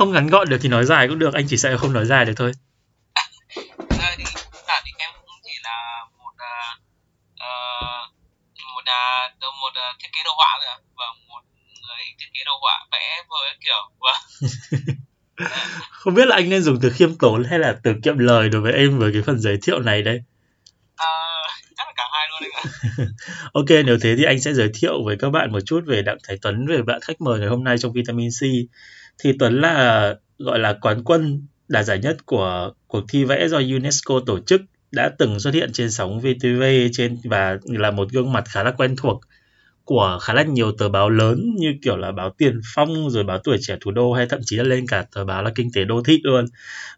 [0.00, 2.24] không ngắn gọn được thì nói dài cũng được anh chỉ sợ không nói dài
[2.24, 2.52] được thôi.
[3.14, 3.22] Ờ,
[4.18, 4.24] thì
[4.66, 6.76] cả thì em cũng chỉ là một à,
[7.38, 7.50] ờ,
[8.74, 8.84] một
[9.60, 13.56] một thiết kế đồ họa thôi và một người thiết kế đồ họa vẽ với
[13.64, 14.14] kiểu và
[15.90, 18.62] không biết là anh nên dùng từ khiêm tốn hay là từ kiệm lời đối
[18.62, 20.20] với em với cái phần giới thiệu này đây?
[21.76, 23.04] Chắc là cả hai luôn anh ạ.
[23.52, 26.18] Ok, nếu thế thì anh sẽ giới thiệu với các bạn một chút về Đặng
[26.28, 28.42] Thái Tuấn, về bạn khách mời ngày hôm nay trong Vitamin C.
[29.20, 33.58] Thì Tuấn là gọi là quán quân đạt giải nhất của cuộc thi vẽ do
[33.58, 38.32] UNESCO tổ chức, đã từng xuất hiện trên sóng VTV trên và là một gương
[38.32, 39.20] mặt khá là quen thuộc
[39.84, 43.38] của khá là nhiều tờ báo lớn như kiểu là báo Tiền Phong rồi báo
[43.38, 45.84] Tuổi Trẻ Thủ đô hay thậm chí là lên cả tờ báo là Kinh tế
[45.84, 46.44] Đô thị luôn.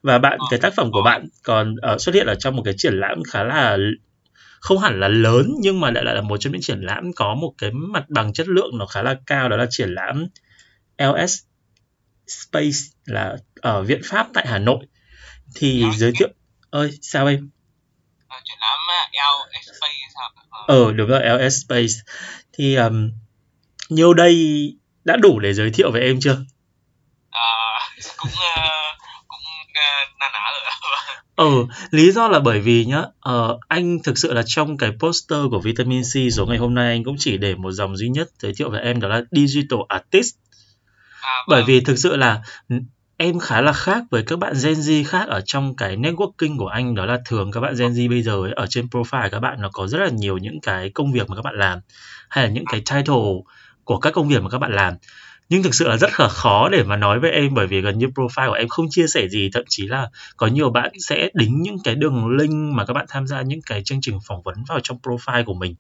[0.03, 2.75] Và bạn cái tác phẩm của bạn còn ờ, xuất hiện ở trong một cái
[2.77, 3.79] triển lãm khá là
[4.61, 7.55] không hẳn là lớn nhưng mà lại là một trong những triển lãm có một
[7.59, 10.27] cái mặt bằng chất lượng nó khá là cao đó là triển lãm
[10.99, 11.39] LS
[12.33, 14.87] Space là ở Viện Pháp tại Hà Nội.
[15.55, 16.29] Thì LS giới thiệu
[16.71, 17.51] ơi sao em?
[18.45, 18.79] Triển lãm
[19.13, 21.95] L Space sao Ờ, ờ đúng rồi LS Space.
[22.53, 23.11] Thì um,
[23.89, 24.37] nhiêu đây
[25.05, 26.37] đã đủ để giới thiệu về em chưa?
[27.31, 27.49] À,
[28.17, 28.71] cũng à,
[29.29, 29.41] cũng
[29.75, 30.63] à, na ná rồi.
[31.37, 35.39] Ừ, lý do là bởi vì nhá, ờ, anh thực sự là trong cái poster
[35.51, 38.29] của Vitamin C số ngày hôm nay anh cũng chỉ để một dòng duy nhất
[38.39, 40.35] giới thiệu về em đó là Digital Artist.
[41.23, 41.67] À, Bởi vâng.
[41.69, 42.43] vì thực sự là
[43.17, 46.67] em khá là khác với các bạn Gen Z khác ở trong cái networking của
[46.67, 49.41] anh đó là thường các bạn Gen Z bây giờ ấy, ở trên profile các
[49.41, 51.79] bạn nó có rất là nhiều những cái công việc mà các bạn làm
[52.29, 53.15] hay là những cái title
[53.85, 54.95] của các công việc mà các bạn làm
[55.49, 57.99] nhưng thực sự là rất là khó để mà nói với em bởi vì gần
[57.99, 61.29] như profile của em không chia sẻ gì thậm chí là có nhiều bạn sẽ
[61.35, 64.43] đính những cái đường link mà các bạn tham gia những cái chương trình phỏng
[64.43, 65.75] vấn vào trong profile của mình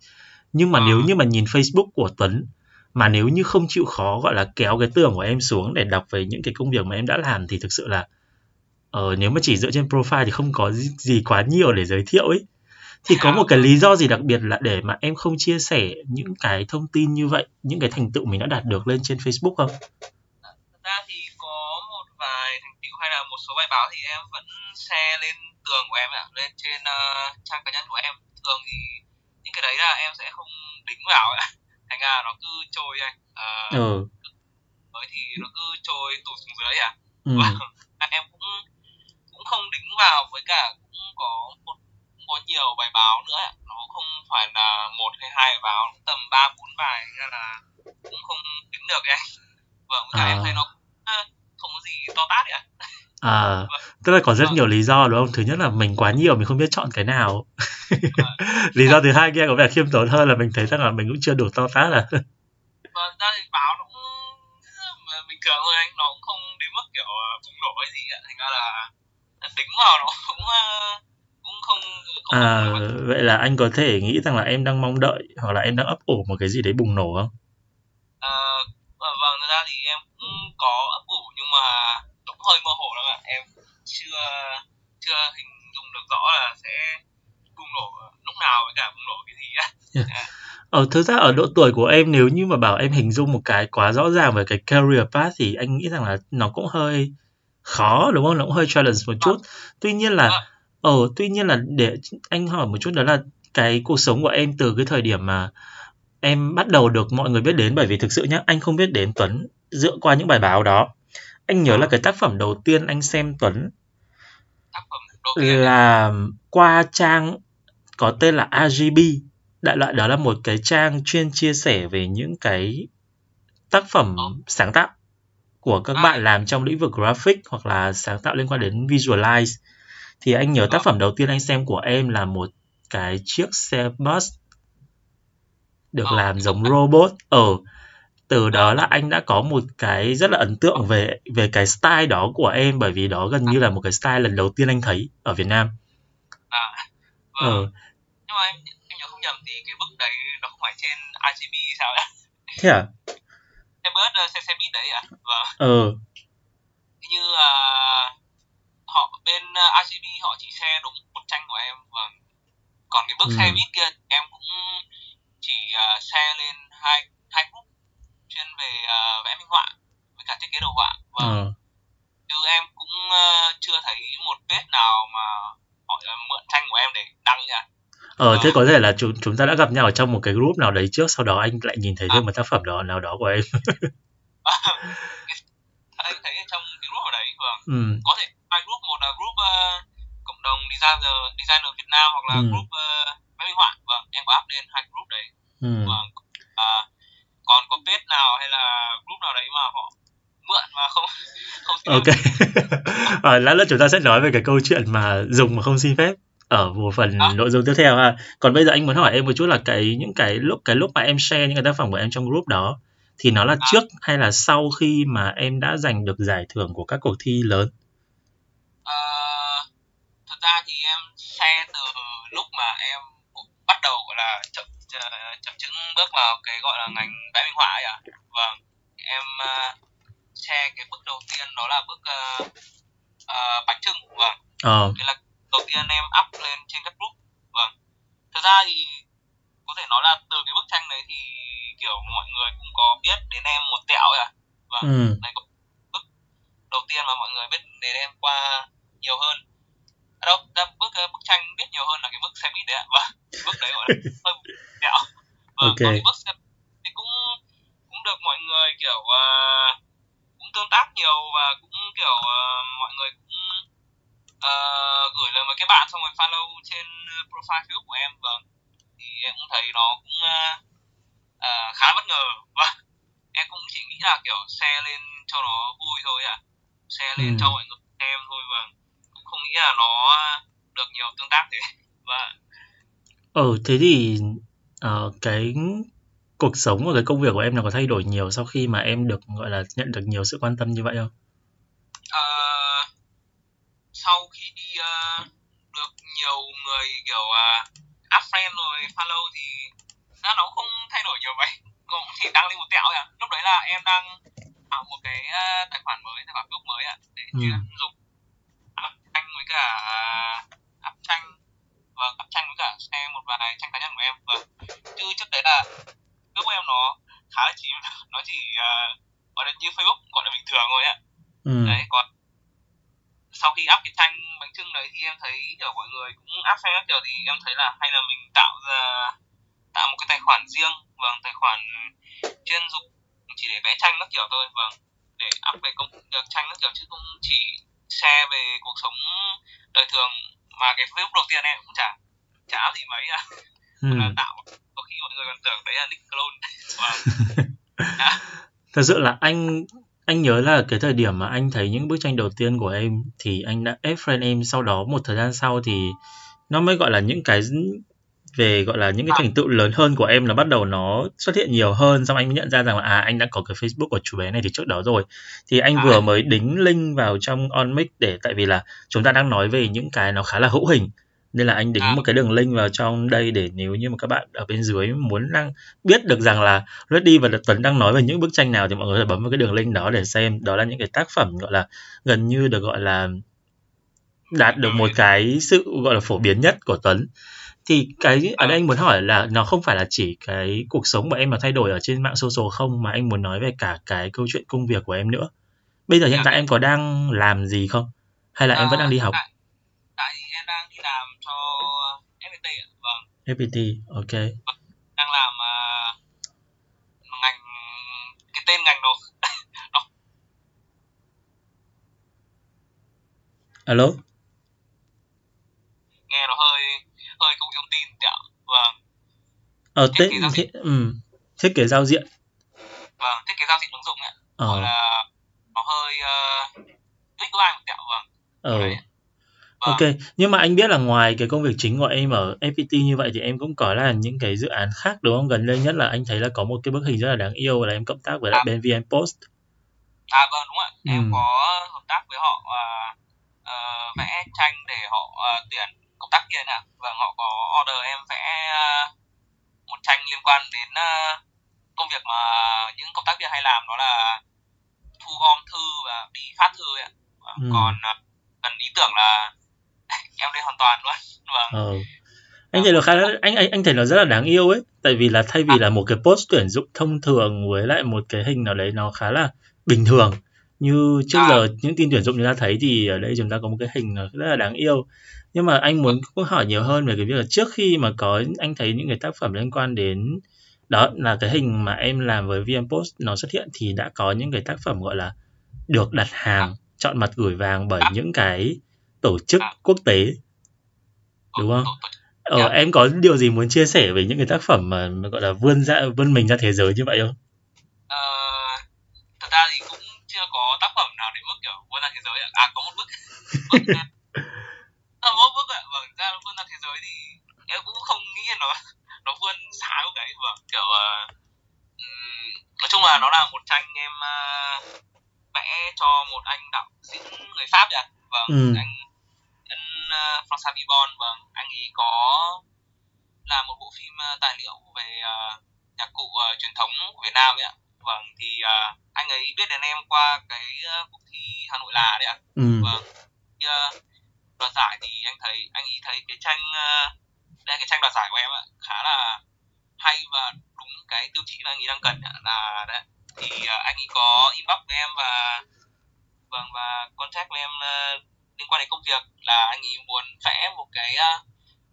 [0.52, 0.84] nhưng mà Ờ.
[0.86, 2.46] nếu như mà nhìn Facebook của Tuấn
[2.94, 5.84] mà nếu như không chịu khó gọi là kéo cái tường của em xuống để
[5.84, 8.06] đọc về những cái công việc mà em đã làm thì thực sự là
[8.90, 11.84] ờ, nếu mà chỉ dựa trên profile thì không có gì, gì quá nhiều để
[11.84, 12.46] giới thiệu ấy
[13.04, 15.58] thì có một cái lý do gì đặc biệt là để mà em không chia
[15.58, 18.86] sẻ những cái thông tin như vậy những cái thành tựu mình đã đạt được
[18.86, 19.70] lên trên Facebook không?
[20.42, 21.56] Thật ra thì có
[21.90, 24.44] một vài thành tựu hay là một số bài báo thì em vẫn
[24.74, 25.34] share lên
[25.64, 28.14] tường của em ạ, lên trên uh, trang cá nhân của em.
[28.44, 28.78] Thường thì
[29.42, 30.50] những cái đấy là em sẽ không
[30.86, 31.46] đính vào ạ.
[31.92, 33.17] Thành ra nó cứ trôi anh.
[33.35, 33.89] Ờ, Ờ,
[34.92, 36.91] mới thì nó cứ trôi tụt xuống dưới ạ.
[37.25, 37.33] ừ,
[38.11, 38.41] em cũng
[39.33, 41.30] cũng không đính vào với cả cũng có
[41.64, 41.77] một
[42.17, 43.41] cũng có nhiều bài báo nữa.
[43.69, 47.61] Nó không phải là một hay hai bài báo, tầm ba bốn bài nên là
[48.03, 48.39] cũng không
[48.70, 49.20] đính được anh.
[49.89, 50.41] Vâng, cả em À.
[50.45, 51.24] thấy nó cũng, ờ,
[51.59, 52.61] không có gì to tát ạ.
[52.79, 52.86] à,
[54.05, 55.33] tức là có rất nhiều lý do đúng không?
[55.34, 57.46] Thứ nhất là mình quá nhiều mình không biết chọn cái nào.
[58.74, 60.90] lý do thứ hai kia có vẻ khiêm tốn hơn là mình thấy rằng là
[60.90, 62.05] mình cũng chưa đủ to tát à.
[62.94, 64.02] Vâng, ra thì báo nó cũng
[65.28, 68.00] bình thường thôi anh, nó cũng không đến mức kiểu ờ, bùng nổ hay gì
[68.16, 68.18] ạ.
[68.27, 68.90] Thành ra là
[69.56, 70.62] đính vào nó cũng ờ,
[71.42, 71.80] cũng không
[72.24, 72.70] không À,
[73.06, 75.77] vậy là anh có thể nghĩ rằng là em đang mong đợi hoặc là em
[75.77, 77.28] đang ấp ủ một cái gì đấy bùng nổ không?
[78.20, 78.58] Ờ,
[79.00, 81.64] vâng, vâng, ra thì em cũng có ấp ủ nhưng mà
[82.42, 83.19] cũng hơi mơ hồ lắm ạ.
[83.25, 83.42] Em
[83.85, 84.19] chưa
[85.01, 87.03] chưa hình dung được rõ là sẽ
[87.57, 87.86] bùng nổ
[88.25, 89.67] lúc nào với cả bùng nổ cái gì á.
[90.70, 93.33] Ờ, thực ra ở độ tuổi của em nếu như mà bảo em hình dung
[93.33, 96.48] một cái quá rõ ràng về cái career path thì anh nghĩ rằng là nó
[96.48, 97.13] cũng hơi
[97.63, 98.39] khó đúng không?
[98.39, 99.36] Nó cũng hơi challenge một chút.
[99.80, 100.30] Tuy nhiên là
[100.80, 101.97] ờ tuy nhiên là để
[102.30, 103.19] anh hỏi một chút đó là
[103.55, 105.51] cái cuộc sống của em từ cái thời điểm mà
[106.20, 108.77] em bắt đầu được mọi người biết đến bởi vì thực sự nhá, anh không
[108.77, 110.89] biết đến Tuấn dựa qua những bài báo đó.
[111.52, 113.70] Anh nhớ là cái tác phẩm đầu tiên anh xem Tuấn.
[115.36, 116.13] Là
[116.51, 117.36] qua trang
[117.96, 118.98] có tên là RGB
[119.62, 122.89] đại loại đó là một cái trang chuyên chia sẻ về những cái
[123.70, 124.89] tác phẩm sáng tạo
[125.61, 126.02] của các À.
[126.02, 129.58] bạn làm trong lĩnh vực graphic hoặc là sáng tạo liên quan đến visualize.
[130.20, 132.50] Thì anh nhớ tác phẩm đầu tiên anh xem của em là một
[132.91, 134.32] cái chiếc xe bus
[135.93, 136.17] được Ờ.
[136.17, 137.12] làm giống robot.
[137.29, 137.46] Ở
[138.32, 141.66] từ đó là anh đã có một cái rất là ấn tượng về về cái
[141.66, 144.50] style đó của em bởi vì đó gần như là một cái style lần đầu
[144.56, 145.70] tiên anh thấy ở Việt Nam.
[146.49, 146.67] à,
[147.32, 147.73] Ờ, vâng.
[148.26, 148.56] Nhưng mà em
[148.88, 150.12] em nhớ không nhầm thì cái bức đấy
[150.43, 150.99] nó không phải trên
[151.31, 152.05] IGB sao ạ?
[152.61, 152.82] thế à?
[153.84, 155.02] Xe bus ờ, xe xe buýt đấy ạ.
[155.11, 155.46] Vâng.
[155.58, 155.93] Ờ,
[157.11, 157.50] như là
[158.87, 162.12] họ bên uh, RGB họ chỉ share đúng một tranh của em vâng
[162.88, 163.35] còn cái bức Ừ.
[163.38, 164.40] xe buýt kia em cũng
[165.40, 165.52] chỉ
[165.82, 166.99] uh, share lên hai
[167.31, 167.67] hai group
[168.28, 169.67] chuyên về uh, vẽ minh họa
[170.17, 170.58] với cả thiết kế
[171.23, 171.53] vâng ờ.
[172.29, 173.97] chứ em cũng uh, chưa thấy
[174.27, 175.25] một page nào mà
[175.89, 177.63] họ uh, mượn tranh của em để đăng nha
[178.17, 180.35] Ờ, thế có thể là chúng chúng ta đã gặp nhau ở trong một cái
[180.35, 182.83] group nào đấy trước sau đó anh lại nhìn thấy thêm một tác phẩm đó
[182.83, 183.41] nào đó của em.
[185.97, 187.61] anh thấy trong cái group ở đấy vâng.
[187.77, 187.81] Ừ.
[188.07, 189.55] Có thể hai group một là group ờ,
[190.25, 192.45] cộng đồng designer designer Việt Nam hoặc là Ừ.
[192.53, 195.25] group uh, máy minh họa vâng em có up lên hai group đấy.
[195.69, 195.73] Ừ.
[195.91, 196.07] Vâng
[196.67, 196.71] à,
[197.49, 198.63] còn có page nào hay là
[199.05, 199.85] group nào đấy mà họ
[200.52, 201.04] mượn mà không
[201.64, 202.08] không xin ok
[203.22, 205.78] Ờ, lát nữa chúng ta sẽ nói về cái câu chuyện mà dùng mà không
[205.78, 206.14] xin phép
[206.49, 207.32] ở một phần À.
[207.34, 209.58] nội dung tiếp theo ha còn bây giờ anh muốn hỏi em một chút là
[209.64, 212.10] cái những cái lúc cái lúc mà em share những cái tác phẩm của em
[212.10, 212.78] trong group đó
[213.19, 213.66] thì nó là À.
[213.72, 217.14] trước hay là sau khi mà em đã giành được giải thưởng của các cuộc
[217.20, 217.69] thi lớn
[218.84, 218.94] Ờ,
[220.28, 221.81] thật ra thì em share từ
[222.31, 223.00] lúc mà em
[223.66, 224.64] bắt đầu gọi là chậm
[225.00, 225.08] ờ,
[225.43, 227.96] chậm chững bước vào cái gọi là ngành vẽ minh họa ấy ạ
[228.37, 228.58] vâng
[228.96, 229.78] em uh,
[230.44, 232.47] share cái bước đầu tiên đó là bước uh,
[233.35, 234.39] uh, bánh trưng vâng.
[234.62, 234.93] Ờ.
[234.99, 235.15] Đấy là
[235.53, 237.15] đầu tiên em up lên trên các group.
[237.56, 237.73] Vâng.
[238.33, 238.87] Thật ra thì
[239.67, 241.19] có thể nói là từ cái bức tranh đấy thì
[241.81, 244.31] kiểu mọi người cũng có biết đến em một tẹo ấy ạ.
[244.73, 244.85] Vâng.
[244.99, 245.17] Ừ.
[245.23, 245.43] Này có
[245.93, 246.05] bước
[246.71, 248.67] đầu tiên mà mọi người biết đến em qua
[249.00, 249.37] nhiều hơn.
[250.21, 252.67] À đâu ra bước ờ, bức tranh biết nhiều hơn là cái bước xe buýt
[252.67, 252.85] đấy ạ.
[252.95, 253.11] Vâng.
[253.47, 254.35] Bước đấy gọi là hơi
[254.81, 254.99] tẹo.
[255.56, 255.81] Vâng Ok.
[255.81, 256.31] còn cái bước xe
[256.85, 257.12] thì cũng
[257.88, 259.12] cũng được mọi người kiểu cũng
[260.54, 263.37] tương tác nhiều và cũng kiểu ờ, mọi người cũng
[264.40, 264.54] ờ,
[265.16, 268.10] gửi lời mời kết bạn xong rồi follow trên ờ, profile Facebook của em.
[268.20, 268.43] Vâng.
[268.99, 270.38] Thì em cũng thấy nó cũng ờ,
[271.38, 272.25] ờ, khá bất ngờ.
[272.58, 272.75] Vâng.
[273.32, 276.37] Em cũng chỉ nghĩ là kiểu share lên cho nó vui thôi ạ.
[276.88, 277.40] Share lên Ừ.
[277.40, 278.69] cho mọi người xem thôi vâng.
[279.14, 279.90] Cũng không nghĩ là nó
[280.75, 281.58] được nhiều tương tác thế.
[282.10, 282.32] Vâng.
[283.34, 284.19] Ờ thế thì
[284.81, 285.54] ờ, cái
[286.43, 288.67] cuộc sống và cái công việc của em nó có thay đổi nhiều sau khi
[288.67, 291.12] mà em được gọi là nhận được nhiều sự quan tâm như vậy không?
[292.11, 292.27] Ờ,
[293.93, 294.47] sau khi
[294.79, 295.25] ờ,
[295.77, 297.62] được nhiều người kiểu uh,
[298.09, 299.47] add friend rồi follow thì
[300.23, 301.50] nó cũng không thay đổi nhiều vậy.
[301.87, 304.05] Cũng chỉ tăng lên một tẹo thôi ạ lúc đấy là em đang
[304.71, 307.49] tạo một cái ờ, tài khoản mới tài khoản Facebook mới ạ để Ừ.
[307.81, 307.95] dùng
[308.87, 309.65] up tranh với cả
[310.88, 311.23] up tranh.
[311.95, 314.15] Và up tranh với cả share một vài tranh cá nhân của em.
[314.27, 314.43] Vâng
[314.99, 315.65] chứ trước đấy là
[316.32, 316.96] Facebook của em nó
[317.31, 317.69] khá là chỉ
[318.11, 318.38] nó chỉ
[318.69, 319.00] uh,
[319.37, 320.96] gọi là như Facebook gọi là bình thường thôi ạ.
[321.44, 321.67] Ừ.
[321.67, 322.06] Đấy còn
[323.32, 326.38] sau khi up cái tranh bánh trưng đấy thì em thấy kiểu mọi người cũng
[326.52, 328.81] up fan các kiểu thì em thấy là hay là mình tạo ra
[329.75, 330.73] tạo một cái tài khoản riêng.
[331.02, 331.58] Vâng tài khoản
[332.23, 332.88] chuyên dụng
[333.37, 334.73] chỉ để vẽ tranh các kiểu thôi vâng.
[335.17, 337.38] Để up về công việc tranh các kiểu chứ không chỉ
[337.88, 338.94] share về cuộc sống
[339.73, 340.11] đời thường.
[340.61, 341.96] Mà cái Facebook đầu tiên em cũng chả
[342.49, 343.20] chả gì mấy à
[343.82, 343.88] ừ.
[344.00, 344.37] Là tạo
[345.02, 346.37] mọi người còn tưởng đấy là nick clone.
[348.72, 349.64] Thật sự là anh
[350.06, 352.69] anh nhớ là cái thời điểm mà anh thấy những bức tranh đầu tiên của
[352.69, 355.90] em thì anh đã add friend em sau đó một thời gian sau thì
[356.49, 357.40] nó mới gọi là những cái
[358.37, 361.08] về gọi là những cái thành tựu lớn hơn của em nó bắt đầu nó
[361.19, 362.06] xuất hiện nhiều hơn.
[362.06, 364.19] Xong anh mới nhận ra rằng là à anh đã có cái Facebook của chú
[364.19, 365.04] bé này từ trước đó rồi.
[365.49, 369.12] Thì anh vừa mới đính link vào trong onmic để tại vì là chúng ta
[369.12, 370.90] đang nói về những cái nó khá là hữu hình
[371.32, 371.94] nên là anh đính À.
[371.96, 374.62] một cái đường link vào trong đây để nếu như mà các bạn ở bên
[374.62, 375.52] dưới muốn đang
[375.84, 378.75] biết được rằng là Reddy và Tuấn đang nói về những bức tranh nào thì
[378.75, 380.44] mọi người có thể bấm vào cái đường link đó để xem.
[380.44, 381.69] Đó là những cái tác phẩm gọi là
[382.05, 383.08] gần như được gọi là
[384.32, 387.06] đạt được một cái sự gọi là phổ biến nhất của Tuấn.
[387.67, 390.87] Thì cái ở đây anh muốn hỏi là nó không phải là chỉ cái cuộc
[390.87, 393.40] sống của em mà thay đổi ở trên mạng social không mà anh muốn nói
[393.40, 395.28] về cả cái câu chuyện công việc của em nữa.
[395.88, 397.90] Bây giờ hiện tại em có đang làm gì không?
[398.32, 399.12] Hay là em vẫn đang đi học?
[399.12, 399.28] Tại
[403.26, 403.57] FPT
[403.88, 404.12] ok.
[404.97, 405.55] Đang làm à,
[407.23, 407.41] ngành
[408.33, 408.95] cái tên ngành nó
[413.64, 413.87] alo?
[416.09, 416.62] Nghe nó hơi
[417.21, 418.19] hơi công thông tin tẹo.
[418.47, 418.75] Vâng.
[419.75, 420.95] Ờ Thiết kế giao thiết, ừ,
[421.38, 422.07] thiết kế giao diện.
[422.99, 424.12] Vâng thiết kế giao diện ứng dụng ạ.
[424.38, 425.05] Gọi ờ là
[425.55, 426.57] nó hơi uh,
[427.19, 428.07] UI một tẹo vâng.
[428.43, 428.59] Ờ.
[428.59, 428.76] Đấy.
[429.66, 429.76] Vâng.
[429.81, 432.85] Ok, nhưng mà anh biết là ngoài cái công việc chính của em ở FPT
[432.85, 435.28] như vậy thì em cũng có là những cái dự án khác đúng không?
[435.28, 437.33] Gần đây nhất là anh thấy là có một cái bức hình rất là đáng
[437.33, 438.45] yêu là em cộng tác với lại À.
[438.47, 439.16] bên VN Post.
[440.12, 441.11] à vâng đúng ạ em Ừ.
[441.12, 441.25] có
[441.75, 442.64] hợp tác với họ à,
[443.45, 443.57] ờ,
[443.99, 447.28] vẽ tranh để họ à, tuyển cộng tác viên ạ vâng họ có
[447.61, 448.88] order em vẽ à,
[449.66, 451.21] một tranh liên quan đến à,
[451.76, 452.19] công việc mà
[452.76, 454.21] những cộng tác viên hay làm đó là
[455.00, 456.90] thu gom thư và đi phát thư ấy ạ
[457.25, 457.49] Vâng, Ừ.
[457.52, 457.92] còn à,
[458.42, 459.33] phần ý tưởng là
[460.23, 460.95] em đây hoàn toàn luôn
[461.35, 461.75] vâng Ờ.
[462.50, 464.61] Anh thấy nó khá là anh anh anh thấy nó rất là đáng yêu ấy,
[464.83, 467.83] tại vì là thay vì là một cái post tuyển dụng thông thường với lại
[467.83, 469.31] một cái hình nào đấy nó khá là
[469.67, 470.12] bình thường
[470.61, 471.29] như trước À.
[471.29, 473.57] giờ những tin tuyển dụng chúng ta thấy thì ở đây chúng ta có một
[473.61, 474.87] cái hình rất là đáng yêu.
[475.35, 477.93] Nhưng mà anh muốn cũng hỏi nhiều hơn về cái việc là trước khi mà
[477.97, 480.19] có anh thấy những cái tác phẩm liên quan đến
[480.69, 483.91] đó là cái hình mà em làm với VN Post nó xuất hiện thì đã
[483.95, 485.12] có những cái tác phẩm gọi là
[485.69, 488.57] được đặt hàng chọn mặt gửi vàng bởi những cái
[489.02, 489.54] tổ chức À.
[489.62, 490.06] quốc tế
[491.38, 491.64] đúng không?
[492.23, 492.47] Ờ, Dạ.
[492.49, 495.32] em có điều gì muốn chia sẻ về những cái tác phẩm mà, gọi là
[495.32, 497.14] vươn ra vươn mình ra thế giới như vậy không?
[497.88, 498.02] Ờ,
[499.21, 502.00] thật ra thì cũng chưa có tác phẩm nào đến mức kiểu vươn ra thế
[502.04, 502.14] giới.
[502.32, 502.87] À có một bức.
[503.50, 503.76] Bức
[505.00, 505.61] à, một bức ạ.
[505.73, 506.92] Vâng, ra vươn ra thế giới thì
[507.47, 508.47] em cũng không nghĩ là nó
[509.04, 511.06] nó vươn xa lúc đấy vâng kiểu ờ,
[511.78, 512.30] ừm,
[512.61, 514.16] nói chung là nó là một tranh em ờ,
[515.35, 517.02] vẽ cho một anh đạo diễn
[517.37, 517.82] người Pháp ạ.
[518.14, 518.54] Vâng, Ừ.
[518.56, 518.73] anh
[520.00, 521.92] uh, François Vivon vâng, anh ấy có
[523.25, 525.40] làm một bộ phim ờ, tài liệu về ờ,
[525.78, 527.52] nhạc cụ ờ, truyền thống của Việt Nam ấy ạ.
[527.78, 531.72] Vâng thì ờ, anh ấy biết đến em qua cái ờ, cuộc thi Hà Nội
[531.72, 532.16] là đấy ạ.
[532.34, 532.62] Ừ.
[532.64, 532.82] Vâng.
[533.40, 533.70] Thì, ờ,
[534.38, 536.90] đoạt giải thì anh thấy anh ấy thấy cái tranh ờ,
[537.44, 539.20] đây cái tranh đoạt giải của em ạ khá là
[539.78, 542.82] hay và đúng cái tiêu chí mà anh ấy đang cần ạ, là đấy
[543.16, 545.42] thì ờ, anh ấy có inbox với em và
[546.30, 547.99] vâng và contact với em ờ,
[548.39, 551.12] liên quan đến công việc là anh ấy muốn vẽ một cái ờ,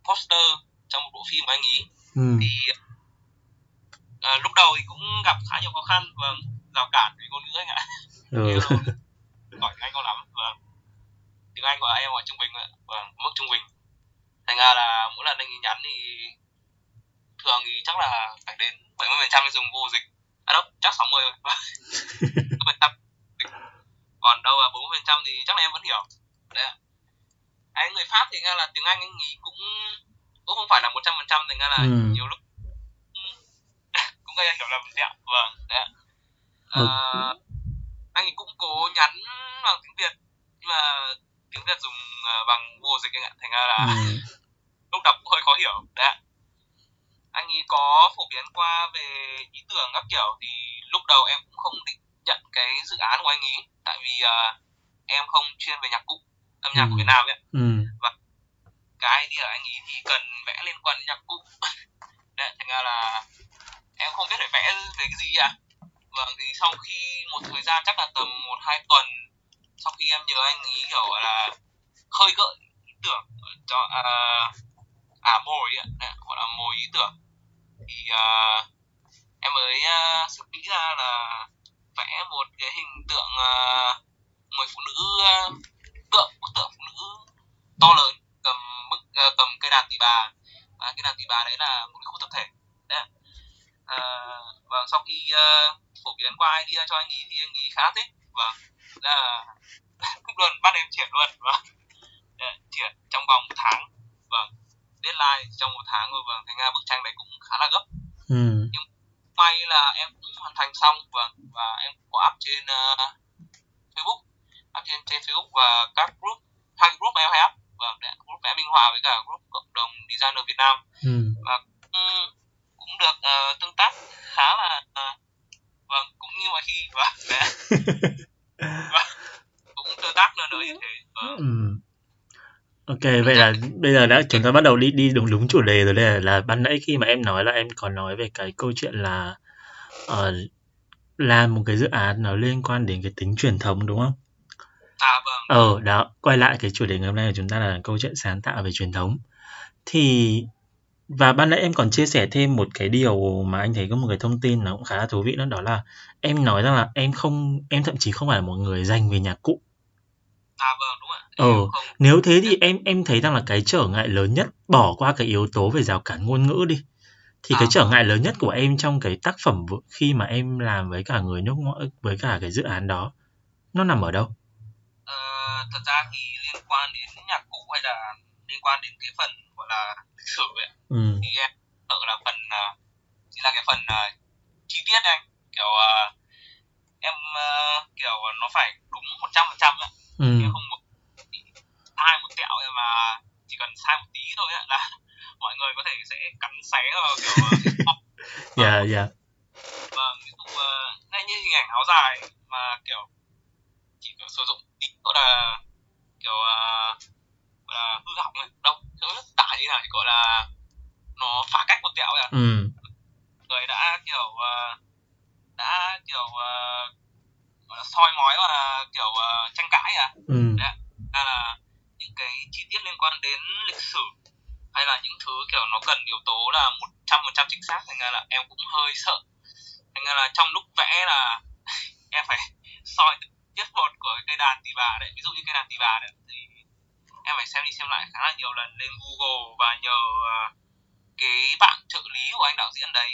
[0.08, 0.46] poster
[0.88, 1.84] trong một bộ phim của anh ấy
[2.16, 2.38] Ừ.
[2.42, 2.50] thì
[4.22, 6.38] ờ, lúc đầu thì cũng gặp khá nhiều khó khăn vâng
[6.76, 7.82] rào cản về ngôn ngữ anh ạ.
[8.32, 8.48] Ừ.
[8.48, 8.60] Yêu
[9.62, 10.58] giỏi tiếng Anh không lắm vâng.
[11.56, 13.62] Tiếng Anh của em ở trung bình ạ vâng mức trung bình.
[14.48, 15.96] Thành ra là mỗi lần anh ấy nhắn thì
[17.44, 20.04] thường thì chắc là phải đến 70 phần trăm dùng vô dịch.
[20.46, 21.58] À đâu chắc 60 rồi vâng.
[22.66, 22.92] phần trăm
[24.20, 26.02] còn đâu là 40 phần trăm thì chắc là em vẫn hiểu
[26.54, 26.70] đấy
[27.74, 29.60] anh người Pháp thì ra là tiếng Anh anh ấy cũng
[30.46, 31.90] cũng không phải là 100 phần trăm thành ra là Ừ.
[32.16, 32.40] nhiều lúc
[34.24, 35.88] cũng gây ra hiểu lầm đấy ạ vâng đấy ạ.
[36.70, 36.86] Ờ,
[38.14, 39.12] anh ấy cũng cố nhắn
[39.64, 40.14] bằng tiếng Việt
[40.60, 40.82] nhưng mà
[41.52, 41.94] tiếng Việt dùng
[42.26, 43.32] ờ, bằng vô dịch anh ạ.
[43.42, 44.18] Thành ra là Ừ.
[44.92, 45.86] lúc đọc cũng hơi khó hiểu.
[45.96, 46.16] Đấy ạ.
[47.32, 50.48] Anh ấy có phổ biến qua về ý tưởng các kiểu thì
[50.88, 54.22] lúc đầu em cũng không định nhận cái dự án của anh ấy tại vì
[54.22, 54.60] ờ,
[55.06, 56.22] em không chuyên về nhạc cụ
[56.62, 56.90] âm nhạc Ừ.
[56.90, 57.40] của Việt Nam ấy ạ.
[57.52, 57.66] Ừ.
[59.00, 61.36] cái idea anh ấy thì cần vẽ liên quan đến nhạc cụ
[62.38, 63.24] đấy thành ra là
[63.98, 65.50] em không biết phải vẽ về cái gì ạ
[66.18, 69.06] vâng thì sau khi một thời gian chắc là tầm một hai tuần
[69.78, 71.50] sau khi em nhờ anh ấy kiểu là
[72.10, 73.26] khơi gợi ý tưởng
[73.68, 74.04] cho à,
[75.22, 75.86] à mồi ạ
[76.28, 77.14] gọi là mồi ý tưởng
[77.88, 78.26] thì à,
[79.42, 81.48] em mới à, sực nghĩ ra là
[81.98, 83.54] vẽ một cái hình tượng à,
[84.58, 85.36] người phụ nữ à,
[86.12, 87.08] tượng bức tượng phụ nữ
[87.82, 88.14] to lớn
[88.44, 88.56] cầm
[88.90, 90.32] bức à, cầm cây đàn tỳ bà.
[90.80, 92.46] Và cái đàn tỳ bà đấy là một cái khu tập thể.
[92.88, 93.04] Đấy
[93.86, 94.00] à,
[94.72, 95.48] vâng sau khi à,
[96.04, 98.10] phổ biến qua idea cho anh ấy thì anh ấy khá thích.
[98.32, 98.56] Vâng
[99.02, 99.46] là
[100.24, 101.30] cũng luôn bắt em triển luôn.
[101.40, 101.64] Vâng.
[102.38, 103.82] Đấy, triển trong vòng một tháng.
[104.30, 104.50] Vâng
[105.04, 107.86] deadline trong một tháng rồi vâng thành ra bức tranh này cũng khá là gấp.
[108.28, 108.70] Ừ.
[109.36, 110.96] may là em cũng hoàn thành xong.
[111.12, 113.00] Vâng và em có up trên uh,
[113.96, 114.29] Facebook
[114.80, 116.38] up trên trên Facebook và các group
[116.80, 117.54] hai group mà em hay up
[118.02, 120.76] đấy, group vẽ minh họa với cả group cộng đồng designer Việt Nam
[121.12, 121.16] Ừ.
[121.36, 122.04] cũng,
[122.78, 123.92] cũng được ờ, tương tác
[124.36, 125.08] khá là ờ,
[125.88, 127.50] vâng cũng như mọi khi vâng đấy,
[129.76, 131.38] cũng tương tác nữa nữa như thế vâng.
[131.38, 131.46] Ừ.
[132.86, 135.62] Ok, vậy là bây giờ đã chúng ta bắt đầu đi đi đúng đúng chủ
[135.62, 138.16] đề rồi đây là, là ban nãy khi mà em nói là em còn nói
[138.16, 139.36] về cái câu chuyện là
[140.08, 140.34] ờ,
[141.18, 144.14] làm một cái dự án nó liên quan đến cái tính truyền thống đúng không?
[145.00, 147.60] À vâng Ờ đó, quay lại cái chủ đề ngày hôm nay của chúng ta
[147.60, 149.18] là câu chuyện sáng tạo về truyền thống.
[149.86, 150.44] Thì
[151.10, 153.96] và ban nãy em còn chia sẻ thêm một cái điều mà anh thấy có
[153.96, 155.84] một cái thông tin nó cũng khá là thú vị nữa đó là
[156.22, 159.10] em nói rằng là em không em thậm chí không phải là một người dành
[159.10, 159.62] về nhạc cụ.
[160.58, 161.80] à vâng đúng ạ Ờ.
[162.00, 165.14] Nếu thế thì em em thấy rằng là cái trở ngại lớn nhất bỏ qua
[165.14, 166.82] cái yếu tố về rào cản ngôn ngữ đi
[167.44, 167.72] thì cái À.
[167.72, 171.04] trở ngại lớn nhất của em trong cái tác phẩm khi mà em làm với
[171.04, 173.12] cả người nước ngoài với cả cái dự án đó
[173.74, 174.36] nó nằm ở đâu?
[175.72, 178.14] Thật ra thì liên quan đến nhạc cụ hay là
[178.48, 181.20] liên quan đến cái phần gọi là lịch sử ấy Ừ.
[181.24, 181.52] thì em
[181.90, 182.78] sợ là phần uh,
[183.32, 184.04] chỉ là cái phần ờ,
[184.68, 185.24] chi tiết anh
[185.56, 186.12] kiểu ờ,
[187.00, 190.26] em ờ, kiểu nó phải đúng một trăm phần trăm ấy Ừ.
[190.44, 190.82] em không một
[191.98, 192.90] sai một tẹo mà
[193.48, 194.90] chỉ cần sai một tí thôi ấy là
[195.44, 197.34] mọi người có thể sẽ cắn xé vào kiểu
[198.62, 199.04] Dạ dạ.
[199.98, 202.14] vâng ví dụ uh, như hình ảnh áo dài
[202.48, 203.10] mà kiểu
[204.00, 204.62] chỉ kiểu sử dụng
[205.04, 205.60] gọi là
[206.24, 206.98] kiểu uh,
[207.68, 210.48] gọi là hư hỏng này đâu không biết tả như nào thì gọi là
[211.16, 212.70] nó phá cách một tẹo ấy à Ừ.
[213.50, 214.80] người đã kiểu uh,
[215.56, 216.86] đã kiểu uh,
[217.68, 220.56] gọi là soi mói và kiểu uh, tranh cãi à Ừ.
[220.58, 220.74] đấy
[221.14, 221.58] là
[221.98, 224.04] những cái chi tiết liên quan đến lịch sử
[224.74, 227.64] hay là những thứ kiểu nó cần yếu tố là một trăm phần trăm chính
[227.68, 229.20] xác thành ra là em cũng hơi sợ
[229.96, 231.42] thành ra là trong lúc vẽ là
[232.12, 232.38] em phải
[232.86, 233.18] soi
[233.56, 236.00] tiết một của cây đàn tỳ bà đấy ví dụ như cây đàn tỳ bà
[236.02, 236.38] đấy thì
[237.24, 239.98] em phải xem đi xem lại khá là nhiều lần lên Google và nhờ
[240.34, 240.50] uh,
[241.18, 243.12] cái bạn trợ lý của anh đạo diễn đấy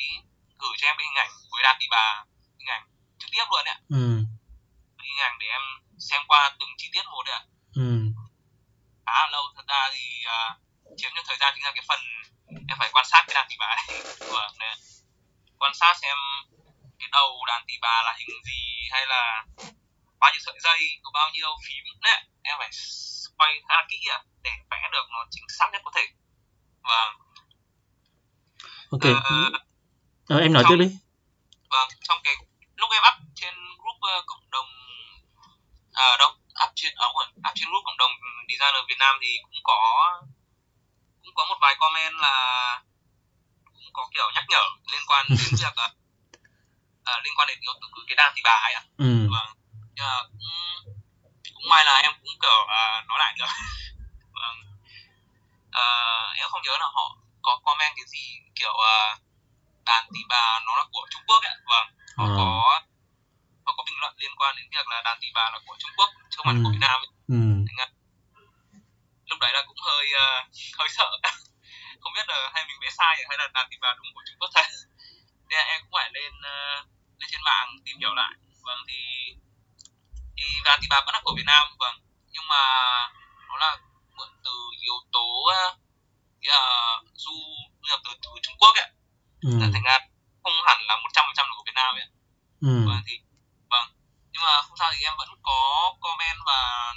[0.60, 2.24] gửi cho em cái hình ảnh với đàn tỳ bà
[2.60, 2.84] hình ảnh
[3.20, 4.06] trực tiếp luôn ạ ừ.
[5.04, 5.62] hình ảnh để em
[6.00, 7.42] xem qua từng chi tiết một ạ
[7.76, 7.90] ừ.
[9.06, 12.00] khá lâu thật ra thì uh, chiếm nhiều thời gian chính là cái phần
[12.70, 13.86] em phải quan sát cái đàn tỳ bà này
[14.34, 14.76] vâng đấy.
[15.60, 16.18] quan sát xem
[17.00, 19.46] cái đầu đàn tỳ bà là hình gì hay là
[20.20, 22.70] bao nhiêu sợi dây có bao nhiêu phím đấy em phải
[23.38, 26.06] quay khá là kỹ à, để vẽ được nó chính xác nhất có thể
[26.90, 27.14] vâng
[28.92, 29.54] ok uh,
[30.30, 30.90] ờ, em nói trong, tiếp đi
[31.70, 32.36] vâng trong cái
[32.76, 34.70] lúc em up trên group uh, cộng đồng
[35.94, 36.32] à uh, đâu
[36.64, 37.16] up trên ở uh,
[37.48, 38.12] up trên group cộng đồng
[38.50, 39.78] designer Việt Nam thì cũng có
[41.24, 42.36] cũng có một vài comment là
[43.66, 45.92] cũng có kiểu nhắc nhở liên quan đến việc uh,
[47.12, 48.90] uh, liên quan đến yếu tố cái đàn thì bà ấy ạ à.
[48.98, 49.28] ừ.
[49.34, 49.65] vâng
[49.96, 50.48] nhưng mà cũng,
[51.56, 53.52] cũng may là em cũng kiểu uh, nói lại được
[54.40, 54.58] vâng
[55.82, 58.24] uh, em không nhớ là họ có comment cái gì
[58.56, 59.20] kiểu uh,
[59.86, 61.88] đàn tỳ bà nó là của Trung Quốc ấy vâng
[62.18, 62.34] họ ừ.
[62.38, 62.46] có
[63.66, 65.92] họ có bình luận liên quan đến việc là đàn tỳ bà là của Trung
[65.98, 66.62] Quốc chứ không phải ừ.
[66.64, 67.12] của Việt Nam ấy.
[67.28, 67.42] Ừ.
[69.30, 70.46] lúc đấy là cũng hơi uh,
[70.80, 71.10] hơi sợ
[72.02, 74.40] không biết là hay mình vẽ sai hay là đàn tỳ bà đúng của Trung
[74.40, 74.68] Quốc thật
[75.50, 76.80] nên em cũng phải lên uh,
[77.20, 78.34] lên trên mạng tìm hiểu lại
[78.66, 79.15] vâng thì
[80.38, 81.96] thì đàn tỳ bà vẫn là của Việt Nam vâng.
[82.34, 82.62] Nhưng mà
[83.50, 83.78] nó là
[84.18, 84.52] mượn từ
[84.82, 87.38] yếu tố uh, du
[87.90, 88.90] nhập từ, từ Trung Quốc ấy.
[89.42, 89.50] Ừ.
[89.74, 90.00] thành ra
[90.44, 92.08] không hẳn là một trăm phần trăm là của Việt Nam ấy.
[92.62, 92.74] Ừ.
[92.88, 93.14] vâng thì
[93.70, 93.88] vâng.
[94.32, 95.60] Nhưng mà không sao thì em vẫn có
[96.02, 96.94] comment và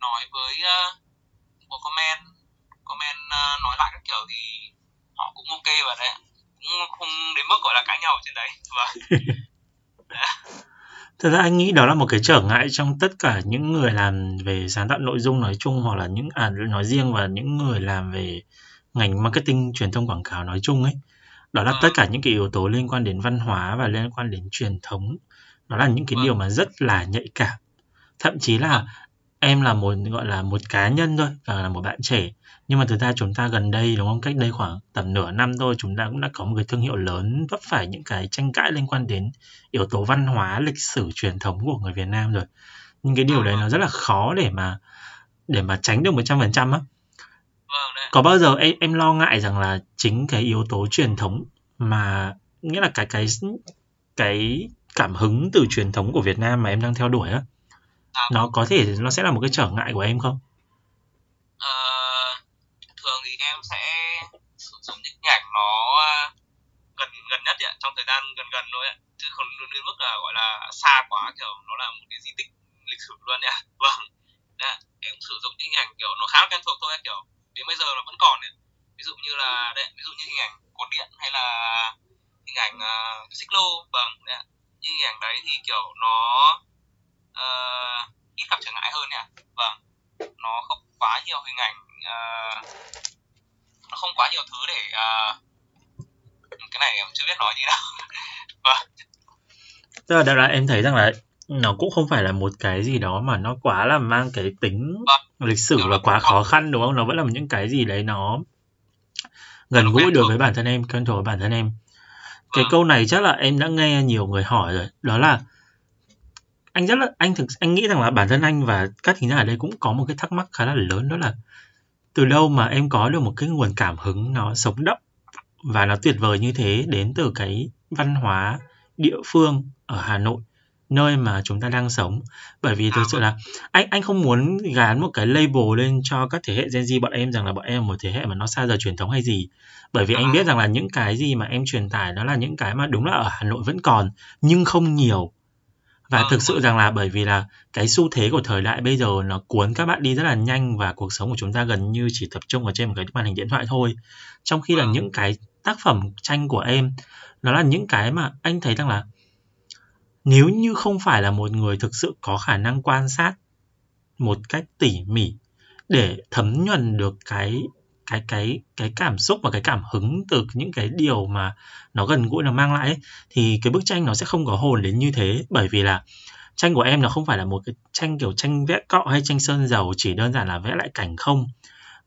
[0.00, 0.96] nói với uh,
[1.68, 2.24] một comment.
[2.84, 4.40] Comment uh, nói lại các kiểu thì
[5.16, 6.14] họ cũng ok và đấy.
[6.60, 8.88] Cũng không đến mức gọi là cãi nhau ở trên đấy vâng
[11.22, 13.92] Thật ra anh nghĩ đó là một cái trở ngại trong tất cả những người
[13.92, 17.26] làm về sáng tạo nội dung nói chung hoặc là những à nói riêng và
[17.26, 18.42] những người làm về
[18.94, 20.92] ngành marketing truyền thông quảng cáo nói chung ấy.
[21.52, 24.10] Đó là tất cả những cái yếu tố liên quan đến văn hóa và liên
[24.10, 25.16] quan đến truyền thống.
[25.68, 27.58] Nó là những cái điều mà rất là nhạy cảm.
[28.18, 28.86] Thậm chí là
[29.40, 32.30] em là một gọi là một cá nhân thôi và là một bạn trẻ
[32.68, 34.20] nhưng mà thực ra chúng ta gần đây đúng không?
[34.20, 36.80] Cách đây khoảng tầm nửa năm thôi chúng ta cũng đã có một cái thương
[36.80, 39.32] hiệu lớn vấp phải những cái tranh cãi liên quan đến
[39.70, 42.44] yếu tố văn hóa lịch sử truyền thống của người Việt Nam rồi.
[43.02, 44.78] Nhưng cái điều đấy nó rất là khó để mà
[45.48, 46.78] để mà tránh được một trăm phần trăm á.
[47.68, 51.16] Vâng, có bao giờ em em lo ngại rằng là chính cái yếu tố truyền
[51.16, 51.44] thống
[51.78, 53.26] mà nghĩa là cái cái
[54.16, 57.42] cái cảm hứng từ truyền thống của Việt Nam mà em đang theo đuổi á
[58.12, 60.38] à, nó có thể nó sẽ là một cái trở ngại của em không?
[61.58, 61.68] Ờ,
[63.02, 63.76] thường thì em sẽ
[64.58, 65.70] sử dụng những ảnh nó
[66.06, 66.30] ờ,
[66.96, 69.96] gần gần nhất ạ, trong thời gian gần gần thôi ạ, chứ không đến mức
[69.98, 72.50] là gọi là xa quá kiểu nó là một cái di tích
[72.90, 73.56] lịch sử luôn ạ.
[73.84, 74.00] Vâng,
[74.56, 77.20] Đấy, em sử dụng những ảnh kiểu nó khá là quen thuộc thôi kiểu
[77.54, 78.50] đến bây giờ nó vẫn còn ấy.
[78.96, 81.44] ví dụ như là đây ví dụ như hình ảnh cột điện hay là
[82.46, 84.38] hình ảnh uh, xích lô vâng đấy.
[84.80, 86.18] những hình ảnh đấy thì kiểu nó
[87.44, 88.02] uh,
[88.36, 89.76] ít gặp trở ngại hơn nhỉ vâng
[90.38, 91.76] nó không quá nhiều hình ảnh
[92.14, 92.66] uh,
[93.90, 95.51] nó không quá nhiều thứ để uh,
[96.58, 97.78] cái này em chưa biết nói gì đâu.
[98.64, 98.88] Vâng.
[100.06, 101.12] Tức là đại loại em thấy rằng là
[101.48, 104.52] nó cũng không phải là một cái gì đó mà nó quá là mang cái
[104.60, 105.48] tính vâng.
[105.48, 106.94] lịch sử và quá khó khăn đúng không?
[106.94, 108.38] Nó vẫn là những cái gì đấy nó
[109.70, 111.70] gần gũi được với bản thân em quen thuộc với bản thân em.
[112.52, 112.70] Cái vâng.
[112.70, 114.88] câu này chắc là em đã nghe nhiều người hỏi rồi.
[115.02, 115.40] Đó là
[116.72, 119.30] anh rất là anh thực anh nghĩ rằng là bản thân anh và các thính
[119.30, 121.34] giả ở đây cũng có một cái thắc mắc khá là lớn đó là
[122.14, 124.98] từ đâu mà em có được một cái nguồn cảm hứng nó sống động
[125.62, 128.58] và nó tuyệt vời như thế đến từ cái văn hóa
[128.96, 130.42] địa phương ở Hà Nội
[130.92, 132.20] nơi mà chúng ta đang sống.
[132.62, 133.36] Bởi vì thực sự là
[133.70, 137.00] anh anh không muốn gán một cái label lên cho các thế hệ Gen Z
[137.00, 139.10] bọn em rằng là bọn em một thế hệ mà nó xa rời truyền thống
[139.10, 139.48] hay gì.
[139.92, 142.34] Bởi vì anh biết rằng là những cái gì mà em truyền tải đó là
[142.34, 145.32] những cái mà đúng là ở Hà Nội vẫn còn nhưng không nhiều.
[146.08, 148.96] Và thực sự rằng là bởi vì là cái xu thế của thời đại bây
[148.96, 151.64] giờ nó cuốn các bạn đi rất là nhanh và cuộc sống của chúng ta
[151.64, 153.94] gần như chỉ tập trung ở trên một cái màn hình điện thoại thôi.
[154.44, 156.92] Trong khi là những cái tác phẩm tranh của em
[157.42, 159.04] nó là những cái mà anh thấy rằng là
[160.24, 163.34] nếu như không phải là một người thực sự có khả năng quan sát
[164.18, 165.34] một cách tỉ mỉ
[165.88, 167.62] để thấm nhuần được cái
[168.06, 171.54] cái cái cái cảm xúc và cái cảm hứng từ những cái điều mà
[171.94, 172.98] nó gần gũi nó mang lại ấy,
[173.30, 175.44] thì cái bức tranh nó sẽ không có hồn đến như thế.
[175.50, 176.02] Bởi vì là
[176.56, 179.20] tranh của em nó không phải là một cái tranh kiểu tranh vẽ cọ hay
[179.24, 181.46] tranh sơn dầu chỉ đơn giản là vẽ lại cảnh không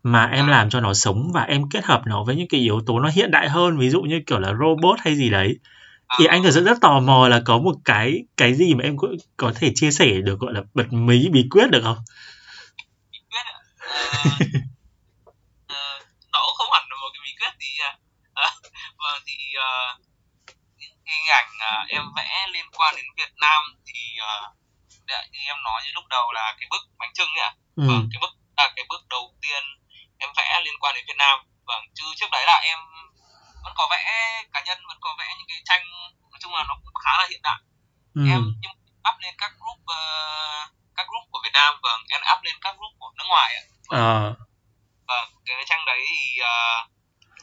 [0.06, 2.82] mà em làm cho nó sống và em kết hợp nó với những cái yếu
[2.86, 5.60] tố nó hiện đại hơn ví dụ như kiểu là robot hay gì đấy.
[6.20, 8.98] Thì anh thật sự rất tò mò là có một cái cái gì mà em
[8.98, 11.98] cũng có thể chia sẻ được gọi là bật mí bí quyết được không?
[13.12, 13.58] Bí quyết ạ
[13.98, 14.32] ờ,
[15.68, 16.00] ờ,
[16.34, 17.92] nó cũng không hẳn là một cái bí quyết gì à,
[18.34, 18.50] à
[18.98, 19.38] vâng thì
[19.68, 20.00] uh,
[20.78, 25.58] những hình ảnh uh, em vẽ liên quan đến Việt Nam thì uh, như em
[25.64, 27.52] nói như lúc đầu là cái bức bánh trưng ấy ạ.
[27.76, 27.88] Ừ.
[27.88, 29.64] vâng cái bức là cái bước đầu tiên
[30.26, 32.80] em vẽ liên quan đến Việt Nam vâng chứ trước đấy là em
[33.64, 34.04] vẫn có vẽ
[34.54, 35.84] cá nhân vẫn có vẽ những cái tranh
[36.32, 37.60] nói chung là nó cũng khá là hiện đại
[38.16, 38.22] ừ.
[38.34, 38.76] em nhưng
[39.10, 42.76] up lên các group uh, các group của Việt Nam vâng em up lên các
[42.78, 44.32] group của nước ngoài ạ vâng, à.
[45.08, 46.82] vâng cái tranh đấy thì uh,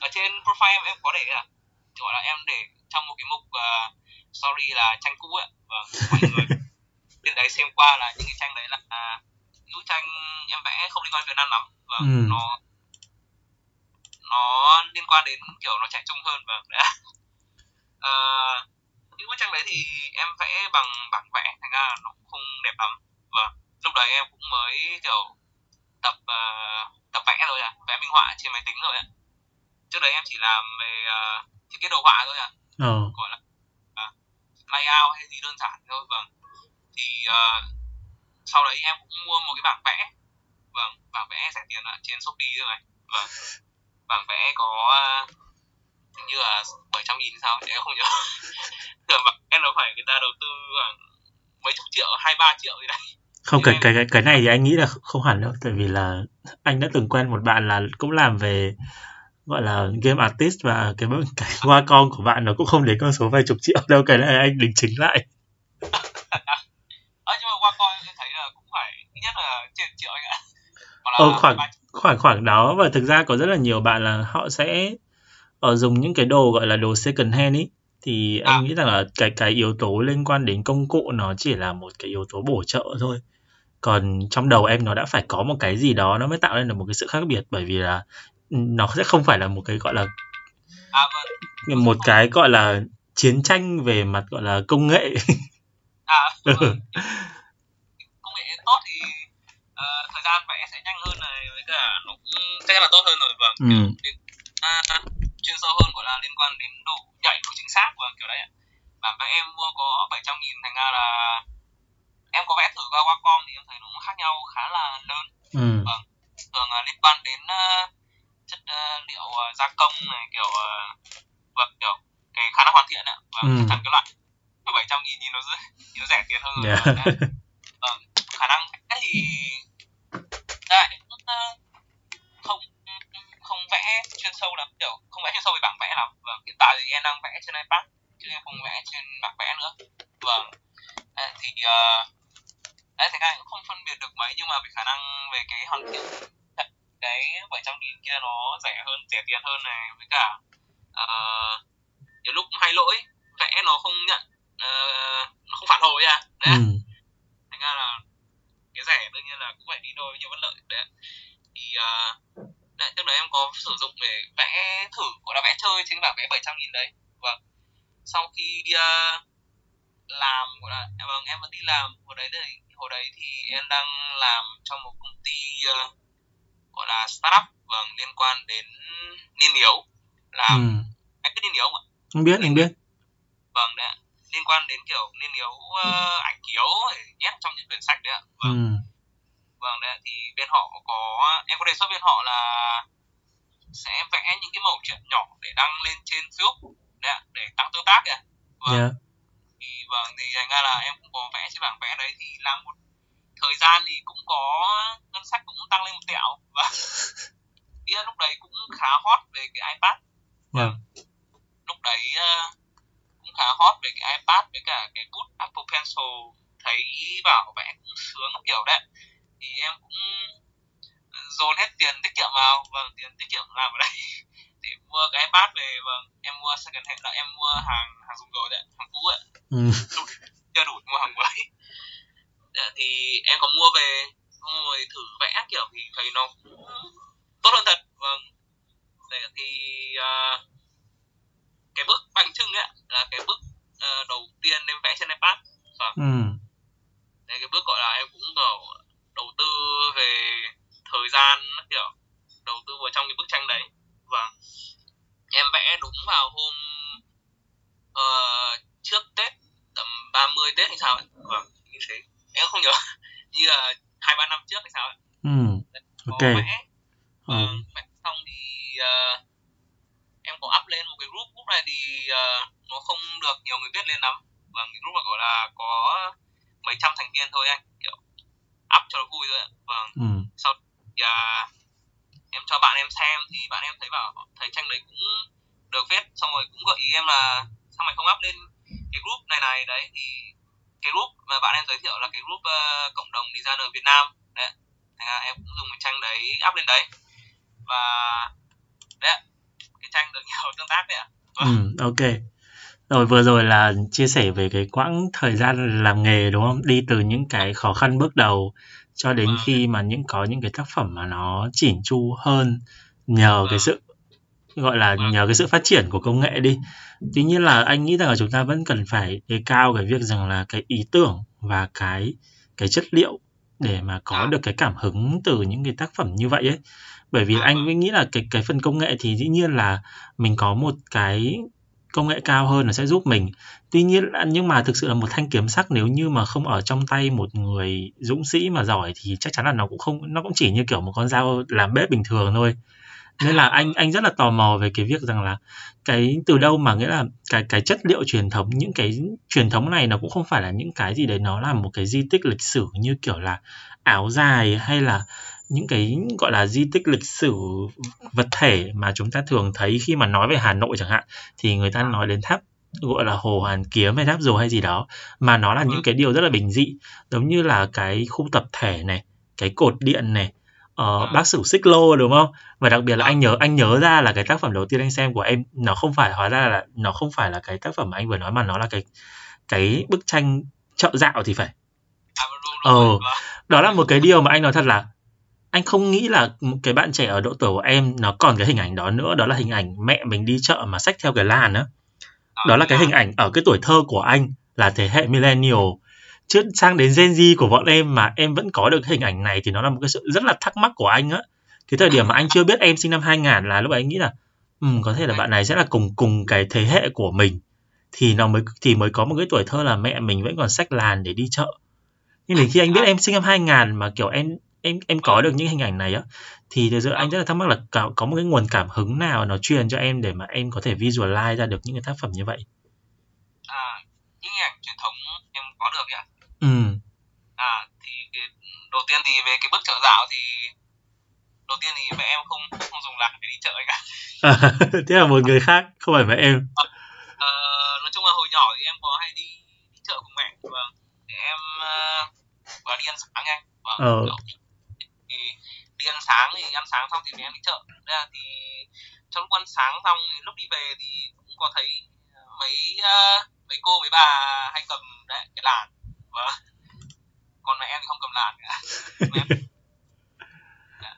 [0.01, 1.45] ở trên profile em em có để à
[2.01, 3.95] gọi là em để trong một cái mục uh,
[4.33, 6.47] story là tranh cũ ấy vâng mọi người
[7.25, 9.23] trên đấy xem qua là những cái tranh đấy là uh,
[9.65, 10.05] những tranh
[10.49, 12.27] em vẽ không liên quan Việt Nam lắm vâng, ừ.
[12.29, 12.59] nó
[14.33, 16.85] nó liên quan đến kiểu nó trẻ trung hơn và vâng, đã
[18.09, 18.69] uh,
[19.17, 19.79] những bức tranh đấy thì
[20.15, 22.91] em vẽ bằng bảng vẽ thành ra nó cũng không đẹp lắm.
[23.33, 23.53] Và vâng,
[23.85, 25.23] lúc đấy em cũng mới kiểu
[26.03, 29.05] tập uh, tập vẽ rồi à vẽ minh họa trên máy tính rồi ạ
[29.91, 32.49] trước đấy em chỉ làm về uh, thiết kế đồ họa thôi à.
[32.79, 32.95] Ừ.
[33.17, 33.39] gọi là
[34.03, 34.15] uh,
[34.67, 36.27] layout hay gì đơn giản thôi vâng.
[36.97, 37.65] Thì uh,
[38.45, 40.11] sau đấy em cũng mua một cái bảng vẽ.
[40.73, 42.77] Vâng bảng vẽ rẻ tiền ở trên shopee rồi
[43.13, 43.29] vâng
[44.09, 44.69] bảng vẽ có
[46.17, 46.63] hình như là
[46.93, 47.61] 700 nghìn sao?
[47.67, 48.05] Em không nhớ.
[49.09, 50.97] Thường bảng vẽ nó phải người ta đầu tư khoảng
[51.65, 52.99] mấy chục triệu hai ba triệu gì đấy.
[53.45, 55.89] Không cái, cái cái cái này thì anh nghĩ là không hẳn đâu tại vì
[55.89, 56.21] là
[56.63, 58.75] anh đã từng quen một bạn là cũng làm về
[59.47, 62.99] gọi là game artist và cái cái hoa con của bạn nó cũng không đến
[63.01, 65.27] con số vài chục triệu đâu cái này anh đính chính lại.
[69.23, 70.39] Nhất là trên triệu anh ạ
[71.19, 71.57] ờ, khoảng
[71.93, 74.95] khoảng khoảng đó và thực ra có rất là nhiều bạn là họ sẽ
[75.61, 77.71] ở ờ, dùng những cái đồ gọi là đồ second hand ý
[78.03, 78.53] thì à.
[78.53, 81.55] anh nghĩ rằng là cái cái yếu tố liên quan đến công cụ nó chỉ
[81.55, 83.21] là một cái yếu tố bổ trợ thôi
[83.81, 86.55] còn trong đầu em nó đã phải có một cái gì đó nó mới tạo
[86.55, 88.05] nên được một cái sự khác biệt bởi vì là
[88.51, 90.07] nó sẽ không phải là một cái gọi là
[90.91, 91.01] à,
[91.69, 91.85] vâng.
[91.85, 92.81] một cái gọi là
[93.15, 95.15] chiến tranh về mặt gọi là công nghệ
[96.05, 96.21] à,
[96.61, 96.81] vâng.
[100.23, 103.19] Thời gian vẽ sẽ nhanh hơn này với cả nó cũng sẽ là tốt hơn
[103.21, 103.79] rồi vâng ừ.
[104.03, 104.15] kiểu,
[104.61, 104.83] à,
[105.43, 108.29] chuyên sâu hơn gọi là liên quan đến độ nhạy độ chính xác và kiểu
[108.29, 108.39] đấy
[109.01, 111.07] bản vẽ em mua có 700 nghìn thành ra là
[112.33, 115.01] em có vẽ thử qua Wacom thì em thấy nó cũng khác nhau khá là
[115.11, 115.69] lớn ừ.
[115.87, 116.03] vâng
[116.55, 117.91] thường uh, liên quan đến uh,
[118.47, 120.89] chất uh, liệu uh, gia công này kiểu uh,
[121.59, 121.97] vâng kiểu
[122.35, 123.65] cái khả năng hoàn thiện ạ và vâng, ừ.
[123.69, 124.05] chắn cái loại
[124.75, 125.41] 700 nghìn nhìn nó,
[125.99, 126.85] nó rẻ tiền hơn yeah.
[126.85, 126.95] rồi
[127.83, 127.99] vâng
[128.39, 128.63] khả năng
[129.03, 129.13] thì
[130.71, 130.99] lại
[132.43, 132.61] không
[133.43, 136.09] không vẽ chuyên sâu lắm kiểu không vẽ chuyên sâu về bảng vẽ lắm.
[136.23, 137.85] Vâng hiện tại thì em đang vẽ trên ipad
[138.19, 139.73] chứ em không vẽ trên bảng vẽ nữa.
[140.21, 140.51] Vâng.
[141.15, 142.07] À, thì uh,
[142.99, 145.41] đấy thành ra cũng không phân biệt được mấy nhưng mà về khả năng về
[145.49, 146.33] cái hoàn thiện
[147.03, 150.39] cái 700 nghìn kia nó rẻ hơn rẻ tiền hơn này với cả
[151.03, 151.67] uh,
[152.23, 152.97] nhiều lúc hay lỗi
[153.41, 154.23] vẽ nó không nhận
[154.55, 156.55] uh, nó không phản hồi à đấy.
[156.55, 156.63] Ừ.
[157.51, 157.99] thành ra là
[158.85, 160.87] cái rẻ đương nhiên là cũng phải đi đôi với nhiều bất lợi đấy
[161.55, 162.13] thì uh,
[162.77, 166.01] đấy, trước đấy em có sử dụng để vẽ thử gọi là vẽ chơi trên
[166.01, 166.89] bảng vẽ 700 nghìn đấy.
[167.19, 167.41] Vâng.
[168.05, 169.23] Sau khi uh,
[170.07, 172.39] làm gọi là à, vâng em vẫn đi làm hồi đấy thì
[172.77, 175.39] hồi đấy thì em đang làm trong một công ty
[175.71, 175.93] uh,
[176.73, 178.65] gọi là startup vâng liên quan đến
[179.41, 179.87] niên yếu.
[180.33, 180.83] Làm ừ.
[181.23, 182.69] anh biết niên yếu không ạ không biết anh biết.
[183.55, 184.02] vâng đấy
[184.33, 187.99] liên quan đến kiểu niên yếu uh, ảnh kiếu để nhét trong những quyển sách
[188.05, 188.21] đấy ạ.
[188.43, 188.53] Vâng.
[188.53, 188.69] Ừ.
[189.63, 190.99] vâng đấy thì bên họ có
[191.47, 192.41] em có đề xuất bên họ là
[193.73, 197.43] sẽ vẽ những cái mẫu chuyện nhỏ để đăng lên trên Facebook đấy ạ để
[197.57, 198.21] tăng tương tác kìa
[198.61, 198.79] vâng.
[198.79, 198.93] Yeah.
[199.61, 202.27] thì vâng thì thành ra là em cũng có vẽ trên bảng vẽ đấy thì
[202.41, 202.75] làm một
[203.43, 204.43] thời gian thì cũng có
[205.13, 206.29] ngân sách cũng tăng lên một tẹo.
[206.55, 206.71] Và
[207.87, 209.97] ý lúc đấy cũng khá hot về cái iPad.
[210.53, 210.75] Vâng.
[210.95, 211.07] Yeah.
[211.67, 212.62] lúc đấy uh,
[213.43, 216.15] khá hot về cái iPad với cả cái bút Apple Pencil
[216.65, 216.79] thấy
[217.25, 218.81] bảo vẽ cũng sướng kiểu đấy.
[219.41, 219.99] Thì em cũng
[221.39, 223.95] dồn hết tiền tiết kiệm vào vâng tiền tiết kiệm làm ở đây
[224.63, 228.17] để mua cái iPad về vâng em mua second hand là em mua hàng hàng
[228.21, 229.21] dùng rồi đấy hàng cũ ấy.
[229.51, 229.63] Ừ.
[230.55, 231.39] chưa đủ mua hàng mới.
[232.55, 232.89] Dạ, thì
[233.25, 234.05] em có mua về
[234.43, 236.29] rồi thử vẽ kiểu thì thấy nó
[237.43, 238.21] tốt hơn thật vâng.
[239.11, 239.49] Để thì
[239.99, 240.41] uh,
[241.75, 243.41] cái bước bánh trưng ấy là cái bước
[243.75, 245.39] uh, đầu tiên em vẽ trên ipad.
[245.79, 246.13] Và ừ.
[247.27, 248.59] đấy cái bước gọi là em cũng kiểu
[249.15, 249.45] đầu tư
[249.97, 250.11] về
[250.93, 251.39] thời gian
[251.71, 251.89] kiểu
[252.45, 253.63] đầu tư vào trong cái bức tranh đấy.
[254.05, 254.33] Và
[255.33, 256.55] em vẽ đúng vào hôm
[257.91, 259.33] uh, trước tết
[259.75, 261.05] tầm 30 tết hay sao ấy.
[261.15, 262.03] Vâng như thế.
[262.33, 262.73] Em không nhớ.
[263.33, 264.97] Như là hai ba năm trước hay sao ấy.
[265.23, 265.31] Ừ.
[266.07, 266.23] Có ok.
[266.23, 266.65] vẽ,
[267.27, 267.35] ừ.
[267.35, 268.41] Vâng, vẽ xong thì
[268.81, 269.32] uh,
[270.43, 271.77] có up lên một cái group group này thì
[272.23, 272.25] ờ,
[272.71, 274.15] nó không được nhiều người biết lên lắm.
[274.55, 275.71] Và cái group này gọi là có
[276.67, 277.97] mấy trăm thành viên thôi anh kiểu
[278.77, 280.09] up cho nó vui thôi vâng ừ.
[280.43, 280.53] sau
[280.97, 281.49] thì à,
[282.37, 285.03] em cho bạn em xem thì bạn em thấy bảo thấy tranh đấy cũng
[285.73, 286.03] được phết.
[286.15, 288.37] Xong rồi cũng gợi ý em là sao mày không up lên
[288.93, 290.05] cái group này này đấy thì
[290.83, 293.85] cái group mà bạn em giới thiệu là cái group ờ, cộng đồng designer Việt
[293.85, 294.07] Nam.
[294.35, 294.51] Đấy
[294.99, 296.83] thành ra em cũng dùng cái tranh đấy up lên đấy.
[297.67, 297.83] Và
[299.01, 299.21] đấy
[299.83, 301.07] cái tranh được nhiều tương tác đấy ạ
[301.45, 302.21] ừ ok
[302.89, 306.61] rồi vừa rồi là chia sẻ về cái quãng thời gian làm nghề đúng không
[306.65, 308.53] đi từ những cái khó khăn bước đầu
[308.95, 309.37] cho đến Vâng.
[309.45, 312.61] khi mà những có những cái tác phẩm mà nó chỉn chu hơn
[313.07, 313.61] nhờ cái Vâng.
[313.61, 313.81] sự
[314.57, 315.11] gọi là Vâng.
[315.11, 316.59] nhờ cái sự phát triển của công nghệ đi
[317.15, 319.87] tuy nhiên là anh nghĩ rằng là chúng ta vẫn cần phải đề cao cái
[319.87, 322.15] việc rằng là cái ý tưởng và cái
[322.57, 323.19] cái chất liệu
[323.63, 324.27] để mà có À.
[324.27, 326.59] được cái cảm hứng từ những cái tác phẩm như vậy ấy.
[327.13, 329.57] Bởi vì À, anh mới nghĩ là cái cái phần công nghệ thì dĩ nhiên
[329.57, 329.83] là
[330.19, 331.37] mình có một cái
[331.93, 333.31] công nghệ cao hơn nó sẽ giúp mình.
[333.71, 336.49] Tuy nhiên nhưng mà thực sự là một thanh kiếm sắc nếu như mà không
[336.49, 339.79] ở trong tay một người dũng sĩ mà giỏi thì chắc chắn là nó cũng
[339.79, 342.55] không nó cũng chỉ như kiểu một con dao làm bếp bình thường thôi
[343.25, 345.37] nên là anh anh rất là tò mò về cái việc rằng là
[345.85, 349.51] cái từ đâu mà nghĩa là cái cái chất liệu truyền thống những cái truyền
[349.51, 351.87] thống này nó cũng không phải là những cái gì đấy nó là một cái
[351.87, 353.41] di tích lịch sử như kiểu là
[353.83, 355.05] áo dài hay là
[355.49, 357.35] những cái gọi là di tích lịch sử
[358.13, 361.05] vật thể mà chúng ta thường thấy khi mà nói về Hà Nội chẳng hạn
[361.39, 362.41] thì người ta nói đến tháp
[362.81, 364.87] gọi là hồ Hoàn Kiếm hay tháp Dồ hay gì đó
[365.21, 366.75] mà nó là những cái điều rất là bình dị
[367.11, 369.05] giống như là cái khu tập thể này
[369.37, 370.33] cái cột điện này
[370.75, 371.13] ờ, Vâng.
[371.15, 374.01] bác sử xích lô đúng không và đặc biệt là anh nhớ anh nhớ ra
[374.01, 376.49] là cái tác phẩm đầu tiên anh xem của em nó không phải hóa ra
[376.49, 378.67] là nó không phải là cái tác phẩm mà anh vừa nói mà nó là
[378.71, 378.85] cái
[379.49, 380.43] cái bức tranh
[380.77, 381.49] chợ dạo thì phải
[382.65, 382.89] đúng, Ờ.
[382.89, 382.99] vâng.
[383.49, 384.85] đó là một cái điều mà anh nói thật là
[385.51, 388.37] anh không nghĩ là một cái bạn trẻ ở độ tuổi của em nó còn
[388.37, 390.97] cái hình ảnh đó nữa đó là hình ảnh mẹ mình đi chợ mà xách
[391.03, 391.65] theo cái làn á
[392.35, 392.85] À, đó là cái dạ.
[392.85, 395.59] hình ảnh ở cái tuổi thơ của anh là thế hệ millennial
[396.33, 399.23] chứ sang đến Gen Z của bọn em mà em vẫn có được hình ảnh
[399.23, 401.19] này thì nó là một cái sự rất là thắc mắc của anh á.
[401.69, 403.89] Cái thời điểm mà anh chưa biết em sinh năm 2000 là lúc ấy anh
[403.89, 404.13] nghĩ là
[404.61, 407.41] um, có thể là bạn này sẽ là cùng cùng cái thế hệ của mình.
[407.93, 410.49] Thì nó mới thì mới có một cái tuổi thơ là mẹ mình vẫn còn
[410.49, 411.47] sách làn để đi chợ.
[412.29, 415.23] Nhưng đến khi anh biết em sinh năm 2000 mà kiểu em em em có
[415.23, 416.03] được những hình ảnh này á
[416.51, 418.69] thì thực sự anh rất là thắc mắc là có, có một cái nguồn cảm
[418.71, 421.77] hứng nào nó truyền cho em để mà em có thể visualize ra được những
[421.77, 422.39] cái tác phẩm như vậy?
[423.47, 423.85] À,
[424.21, 424.95] những hình ảnh truyền thống
[425.33, 426.03] em có được ạ
[426.49, 426.55] ừ.
[427.37, 428.23] À thì cái,
[428.73, 430.21] đầu tiên thì về cái bức chợ dạo thì
[431.49, 433.79] đầu tiên thì mẹ em không không dùng làn để đi chợ cả
[434.23, 434.33] à,
[434.89, 436.49] thế là một người khác không phải mẹ em.
[437.19, 437.33] Ờ,
[437.83, 439.29] nói chung là hồi nhỏ thì em có hay đi,
[439.73, 440.29] đi chợ cùng mẹ.
[440.43, 440.71] Vâng
[441.09, 441.39] thì em
[442.65, 444.17] và đi ăn sáng anh vâng Ờ.
[445.09, 445.17] thì
[445.77, 447.63] đi ăn sáng thì ăn sáng xong thì em đi chợ.
[447.69, 448.21] Thế là thì
[449.11, 451.69] trong lúc ăn sáng xong thì lúc đi về thì cũng có thấy
[452.41, 454.07] mấy ờ, mấy cô mấy bà
[454.55, 455.69] hay cầm đấy, cái làn
[456.13, 456.35] vâng.
[457.43, 458.61] Còn mẹ em thì không cầm làn cả.
[459.19, 459.27] Em
[460.83, 460.95] Dạ.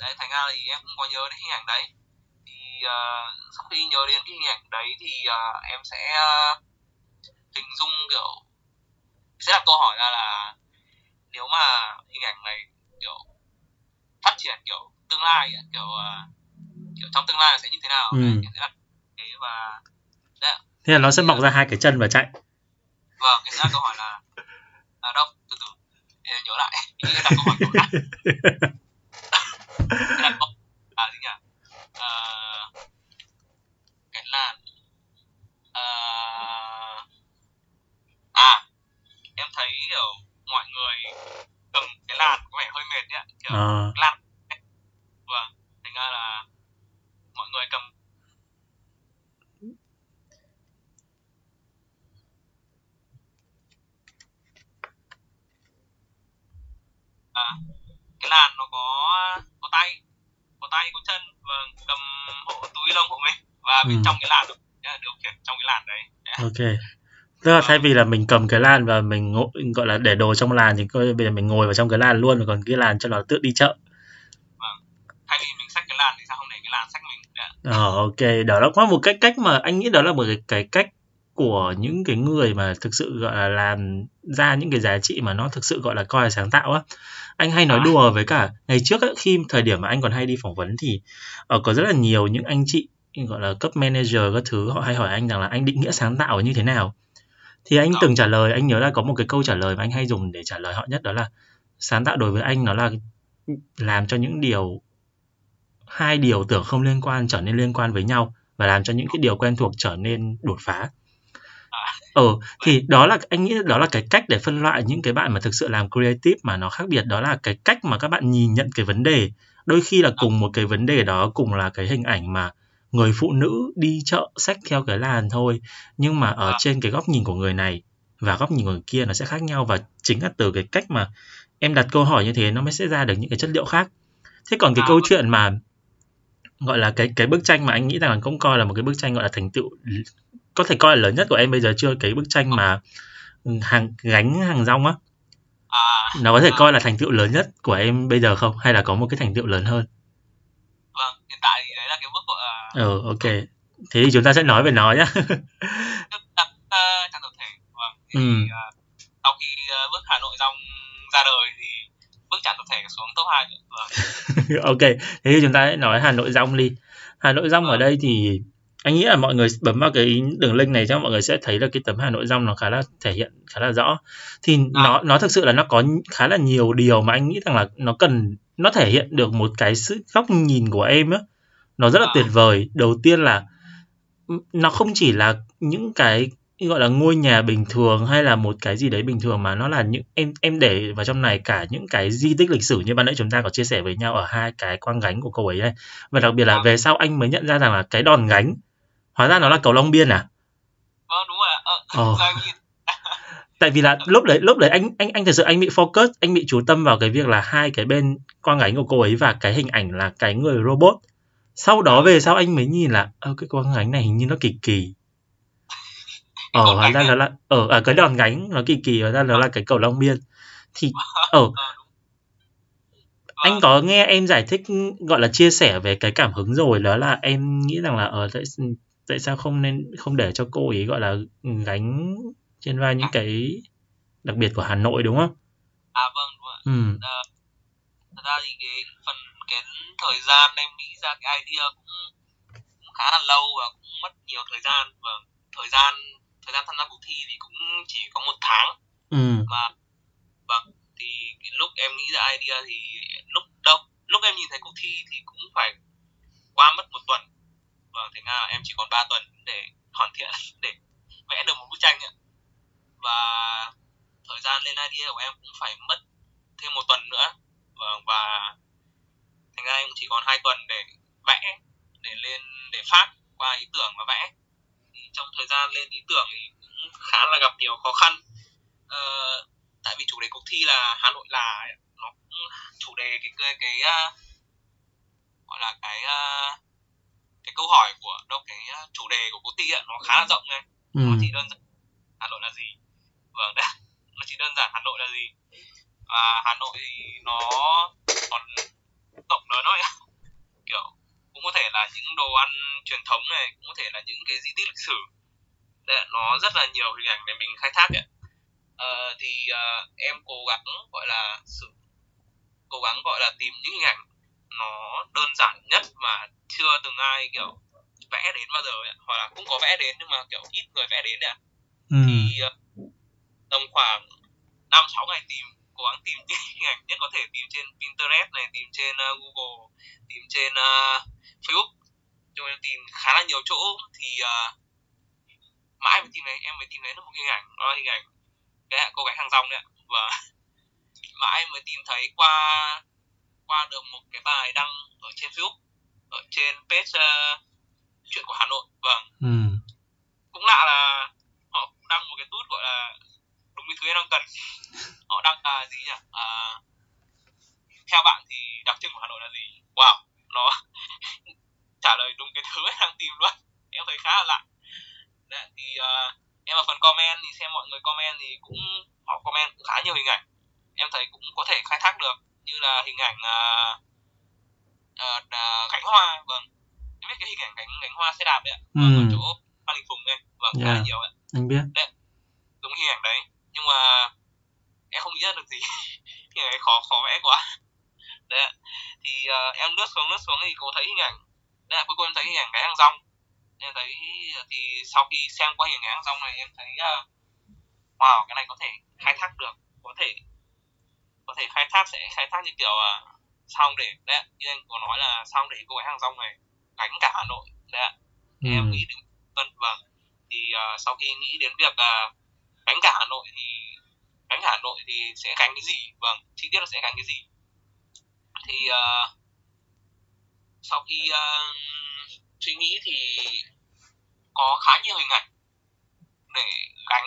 [0.00, 1.82] đấy thành ra thì em cũng có nhớ đến hình ảnh đấy.
[2.46, 3.00] Thì ờ,
[3.56, 6.60] sau khi nhớ đến cái hình ảnh đấy thì ờ, em sẽ ờ,
[7.56, 8.30] hình dung kiểu
[9.40, 10.54] sẽ đặt câu hỏi ra là
[11.30, 12.58] nếu mà hình ảnh này
[13.00, 13.18] kiểu
[14.22, 16.08] phát triển kiểu tương lai ấy, kiểu ờ,
[16.98, 18.18] kiểu trong tương lai là sẽ như thế nào Ừ.
[18.20, 18.72] đấy, em sẽ đặt
[19.18, 19.80] thế và
[20.84, 22.26] thế là nó sẽ mọc ra hai cái chân và chạy
[23.18, 24.20] vâng sẽ đặt câu hỏi là
[25.00, 25.66] à, đâu từ từ
[26.22, 26.72] em nhớ lại.
[27.02, 27.72] Em đặt câu hỏi của
[30.22, 30.48] đặt câu
[30.94, 31.34] à gì nhỉ?
[31.94, 32.10] Ờ,
[34.12, 34.56] cái làn
[35.76, 35.82] Ờ,
[38.32, 38.64] à
[39.36, 40.12] em thấy kiểu
[40.46, 41.12] mọi người
[41.72, 43.52] cầm cái làn có vẻ hơi mệt đấy ạ kiểu
[43.94, 44.18] cái làn
[45.26, 45.48] vâng
[45.84, 46.44] thành ra là
[47.34, 47.82] mọi người cầm
[57.42, 57.46] à,
[58.20, 58.84] cái làn nó có
[59.60, 59.88] có tay
[60.60, 61.98] có tay có chân vâng cầm
[62.46, 63.38] hộ túi lông hộ mình.
[63.62, 64.02] Và bên Ừ.
[64.04, 64.46] trong cái làn
[65.02, 66.00] điều khiển trong cái làn đấy.
[66.42, 66.60] Ok.
[67.42, 70.14] Tức là thay vì là mình cầm cái làn và mình ngồi, gọi là để
[70.14, 72.60] đồ trong làn thì coi bây giờ mình ngồi vào trong cái làn luôn còn
[72.66, 73.76] cái làn cho nó tự đi chợ.
[75.28, 76.36] Thay vì mình xách cái làn thì sao?
[76.36, 77.20] Không để cái làn xách mình.
[77.34, 77.50] Đấy ạ.
[77.64, 80.36] Ờ ok, đó là là một cái cách mà anh nghĩ đó là một cái,
[80.48, 80.86] cái cách
[81.36, 85.20] của những cái người mà thực sự gọi là làm ra những cái giá trị
[85.20, 86.82] mà nó thực sự gọi là coi là sáng tạo á.
[87.36, 87.84] Anh hay nói À.
[87.84, 90.54] đùa với cả ngày trước á, khi thời điểm mà anh còn hay đi phỏng
[90.54, 91.00] vấn thì
[91.46, 92.88] ờ, có rất là nhiều những anh chị
[93.28, 95.90] gọi là cấp manager các thứ họ hay hỏi anh rằng là anh định nghĩa
[95.92, 96.94] sáng tạo như thế nào.
[97.64, 97.98] thì anh Đó.
[98.02, 100.06] từng trả lời anh nhớ là có một cái câu trả lời mà anh hay
[100.06, 101.30] dùng để trả lời họ nhất đó là
[101.78, 102.90] sáng tạo đối với anh nó là
[103.78, 104.80] làm cho những điều
[105.86, 108.92] hai điều tưởng không liên quan trở nên liên quan với nhau và làm cho
[108.92, 110.90] những cái điều quen thuộc trở nên đột phá
[112.16, 115.12] ờ thì đó là anh nghĩ đó là cái cách để phân loại những cái
[115.12, 117.02] bạn mà thực sự làm creative mà nó khác biệt.
[117.06, 119.30] Đó là cái cách mà các bạn nhìn nhận cái vấn đề.
[119.66, 122.50] Đôi khi là cùng một cái vấn đề đó cùng là cái hình ảnh mà
[122.92, 125.60] người phụ nữ đi chợ xách theo cái làn thôi.
[125.96, 126.56] Nhưng mà ở À.
[126.58, 127.82] trên cái góc nhìn của người này
[128.20, 129.64] và góc nhìn của người kia nó sẽ khác nhau.
[129.64, 131.10] Và chính là từ cái cách mà
[131.58, 133.64] em đặt câu hỏi như thế nó mới sẽ ra được những cái chất liệu
[133.64, 133.88] khác.
[134.50, 135.04] Thế còn cái À, câu vâng.
[135.08, 135.52] chuyện mà
[136.60, 138.74] gọi là cái cái bức tranh mà anh nghĩ rằng là cũng coi là một
[138.74, 139.70] cái bức tranh gọi là thành tựu
[140.56, 141.94] có thể coi là lớn nhất của em bây giờ chưa?
[142.00, 142.80] Cái bức tranh mà
[143.62, 144.92] hàng gánh hàng rong á.
[145.68, 146.56] À nó có thể À.
[146.58, 148.58] coi là thành tựu lớn nhất của em bây giờ không?
[148.58, 149.86] Hay là có một cái thành tựu lớn hơn?
[150.94, 153.32] Vâng hiện tại thì đấy là cái bước là ờ ok.
[153.90, 155.04] Thế thì chúng ta sẽ nói về nó nhá.
[156.36, 157.46] Đặt uh, trang tập thể.
[157.72, 158.46] Vâng thì Ừ.
[158.52, 158.70] ờ,
[159.24, 160.54] sau khi ờ, bước Hà Nội Rong
[161.12, 161.66] ra đời thì
[162.30, 163.88] bước trang tập thể xuống top 2 vâng.
[164.64, 164.98] Ok thế
[165.32, 166.72] thì chúng ta hãy nói Hà Nội rong đi.
[167.18, 167.80] Hà Nội rong ở Vâng.
[167.80, 168.40] đây thì
[168.86, 171.38] anh nghĩ là mọi người bấm vào cái đường link này cho mọi người sẽ
[171.42, 173.98] thấy là cái tấm Hà Nội rong nó khá là thể hiện khá là rõ.
[174.42, 174.82] Thì À.
[174.82, 177.56] nó nó thực sự là nó có khá là nhiều điều mà anh nghĩ rằng
[177.56, 181.18] là nó cần nó thể hiện được một cái sự góc nhìn của em á.
[181.78, 182.10] Nó rất là À.
[182.14, 182.70] tuyệt vời.
[182.74, 183.42] Đầu tiên là
[184.52, 188.56] nó không chỉ là những cái gọi là ngôi nhà bình thường hay là một
[188.62, 191.38] cái gì đấy bình thường mà nó là những em em để vào trong này
[191.38, 193.80] cả những cái di tích lịch sử như ban nãy chúng ta có chia sẻ
[193.80, 195.72] với nhau ở hai cái quang gánh của cô ấy đây.
[196.10, 198.54] Và đặc biệt là về sau anh mới nhận ra rằng là cái đòn gánh
[199.16, 200.28] hóa ra nó là cầu Long Biên à?
[201.08, 201.60] Vâng đúng rồi ạ.
[201.86, 202.54] Ờ, nhìn
[203.58, 206.08] tại vì là lúc đấy lúc đấy anh anh anh thật sự anh bị focus
[206.20, 209.00] anh bị chú tâm vào cái việc là hai cái bên quang gánh của cô
[209.00, 210.94] ấy và cái hình ảnh là cái người robot.
[211.54, 214.26] Sau đó về sau anh mới nhìn là ơ cái quang gánh này hình như
[214.26, 214.94] nó kỳ kỳ.
[216.52, 217.08] Ờ Đòn hóa ra à?
[217.08, 219.64] nó là ở à, cái đòn gánh nó kỳ kỳ hóa ra nó là cái
[219.66, 220.16] cầu Long Biên.
[220.74, 220.92] Thì
[221.30, 221.54] ở ờ, đúng.
[223.34, 223.60] anh Vâng.
[223.62, 224.62] có nghe em giải thích
[224.98, 228.04] gọi là chia sẻ về cái cảm hứng rồi đó là em nghĩ rằng là
[228.04, 228.28] ở
[229.08, 231.14] tại sao không nên không để cho cô ấy gọi là
[231.66, 232.16] gánh
[232.60, 233.50] trên vai những cái
[234.24, 235.34] đặc biệt của Hà Nội đúng không?
[235.92, 236.98] à vâng đúng rồi Ừ.
[237.02, 237.22] Ờ,
[238.16, 239.16] thật ra thì cái phần
[239.50, 239.60] cái
[240.02, 241.94] thời gian em nghĩ ra cái idea cũng,
[242.80, 245.10] cũng khá là lâu và cũng mất nhiều thời gian và
[245.56, 245.94] thời gian
[246.46, 247.54] thời gian tham gia cuộc thi thì cũng
[247.86, 248.68] chỉ có một tháng
[249.10, 249.44] Ừ.
[249.50, 249.68] mà
[250.48, 250.64] vâng
[251.00, 251.06] thì
[251.40, 252.76] cái lúc em nghĩ ra idea thì
[253.34, 255.74] lúc đâu lúc em nhìn thấy cuộc thi thì cũng phải
[256.54, 257.20] qua mất một tuần
[257.96, 260.30] Vâng, và thành ra em chỉ còn 3 tuần để hoàn thiện
[260.62, 260.72] để
[261.28, 262.10] vẽ được một bức tranh ạ.
[263.04, 263.18] Và
[264.28, 265.98] thời gian lên idea của em cũng phải mất
[266.58, 267.34] thêm một tuần nữa.
[267.80, 268.54] Và, và
[269.56, 270.84] thành ra em chỉ còn hai tuần để
[271.26, 271.58] vẽ
[272.00, 274.32] để lên để phát qua ý tưởng và vẽ.
[274.92, 278.20] Thì trong thời gian lên ý tưởng thì cũng khá là gặp nhiều khó khăn.
[278.88, 279.00] Ờ,
[279.84, 282.30] tại vì chủ đề cuộc thi là Hà Nội là nó cũng
[282.78, 284.12] chủ đề cái cái, cái uh,
[285.46, 286.65] gọi là cái uh,
[287.46, 290.26] cái câu hỏi của đâu cái uh, chủ đề của thi ạ nó khá là
[290.30, 290.62] rộng này
[290.94, 291.00] Ừ.
[291.10, 291.60] nó chỉ đơn giản
[292.20, 292.68] Hà Nội là gì?
[293.32, 293.64] Vâng đấy.
[294.16, 295.26] Nó chỉ đơn giản Hà Nội là gì?
[296.08, 296.88] Và Hà Nội thì
[297.22, 297.38] nó
[298.30, 298.42] còn
[299.30, 299.78] rộng lớn thôi.
[300.66, 300.84] Kiểu
[301.32, 302.48] cũng có thể là những đồ ăn
[302.84, 304.96] truyền thống này cũng có thể là những cái di tích lịch sử.
[305.86, 308.04] Đấy, nó rất là nhiều hình ảnh để mình khai thác ạ.
[308.76, 311.66] Ờ, thì ờ, em cố gắng gọi là sự
[312.68, 314.00] cố gắng gọi là tìm những hình ảnh
[314.58, 317.58] nó đơn giản nhất mà chưa từng ai kiểu
[318.10, 318.94] vẽ đến bao giờ ấy.
[319.06, 321.36] hoặc là cũng có vẽ đến nhưng mà kiểu ít người vẽ đến đấy ạ.
[321.90, 321.96] Ừ.
[322.06, 322.50] thì ờ,
[323.50, 324.08] tầm khoảng
[324.70, 327.66] năm sáu ngày tìm cố gắng tìm những hình ảnh nhất có thể tìm trên
[327.80, 329.56] Pinterest này tìm trên ờ, Google
[330.08, 331.00] tìm trên ờ,
[331.44, 331.72] Facebook.
[332.34, 333.60] Cho em tìm khá là nhiều chỗ.
[333.98, 334.52] Thì ờ,
[335.78, 337.86] mãi mới tìm thấy em mới tìm thấy được một hình ảnh đó là hình
[337.86, 338.02] ảnh
[338.70, 339.64] cái cô gái hàng rong đấy ạ.
[339.88, 340.10] Và
[341.20, 342.34] mãi mới tìm thấy qua
[343.46, 345.65] qua được một cái bài đăng ở trên Facebook
[346.10, 347.38] ở trên page ờ,
[348.04, 348.64] chuyện của Hà Nội.
[348.82, 349.02] Vâng.
[349.20, 349.34] Ừ.
[350.32, 351.08] cũng lạ là
[351.50, 352.94] họ đăng một cái tút gọi là
[353.54, 354.22] đúng cái thứ em đang cần.
[355.08, 355.98] Họ đăng là gì nhỉ?
[356.12, 356.26] À,
[357.92, 359.60] theo bạn thì đặc trưng của Hà Nội là gì?
[359.74, 360.50] Wow nó
[361.82, 363.34] trả lời đúng cái thứ em đang tìm luôn.
[363.70, 364.40] Em thấy khá là lạ.
[365.28, 366.12] Đấy, thì uh,
[366.44, 368.60] em vào phần comment thì xem mọi người comment thì cũng
[369.06, 370.24] họ comment cũng khá nhiều hình ảnh.
[370.76, 373.82] Em thấy cũng có thể khai thác được như là hình ảnh uh,
[375.04, 376.44] uh, uh, hoa vâng.
[377.00, 378.60] Em biết cái hình ảnh cánh cánh hoa xe đạp đấy ạ?
[378.74, 378.86] Ừ.
[379.00, 379.22] ở chỗ
[379.66, 380.86] Phan Đình Phùng đây vâng khá là Yeah.
[380.86, 381.10] nhiều ạ.
[381.38, 381.64] Anh biết.
[382.62, 383.18] đúng hình ảnh đấy.
[383.52, 383.78] Nhưng mà
[384.90, 385.60] em không nghĩ ra được gì.
[386.34, 387.38] Hình ảnh khó khó vẽ quá.
[388.30, 388.50] Đấy ạ.
[389.04, 391.16] thì ờ, em lướt xuống lướt xuống thì có thấy hình ảnh.
[391.68, 392.94] Đấy ạ, cuối cùng em thấy hình ảnh cái hàng rong.
[393.58, 393.94] Em thấy
[394.50, 396.94] thì sau khi xem qua hình ảnh hàng rong này em thấy ờ,
[397.98, 398.68] wow cái này có thể
[398.98, 399.54] khai thác được.
[399.82, 400.08] Có thể
[401.26, 403.15] có thể khai thác sẽ khai thác như kiểu uh,
[403.48, 406.36] xong để đấy như anh có nói là xong để cô gái hàng rong này
[406.78, 407.92] gánh cả Hà Nội đấy ạ
[408.40, 408.50] ừ.
[408.50, 408.98] em nghĩ đến
[409.36, 409.78] vâng vâng
[410.30, 412.16] thì uh, sau khi nghĩ đến việc uh,
[412.66, 413.46] gánh cả Hà Nội thì
[414.30, 416.94] gánh cả Hà Nội thì sẽ gánh cái gì vâng chi tiết là sẽ gánh
[416.96, 417.18] cái gì
[418.48, 419.08] thì uh,
[420.62, 421.56] sau khi uh,
[422.40, 422.94] suy nghĩ thì
[424.34, 425.28] có khá nhiều hình ảnh
[426.34, 426.46] để
[426.90, 427.06] gánh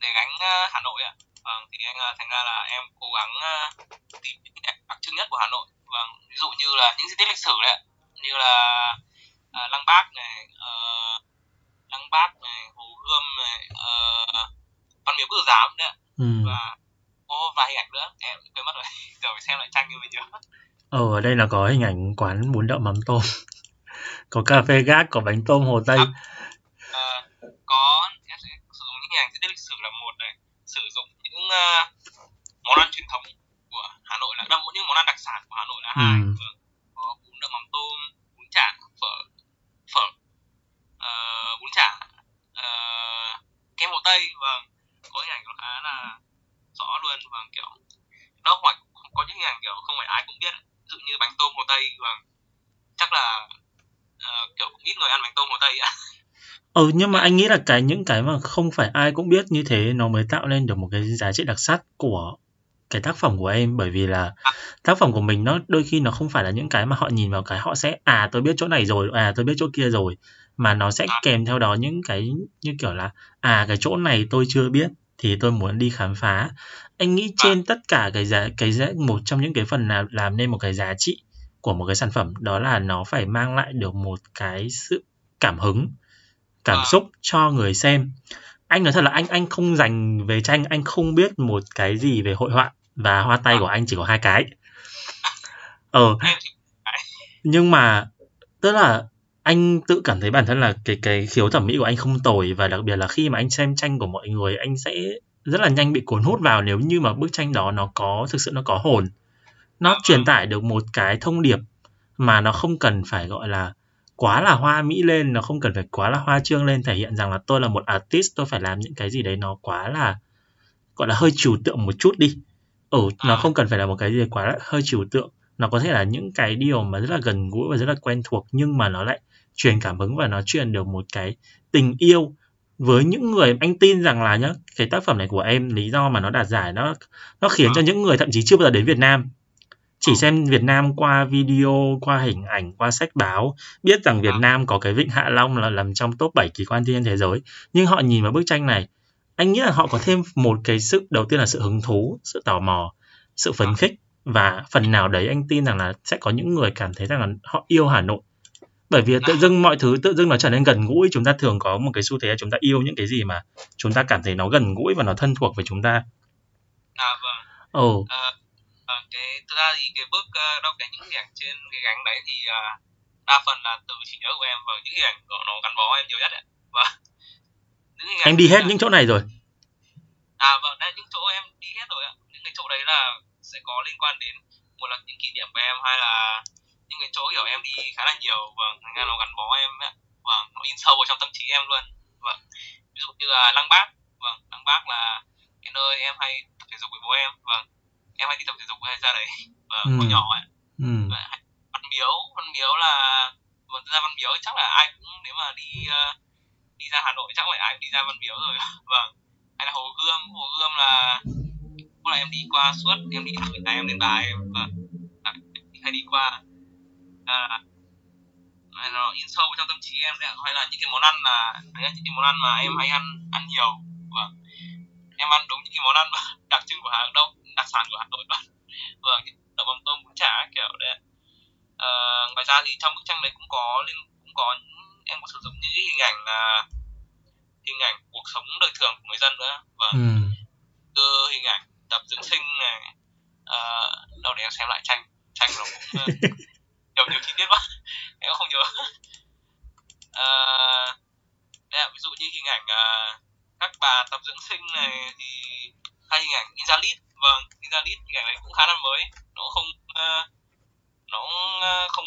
[0.00, 1.27] để gánh uh, Hà Nội ạ à.
[1.44, 4.98] Vâng thì anh uh, thành ra là em cố gắng uh, tìm những ảnh đặc
[5.02, 5.66] trưng nhất của Hà Nội.
[5.94, 7.78] Vâng ví dụ như là những di tích lịch sử đấy
[8.22, 8.54] như là
[9.58, 10.34] uh, lăng bác này
[10.68, 11.22] uh,
[11.88, 14.48] lăng bác này hồ gươm này uh,
[15.06, 16.30] văn miếu quốc giám đấy ừ.
[16.46, 16.76] và
[17.28, 18.08] có vài hình ảnh nữa.
[18.18, 18.84] Em quên mất rồi.
[19.22, 20.22] Giờ phải xem lại tranh như mình nhớ
[20.90, 23.22] ở đây là có hình ảnh quán bún đậu mắm tôm.
[24.30, 25.98] có cà phê gác, có bánh tôm Hồ Tây.
[25.98, 26.06] À,
[26.92, 30.36] à, có, em sẽ sử dụng những hình ảnh di lịch sử là một này,
[30.66, 31.08] sử dụng
[31.38, 31.88] những uh,
[32.62, 33.22] món ăn truyền thống
[33.70, 36.20] của Hà Nội là đậm những món ăn đặc sản của Hà Nội là hai.
[36.22, 36.34] Ừ.
[36.38, 36.56] Vâng.
[36.94, 37.98] Có bún đậu mắm tôm,
[38.36, 39.14] bún chả, phở,
[39.94, 40.06] phở,
[41.08, 41.88] uh, bún chả,
[42.64, 43.34] uh,
[43.76, 44.64] kem Hồ Tây, vâng.
[45.12, 46.18] Có hình ảnh khá là
[46.78, 47.70] rõ luôn, vâng kiểu
[48.44, 48.76] đó hoặc
[49.14, 51.52] có những hình ảnh kiểu không phải ai cũng biết ví dụ như bánh tôm
[51.56, 52.10] hồ tây và
[52.96, 53.48] chắc là
[54.16, 55.90] uh, kiểu ít người ăn bánh tôm hồ tây ạ
[56.74, 59.52] ừ nhưng mà anh nghĩ là cái những cái mà không phải ai cũng biết
[59.52, 62.36] như thế nó mới tạo nên được một cái giá trị đặc sắc của
[62.90, 63.76] cái tác phẩm của em.
[63.76, 64.32] Bởi vì là
[64.82, 67.08] tác phẩm của mình nó đôi khi nó không phải là những cái mà họ
[67.08, 69.66] nhìn vào cái họ sẽ à tôi biết chỗ này rồi à tôi biết chỗ
[69.72, 70.16] kia rồi.
[70.56, 72.30] Mà nó sẽ kèm theo đó những cái,
[72.62, 73.10] như kiểu là
[73.40, 76.50] à cái chỗ này tôi chưa biết thì tôi muốn đi khám phá.
[76.98, 80.06] Anh nghĩ trên tất cả cái giá cái giá, một trong những cái phần nào
[80.10, 81.22] làm nên một cái giá trị
[81.60, 85.04] của một cái sản phẩm đó là nó phải mang lại được một cái sự
[85.40, 85.88] cảm hứng
[86.68, 88.12] cảm xúc cho người xem.
[88.66, 91.98] Anh nói thật là anh anh không dành về tranh anh không biết một cái
[91.98, 94.44] gì về hội họa và hoa tay của anh chỉ có hai cái.
[95.90, 96.18] Ờ.
[97.44, 98.06] Nhưng mà
[98.60, 99.04] tức là
[99.42, 102.18] anh tự cảm thấy bản thân là cái cái khiếu thẩm mỹ của anh không
[102.18, 104.92] tồi và đặc biệt là khi mà anh xem tranh của mọi người anh sẽ
[105.44, 108.26] rất là nhanh bị cuốn hút vào nếu như mà bức tranh đó nó có
[108.30, 109.08] thực sự nó có hồn.
[109.80, 111.58] Nó truyền tải được một cái thông điệp
[112.16, 113.72] mà nó không cần phải gọi là
[114.18, 116.94] quá là hoa mỹ lên nó không cần phải quá là hoa trương lên thể
[116.94, 119.58] hiện rằng là tôi là một artist tôi phải làm những cái gì đấy nó
[119.62, 120.18] quá là
[120.96, 122.36] gọi là hơi trừu tượng một chút đi.
[122.90, 125.30] Ừ nó không cần phải là một cái gì quá là hơi trừu tượng.
[125.58, 127.94] Nó có thể là những cái điều mà rất là gần gũi và rất là
[127.94, 129.20] quen thuộc nhưng mà nó lại
[129.56, 131.36] truyền cảm hứng và nó truyền được một cái
[131.72, 132.32] tình yêu
[132.78, 135.90] với những người anh tin rằng là nhá cái tác phẩm này của em lý
[135.90, 136.94] do mà nó đạt giải nó
[137.40, 139.30] nó khiến cho những người thậm chí chưa bao giờ đến Việt Nam
[140.00, 144.34] chỉ xem Việt Nam qua video, qua hình ảnh, qua sách báo, biết rằng Việt
[144.40, 147.16] Nam có cái vịnh Hạ Long là nằm trong top 7 kỳ quan thiên thế
[147.16, 147.40] giới.
[147.72, 148.88] Nhưng họ nhìn vào bức tranh này,
[149.36, 152.20] anh nghĩ là họ có thêm một cái sự đầu tiên là sự hứng thú,
[152.24, 152.94] sự tò mò,
[153.36, 153.92] sự phấn khích.
[154.24, 157.20] Và phần nào đấy anh tin rằng là sẽ có những người cảm thấy rằng
[157.20, 158.20] là họ yêu Hà Nội.
[158.90, 161.32] Bởi vì tự dưng mọi thứ tự dưng nó trở nên gần gũi chúng ta
[161.32, 163.42] thường có một cái xu thế là chúng ta yêu những cái gì mà
[163.76, 166.04] chúng ta cảm thấy nó gần gũi và nó thân thuộc với chúng ta.
[166.94, 167.46] À vâng.
[167.70, 167.98] Ồ.
[167.98, 168.08] Oh.
[168.08, 168.37] à, à,
[169.10, 172.04] cái thực ra thì cái bước uh, đọc cái những hình ảnh trên cái gánh
[172.04, 172.88] đấy thì uh,
[173.28, 175.72] đa phần là từ trí nhớ của em và những hình ảnh của nó gắn
[175.76, 176.44] bó em nhiều nhất đấy.
[176.76, 176.84] Và
[178.28, 179.20] em đi hết những chỗ này rồi.
[180.38, 182.12] À vâng đây những chỗ em đi hết rồi ạ.
[182.32, 182.98] Những cái chỗ đấy là
[183.42, 184.34] sẽ có liên quan đến
[184.78, 186.42] một là những kỷ niệm của em hay là
[186.88, 188.40] những cái chỗ kiểu em đi khá là nhiều.
[188.58, 189.92] Vâng thành ra nó gắn bó em ấy.
[190.28, 191.84] vâng nó in sâu vào trong tâm trí em luôn.
[192.26, 192.40] Vâng
[192.94, 193.86] ví dụ như là lăng bác.
[194.24, 195.22] Vâng lăng bác là
[195.62, 197.30] cái nơi em hay tập thể dục với bố em.
[197.42, 197.64] Vâng
[198.20, 199.26] em hay đi tập thể dục hay ra đấy.
[199.70, 199.96] Vâng ừ.
[199.98, 200.44] hồi nhỏ ấy.
[200.88, 200.92] Ừ.
[201.72, 202.92] văn miếu văn miếu là
[203.72, 206.12] vâng ra văn miếu chắc là ai cũng nếu mà đi uh,
[206.76, 208.56] đi ra hà nội chắc phải ai cũng đi ra văn miếu rồi.
[208.94, 209.10] Vâng
[209.58, 210.20] hay là hồ gươm.
[210.38, 211.20] Hồ gươm là
[212.08, 214.70] lúc là em đi qua suốt em đi từ nhà em đến bà em vâng
[215.82, 216.42] hay đi qua
[217.26, 217.60] à,
[218.92, 221.60] nó in sâu trong tâm trí em đấy hay là những cái món ăn là
[221.74, 223.70] đấy những cái món ăn mà em hay ăn ăn nhiều
[224.16, 224.32] vâng.
[225.16, 226.08] Em ăn đúng những cái món ăn
[226.50, 228.42] đặc trưng của Hà Nội đặc sản của Hà Nội luôn
[229.06, 229.22] vâng
[229.56, 230.96] đậu mắm tôm bún chả kiểu đấy
[231.78, 231.88] à,
[232.34, 234.56] ngoài ra thì trong bức tranh đấy cũng có liên cũng có
[235.04, 236.64] em có sử dụng những hình ảnh là
[237.66, 239.62] hình ảnh cuộc sống đời thường của người dân nữa.
[239.80, 239.92] Vâng.
[239.92, 240.06] Ừ.
[240.96, 242.80] từ hình ảnh tập dưỡng sinh này
[243.44, 243.58] à,
[244.22, 245.02] đâu để em xem lại tranh
[245.34, 246.02] tranh nó cũng
[246.96, 247.58] nhiều nhiều chi tiết quá.
[248.20, 248.62] Em không nhớ.
[250.12, 250.28] À,
[251.70, 253.18] đây là ví dụ như hình ảnh à,
[253.60, 255.26] các bà tập dưỡng sinh này thì
[256.10, 259.02] hay hình ảnh Inzalit vâng Inzalit hình ảnh này cũng khá là mới.
[259.34, 260.24] Nó không uh,
[261.06, 261.20] nó
[261.60, 262.06] ờ, không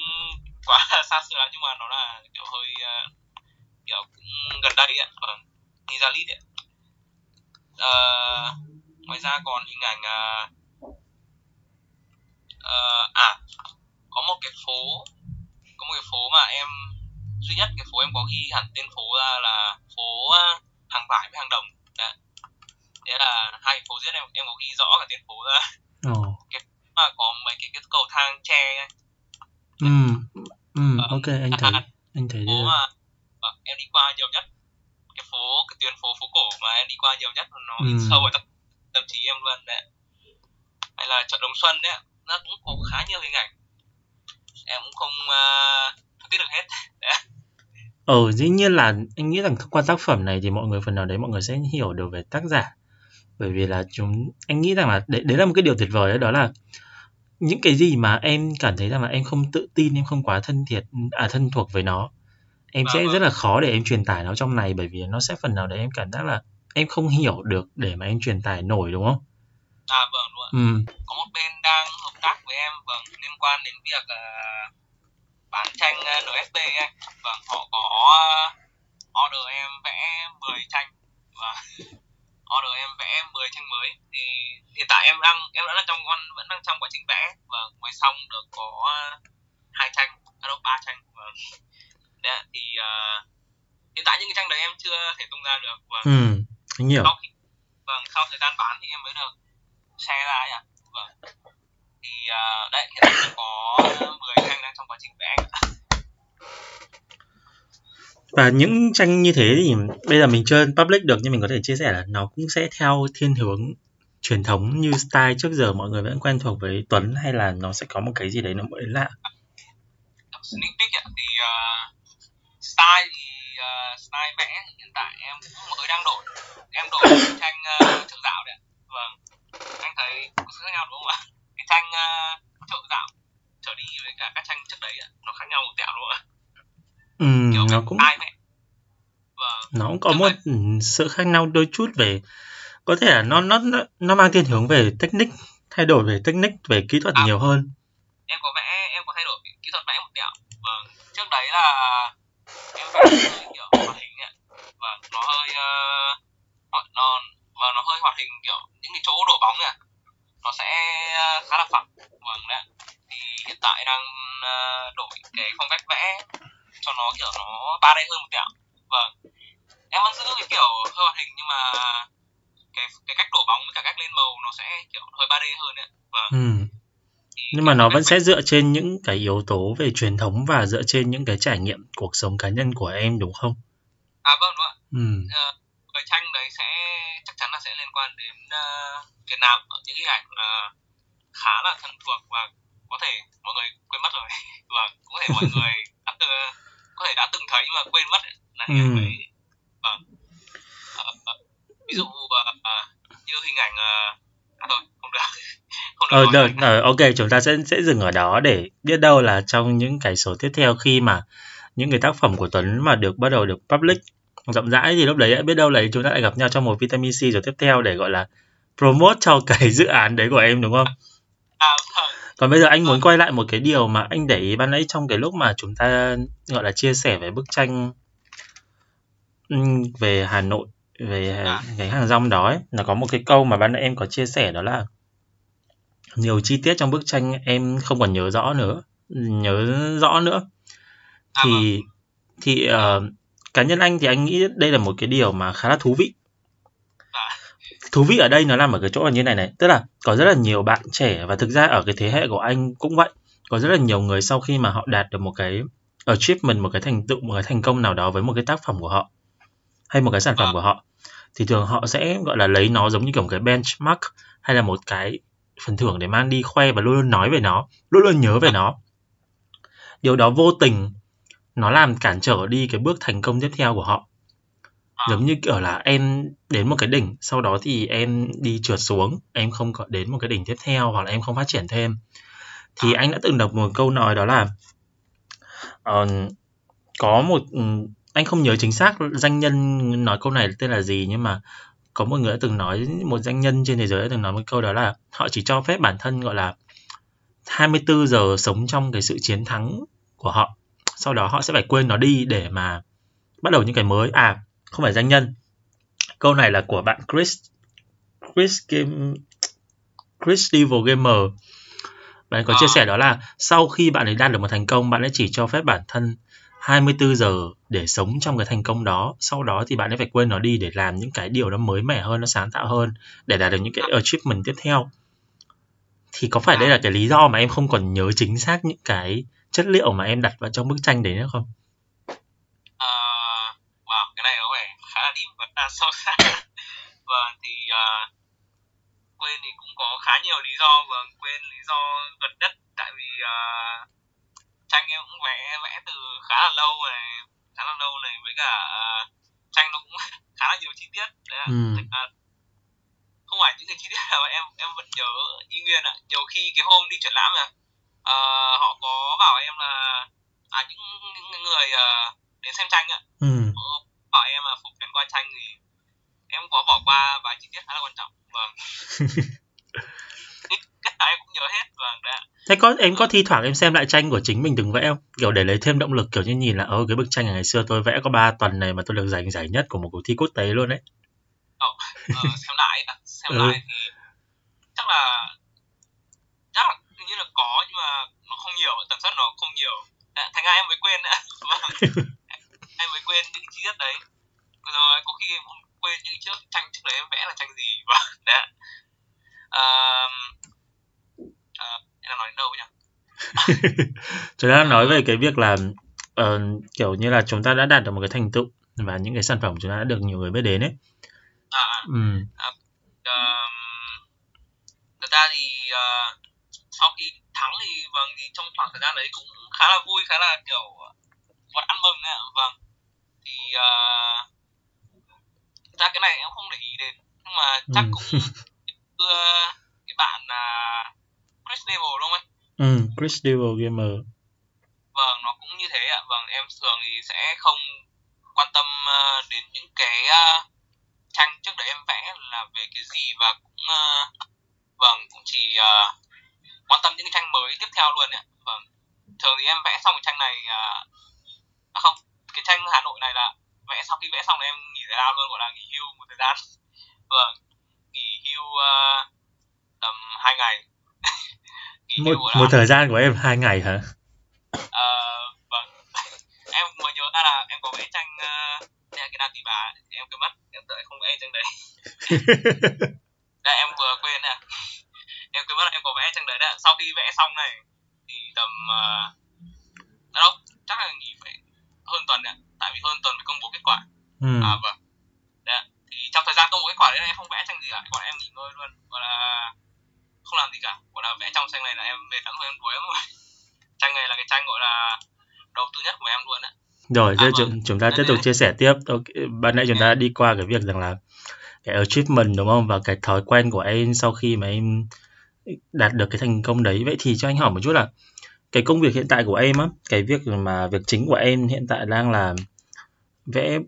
[0.66, 3.12] quá xa xưa nhưng mà nó là kiểu hơi uh,
[3.86, 5.08] kiểu cũng gần đây ạ.
[5.22, 5.40] Vâng
[5.88, 6.40] Inzalit ạ.
[7.72, 8.58] Uh,
[9.08, 10.50] ngoài ra còn hình ảnh uh,
[12.56, 13.38] uh, à
[14.10, 15.06] có một cái phố
[15.78, 16.68] có một cái phố mà em
[17.40, 20.30] duy nhất cái phố em có ghi hẳn tên phố ra là phố
[20.90, 21.66] hàng vải với hàng đồng.
[21.98, 22.14] Đấy
[23.12, 25.60] thế là hai cái phố giết em em có ghi rõ cả tên phố ra
[26.14, 26.22] Ồ.
[26.52, 26.62] cái
[26.96, 28.88] mà có mấy cái, cái cầu thang tre.
[29.80, 29.96] Ừ.
[30.74, 31.72] Ừ, Ờ, ok anh thấy
[32.20, 32.82] anh thấy phố mà
[33.42, 34.46] vâng, em đi qua nhiều nhất
[35.16, 37.88] cái phố cái tuyến phố phố cổ mà em đi qua nhiều nhất nó Ừ.
[37.88, 38.42] in sâu vào tâm,
[38.94, 39.82] tâm trí em luôn đấy
[40.98, 41.92] hay là chợ Đồng Xuân đấy
[42.28, 43.50] nó cũng có khá nhiều hình ảnh
[44.66, 46.66] em cũng không uh, biết được hết
[47.02, 47.14] đấy.
[48.06, 50.80] Ờ, dĩ nhiên là anh nghĩ rằng thông qua tác phẩm này thì mọi người
[50.86, 52.64] phần nào đấy mọi người sẽ hiểu được về tác giả.
[53.42, 55.90] Bởi vì là chúng anh nghĩ rằng là đấy, đấy là một cái điều tuyệt
[55.92, 56.50] vời đấy, đó là
[57.40, 60.24] những cái gì mà em cảm thấy rằng là em không tự tin, em không
[60.24, 62.10] quá thân thiệt à thân thuộc với nó.
[62.72, 63.14] Em Vâng, sẽ vâng.
[63.14, 65.56] rất là khó để em truyền tải nó trong này bởi vì nó sẽ phần
[65.56, 66.42] nào đấy em cảm giác là
[66.76, 69.20] em không hiểu được để mà em truyền tải nổi đúng không?
[69.88, 70.94] à vâng đúng ạ Ừ.
[71.06, 74.22] có một bên đang hợp tác với em vâng liên quan đến việc ờ,
[75.52, 76.90] bán tranh ờ, NFT ấy
[77.24, 77.80] vâng họ có
[78.20, 78.26] ờ,
[79.26, 80.88] order em vẽ 10 tranh
[81.42, 81.56] và
[82.58, 83.90] order em vẽ 10 tranh mới.
[84.14, 84.22] Thì
[84.78, 87.34] hiện tại em đang em đang trong con vẫn đang trong quá trình vẽ.
[87.48, 88.68] Và mới xong được có
[89.72, 90.10] hai tranh
[90.42, 90.98] à đâu ba tranh.
[91.14, 91.34] Vâng
[92.24, 92.92] đấy thì ờ,
[93.96, 95.78] hiện tại những cái tranh đấy em chưa thể tung ra được.
[95.90, 96.20] Và Ừ,
[96.80, 97.04] anh hiểu.
[97.06, 97.28] sau khi
[97.86, 99.32] vâng sau thời gian bán thì em mới được
[99.98, 100.62] share ra ạ.
[100.94, 101.10] Vâng.
[102.04, 103.78] Thì ờ, đấy hiện tại có
[104.20, 105.36] 10 tranh đang trong quá trình vẽ
[108.32, 109.76] Và những tranh như thế thì
[110.08, 112.46] bây giờ mình chưa public được nhưng mình có thể chia sẻ là nó cũng
[112.56, 113.74] sẽ theo thiên hướng
[114.22, 117.52] truyền thống như style trước giờ mọi người vẫn quen thuộc với Tuấn hay là
[117.52, 119.10] nó sẽ có một cái gì đấy nó mới lạ.
[120.44, 121.84] sneak peek ạ thì uh,
[122.72, 123.28] style thì
[123.68, 126.24] uh, style vẽ hiện tại em cũng mới đang đổi.
[126.72, 127.04] Em đổi
[127.42, 128.58] tranh ờ, uh, trợ dạo đấy
[128.96, 129.12] vâng
[129.82, 131.20] anh thấy có sự khác nhau đúng không ạ?
[131.58, 133.08] Cái tranh uh, trợ dạo
[133.62, 136.06] trở đi với cả các tranh trước đấy ạ nó khác nhau một tẹo đúng
[136.10, 136.22] không ạ?
[137.22, 138.32] Ừ, kiểu nó cũng style vẽ
[139.36, 139.60] vâng.
[139.80, 140.52] Nó cũng có một ừ,
[140.82, 142.22] sự khác nhau đôi chút về
[142.86, 143.60] có thể là nó nó
[144.00, 145.36] nó- mang thiên hướng về technique
[145.70, 147.24] thay đổi về technique về kỹ thuật À.
[147.26, 147.60] nhiều hơn.
[148.28, 150.32] em có vẽ em có thay đổi kỹ thuật vẽ một tẹo.
[150.64, 151.66] Vâng trước đấy là
[152.78, 154.32] em vẽ hơi kiểu hoạt hình ạ.
[154.84, 156.18] Vâng nó hơi uh,
[156.72, 157.20] hoạt nó
[157.62, 159.74] và nó hơi hoạt hình kiểu những cái chỗ đổ bóng ạ
[160.44, 160.70] nó sẽ
[161.14, 161.88] ờ, khá là phẳng.
[161.98, 162.64] Vâng đấy
[163.10, 163.18] thì
[163.48, 164.02] hiện tại đang
[164.42, 164.56] ờ,
[164.96, 166.18] đổi cái phong cách vẽ
[166.82, 168.48] cho nó kiểu nó 3D hơn một tẹo
[168.94, 169.12] vâng
[169.90, 171.60] em vẫn giữ cái kiểu hơi hoạt hình nhưng mà
[172.74, 175.46] cái cái cách đổ bóng với cả cách lên màu nó sẽ kiểu hơi 3D
[175.62, 176.66] hơn đấy vâng Ừ.
[177.38, 180.46] thì Nhưng mà nó vẫn sẽ dựa trên những cái yếu tố về truyền thống
[180.48, 183.54] và dựa trên những cái trải nghiệm cuộc sống cá nhân của em đúng không?
[184.24, 185.06] à vâng đúng ạ Ừ.
[185.36, 185.54] Ờ,
[185.94, 186.66] cái tranh đấy sẽ
[187.26, 188.62] chắc chắn là sẽ liên quan đến ờ,
[189.28, 190.70] Việt Nam ở những cái ảnh ờ,
[191.34, 192.50] khá là thân thuộc và
[192.92, 193.12] có thể
[193.44, 194.28] mọi người quên mất rồi
[194.76, 194.84] và
[195.14, 195.74] có thể mọi người
[196.06, 196.30] đã từng,
[196.96, 198.22] có thể đã từng thấy mà quên mất
[198.60, 199.14] là hình ảnh đấy
[199.84, 200.00] vâng
[200.98, 201.34] Ờ, ờ,
[201.88, 202.04] ví dụ
[202.64, 202.84] ờ,
[203.26, 204.16] như hình ảnh ờ,
[204.58, 205.20] à thôi không được
[205.96, 206.54] không được Ờ, rồi.
[206.62, 210.00] ờ, ok, chúng ta sẽ sẽ dừng ở đó để biết đâu là trong những
[210.00, 211.22] cái số tiếp theo khi mà
[211.76, 213.98] những cái tác phẩm của Tuấn mà được bắt đầu được public
[214.48, 216.80] rộng rãi thì lúc đấy biết đâu là chúng ta lại gặp nhau trong một
[216.80, 218.28] vitamin C rồi tiếp theo để gọi là
[218.78, 220.88] promote cho cái dự án đấy của em đúng không?
[221.58, 224.38] à vâng Còn bây giờ anh muốn quay lại một cái điều mà anh để
[224.38, 226.16] ý ban nãy trong cái lúc mà chúng ta
[226.48, 227.92] gọi là chia sẻ về bức tranh
[229.50, 230.68] ừm, về Hà Nội
[231.00, 231.62] về À.
[231.78, 234.06] cái hàng rong đó ấy, là có một cái câu mà ban nãy em có
[234.06, 234.86] chia sẻ đó là
[236.16, 239.66] nhiều chi tiết trong bức tranh em không còn nhớ rõ nữa nhớ
[240.00, 240.50] rõ nữa.
[241.34, 241.54] À vâng.
[241.54, 241.82] thì
[242.42, 243.02] thì ờ,
[243.54, 245.96] cá nhân anh thì anh nghĩ đây là một cái điều mà khá là thú
[245.98, 246.14] vị
[247.92, 249.54] thú vị ở đây nó nằm ở cái chỗ là như này này.
[249.60, 252.28] Tức là có rất là nhiều bạn trẻ và thực ra ở cái thế hệ
[252.28, 253.10] của anh cũng vậy.
[253.50, 255.62] Có rất là nhiều người sau khi mà họ đạt được một cái
[256.06, 258.60] achievement một cái thành tựu một cái thành công nào đó với một cái tác
[258.66, 259.10] phẩm của họ
[259.90, 260.54] hay một cái sản phẩm Vâng.
[260.54, 260.84] của họ
[261.36, 264.00] thì thường họ sẽ gọi là lấy nó giống như kiểu một cái benchmark
[264.42, 265.20] hay là một cái
[265.66, 268.40] phần thưởng để mang đi khoe và luôn luôn nói về nó luôn luôn nhớ
[268.40, 268.76] về nó.
[270.02, 270.94] Điều đó vô tình
[271.56, 274.08] nó làm cản trở đi cái bước thành công tiếp theo của họ
[275.10, 278.80] giống như kiểu là em đến một cái đỉnh sau đó thì em đi trượt
[278.80, 281.48] xuống em không có đến một cái đỉnh tiếp theo hoặc là em không phát
[281.48, 281.98] triển thêm.
[282.76, 284.48] Thì anh đã từng đọc một câu nói đó là
[285.84, 286.08] ờ,
[287.00, 287.62] có một ừ,
[288.14, 291.42] anh không nhớ chính xác danh nhân nói câu này tên là gì nhưng mà
[291.94, 294.34] có một người đã từng nói một danh nhân trên thế giới đã từng nói
[294.34, 296.56] một câu đó là họ chỉ cho phép bản thân gọi là
[297.48, 299.80] 24 giờ sống trong cái sự chiến thắng
[300.16, 300.58] của họ.
[300.96, 302.82] Sau đó họ sẽ phải quên nó đi để mà
[303.42, 304.10] bắt đầu những cái mới.
[304.10, 304.40] À
[304.72, 305.34] không phải danh nhân.
[306.20, 307.38] Câu này là của bạn Chris
[308.36, 309.14] Chris Game
[310.26, 311.16] Chris Devil Gamer.
[312.30, 312.58] Bạn có Ờ.
[312.60, 315.10] chia sẻ đó là sau khi bạn ấy đạt được một thành công bạn ấy
[315.14, 316.16] chỉ cho phép bản thân
[316.62, 317.36] 24 giờ
[317.70, 319.16] để sống trong cái thành công đó.
[319.20, 321.58] Sau đó thì bạn ấy phải quên nó đi để làm những cái điều nó
[321.58, 322.94] mới mẻ hơn nó sáng tạo hơn
[323.28, 324.90] để đạt được những cái achievement tiếp theo.
[326.12, 328.66] Thì có phải đây là cái lý do mà em không còn nhớ chính xác
[328.66, 331.46] những cái chất liệu mà em đặt vào trong bức tranh đấy nữa không
[332.78, 332.88] Ờ,
[333.86, 335.02] wow, cái này có vẻ khá
[335.56, 336.16] là và là sâu xa.
[337.12, 338.08] vâng, thì ờ,
[339.18, 340.86] quên thì cũng có khá nhiều lý do.
[340.90, 341.80] Vâng, quên lý do
[342.22, 343.38] gần nhất tại vì ờ,
[344.68, 345.94] tranh em cũng vẽ vẽ từ
[346.30, 347.20] khá là lâu này,
[347.58, 349.08] khá là lâu này với cả ờ,
[349.52, 349.96] tranh nó cũng
[350.38, 351.08] khá là nhiều chi tiết.
[351.30, 351.46] Đấy.
[351.48, 351.76] Ừ.
[351.92, 352.08] Ra
[353.26, 355.12] không phải những cái chi tiết nào mà em em vẫn nhớ
[355.50, 355.94] y nguyên ạ.
[356.10, 357.46] Nhiều khi cái hôm đi triển lãm à,
[358.04, 358.16] ờ,
[358.58, 360.08] họ có bảo em là
[360.50, 360.80] à những
[361.32, 363.28] những người ờ, đến xem tranh ạ ừ.
[364.12, 365.46] Bảo em là phổ biến qua tranh thì
[366.28, 368.12] em có bỏ qua vài chi tiết khá là quan trọng.
[368.34, 368.52] Vâng.
[370.84, 372.20] Tất cả em cũng nhớ hết vâng ạ.
[372.50, 374.82] thế có em có thi thoảng em xem lại tranh của chính mình từng vẽ
[374.88, 374.98] không?
[375.20, 377.44] Kiểu để lấy thêm động lực kiểu như nhìn là ơ cái bức tranh ngày
[377.44, 379.90] xưa tôi vẽ có 3 tuần này mà tôi được giành giải nhất của một
[379.92, 380.80] cuộc thi quốc tế luôn đấy.
[381.60, 381.68] Ờ,
[382.48, 383.48] xem lại xem Ừ.
[383.48, 383.92] lại thì
[384.76, 385.28] chắc là
[386.52, 389.50] chắc là hình như là có nhưng mà nó không nhiều tần suất nó không
[389.56, 389.86] nhiều.
[390.34, 391.10] Thành ra em mới quên nữa
[391.50, 391.62] vâng
[392.82, 393.96] em mới quên những chi tiết đấy
[394.74, 397.50] rồi có khi em cũng quên những trước tranh trước đấy em vẽ là tranh
[397.58, 398.48] gì vâng đấy.
[399.50, 399.68] Ờ,
[401.58, 402.68] ờ, em nói đến đâu nhỉ
[404.38, 405.56] chúng ta đang nói về cái việc là
[406.16, 406.40] ờ,
[406.74, 409.24] kiểu như là chúng ta đã đạt được một cái thành tựu và những cái
[409.24, 410.72] sản phẩm chúng ta đã được nhiều người biết đến ấy
[411.50, 411.84] à, à.
[411.88, 412.02] ừ.
[413.04, 413.52] Ờm,
[415.02, 416.18] thật ra thì ờ,
[416.72, 419.28] sau khi thắng thì vâng thì trong khoảng thời gian đấy cũng
[419.60, 420.78] khá là vui khá là kiểu
[421.54, 422.54] vật ăn mừng ấy ạ vâng
[423.26, 424.32] thì uh,
[425.80, 427.92] ra cái này em không để ý đến nhưng mà chắc Ừ.
[427.92, 428.20] cũng
[429.00, 429.44] đưa
[429.88, 430.44] cái bạn là
[431.50, 432.28] Chris Devil đúng không anh?
[432.58, 432.72] Ừ.
[432.98, 433.92] Chris Devil Gamer.
[434.98, 436.00] Vâng nó cũng như thế ạ.
[436.10, 437.60] Vâng em thường thì sẽ không
[438.36, 440.26] quan tâm ờ, đến những cái ờ,
[441.14, 444.06] tranh trước đấy em vẽ là về cái gì và cũng ờ,
[444.78, 445.94] vâng cũng chỉ ờ,
[446.68, 448.24] quan tâm những cái tranh mới tiếp theo luôn ạ.
[448.46, 448.62] Vâng
[449.20, 450.62] thường thì em vẽ xong cái tranh này ờ,
[451.74, 451.96] à không
[452.34, 453.34] cái tranh Hà Nội này là
[453.70, 455.88] vẽ sau khi vẽ xong là em nghỉ giải lao luôn gọi là nghỉ hưu
[455.98, 456.36] một thời gian.
[457.10, 457.34] Vâng
[458.42, 459.06] hưu ờ,
[459.82, 460.56] tầm hai ngày.
[461.88, 463.80] Nghỉ một, một thời gian của em hai ngày hả?
[464.72, 464.90] Ờ,
[465.52, 465.68] vâng.
[466.60, 470.06] Em mới nhớ ra là em có vẽ tranh uh, cái đàn tỷ bà em
[470.10, 470.32] quên mất.
[470.52, 471.44] Em tự không vẽ tranh đấy.
[473.44, 474.36] Đây em vừa quên nè.
[475.32, 476.56] Em quên mất là em có vẽ tranh đấy đấy.
[476.64, 477.52] Sau khi vẽ xong này
[478.08, 480.32] thì tầm uh, đâu
[480.68, 481.34] chắc là nghỉ phải
[481.86, 483.78] hơn tuần ạ tại vì hơn tuần mới công bố kết quả.
[484.22, 484.42] Ừ.
[484.44, 484.81] à vâng
[486.14, 488.02] trong thời gian công bố kết quả đấy em không vẽ tranh gì cả còn
[488.10, 489.14] em nghỉ ngơi luôn gọi là
[490.26, 492.58] không làm gì cả gọi là vẽ trong tranh này là em lắm rồi em
[492.62, 493.02] đuối lắm rồi
[493.82, 494.74] tranh này là cái tranh gọi là
[495.58, 496.52] đầu tư nhất của em luôn ạ
[496.90, 497.34] Rồi, À, thế vâng.
[497.38, 498.74] chúng, chúng ta tiếp tục chia sẻ tiếp.
[498.88, 499.04] Ok,
[499.42, 500.96] Ban nãy chúng ta đã đi qua cái việc rằng là
[501.64, 502.68] cái achievement đúng không?
[502.68, 504.88] Và cái thói quen của em sau khi mà em
[505.72, 506.84] đạt được cái thành công đấy.
[506.86, 507.88] Vậy thì cho anh hỏi một chút là
[508.52, 511.48] cái công việc hiện tại của em á, cái việc mà việc chính của em
[511.48, 512.34] hiện tại đang là
[513.26, 513.60] vẽ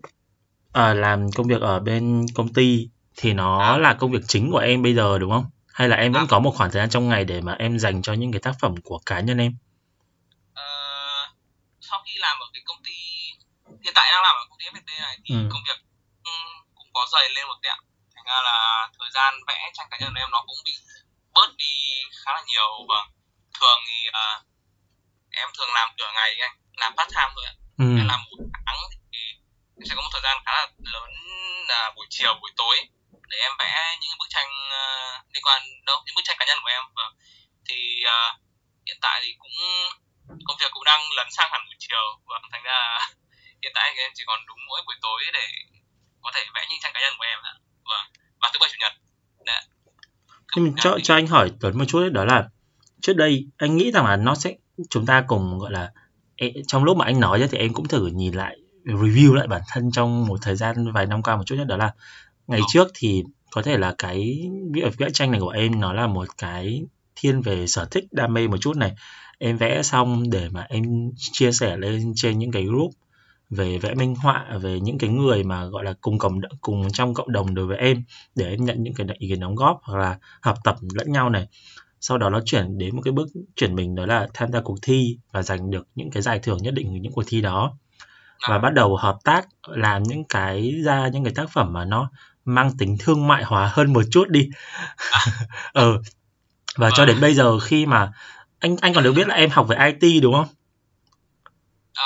[0.74, 3.78] à, làm công việc ở bên công ty thì nó À.
[3.78, 5.46] là công việc chính của em bây giờ đúng không?
[5.72, 6.26] Hay là em vẫn À.
[6.28, 8.52] có một khoảng thời gian trong ngày để mà em dành cho những cái tác
[8.60, 9.52] phẩm của cá nhân em?
[10.54, 10.64] Ờ,
[11.80, 12.92] sau khi làm ở cái công ty
[13.84, 15.40] hiện tại đang làm ở công ty FPT này thì Ừ.
[15.52, 15.78] công việc
[16.24, 16.40] cũng,
[16.74, 17.76] cũng có dày lên một tẹo
[18.14, 20.72] thành ra là thời gian vẽ tranh cá nhân em nó cũng bị
[21.34, 21.74] bớt đi
[22.24, 23.00] khá là nhiều và
[23.60, 24.26] thường thì ờ,
[25.30, 27.84] em thường làm nửa ngày anh làm part time thôi ạ Ừ.
[27.98, 28.76] em làm một tháng
[29.86, 31.10] sẽ có một thời gian khá là lớn
[31.68, 32.76] là buổi chiều buổi tối
[33.30, 34.84] để em vẽ những bức tranh ờ,
[35.32, 36.82] liên quan đâu những bức tranh cá nhân của em.
[36.96, 37.06] Và
[37.68, 37.78] thì
[38.16, 38.20] ờ,
[38.86, 39.56] hiện tại thì cũng
[40.46, 42.04] công việc cũng đang lấn sang hẳn buổi chiều.
[42.28, 42.78] Và thành ra
[43.62, 45.46] hiện tại em chỉ còn đúng mỗi buổi tối để
[46.22, 47.54] có thể vẽ những tranh cá nhân của em ạ.
[47.90, 48.06] Vâng
[48.40, 48.92] và thứ bảy chủ nhật.
[49.46, 49.62] Đấy.
[50.56, 52.44] Nhưng chủ cho thì- cho anh hỏi Tuấn một chút ấy, đó là
[53.02, 54.54] trước đây anh nghĩ rằng là nó sẽ
[54.90, 55.90] chúng ta cùng gọi là
[56.68, 59.62] trong lúc mà anh nói ấy, thì em cũng thử nhìn lại review lại bản
[59.72, 61.92] thân trong một thời gian vài năm qua một chút nhất đó là
[62.46, 62.66] ngày Ờ.
[62.72, 66.28] trước thì có thể là cái việc vẽ tranh này của em nó là một
[66.38, 66.82] cái
[67.16, 68.94] thiên về sở thích đam mê một chút này.
[69.38, 72.90] Em vẽ xong để mà em chia sẻ lên trên những cái group
[73.50, 77.14] về vẽ minh họa về những cái người mà gọi là cùng cộng cùng trong
[77.14, 78.04] cộng đồng đối với em
[78.34, 81.30] để em nhận những cái ý kiến đóng góp hoặc là học tập lẫn nhau
[81.30, 81.48] này.
[82.00, 84.78] Sau đó nó chuyển đến một cái bước chuyển mình đó là tham gia cuộc
[84.82, 87.76] thi và giành được những cái giải thưởng nhất định ở những cuộc thi đó
[88.48, 88.58] và À.
[88.58, 92.10] bắt đầu hợp tác làm những cái ra những cái tác phẩm mà nó
[92.44, 94.48] mang tính thương mại hóa hơn một chút đi
[95.72, 95.98] ờ
[96.76, 98.12] và cho đến bây giờ khi mà
[98.60, 100.46] anh anh còn được biết là em học về IT đúng không?
[101.94, 102.04] Ờ,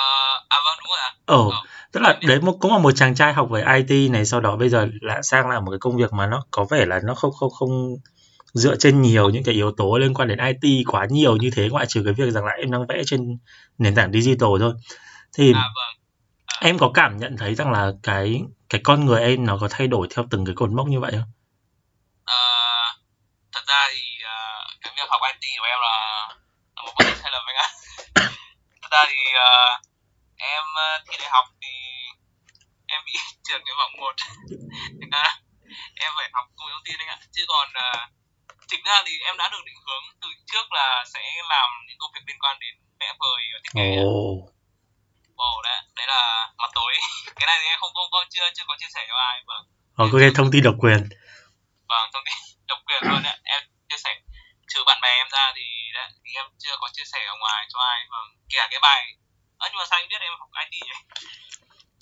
[0.49, 1.11] à vâng đúng rồi ạ.
[1.26, 4.41] Ờ, tức là đấy một cũng là một chàng trai học về IT này sau
[4.41, 7.01] đó bây giờ lại sang làm một cái công việc mà nó có vẻ là
[7.05, 7.97] nó không không không
[8.55, 11.68] dựa trên nhiều những cái yếu tố liên quan đến IT quá nhiều như thế
[11.68, 13.39] ngoại trừ cái việc rằng là em đang vẽ trên
[13.78, 14.72] nền tảng digital thôi.
[15.39, 15.97] Thì À vâng.
[16.61, 19.68] À, em có cảm nhận thấy rằng là cái cái con người em nó có
[19.70, 21.32] thay đổi theo từng cái cột mốc như vậy không?
[22.24, 22.36] ờ,
[23.52, 26.28] thật ra thì ờ, cái việc học IT của em là,
[26.76, 27.68] là một vấn đề sai lầm anh ạ.
[28.82, 29.80] Thật ra thì ờ,
[30.36, 30.64] em
[31.06, 31.74] thi đại học thì
[32.86, 33.12] em bị
[33.44, 34.14] trượt nguyện vọng một
[35.00, 35.24] Thành ra
[35.94, 37.92] em phải học công nghệ thông tin anh ạ chứ còn ờ,
[38.70, 42.11] thực ra thì em đã được định hướng từ trước là sẽ làm những công
[42.14, 44.06] việc liên quan đến vẽ vời và thiết kế ạ.
[45.39, 46.20] Ồ, đấy, đấy là
[46.62, 46.93] mặt tối.
[47.39, 49.64] cái này thì em không không, không chưa chưa có chia sẻ cho ai vâng.
[50.12, 51.01] có cái thông tin độc quyền.
[51.91, 52.36] Vâng, thông tin
[52.70, 53.36] độc quyền luôn đấy.
[53.55, 54.11] Em chia sẻ
[54.70, 57.66] trừ bạn bè em ra thì đấy, thì em chưa có chia sẻ ở ngoài
[57.72, 58.28] cho ai vâng.
[58.51, 59.03] Kể cả cái bài
[59.59, 61.03] Ơ nhưng mà sao anh biết em học IT vậy?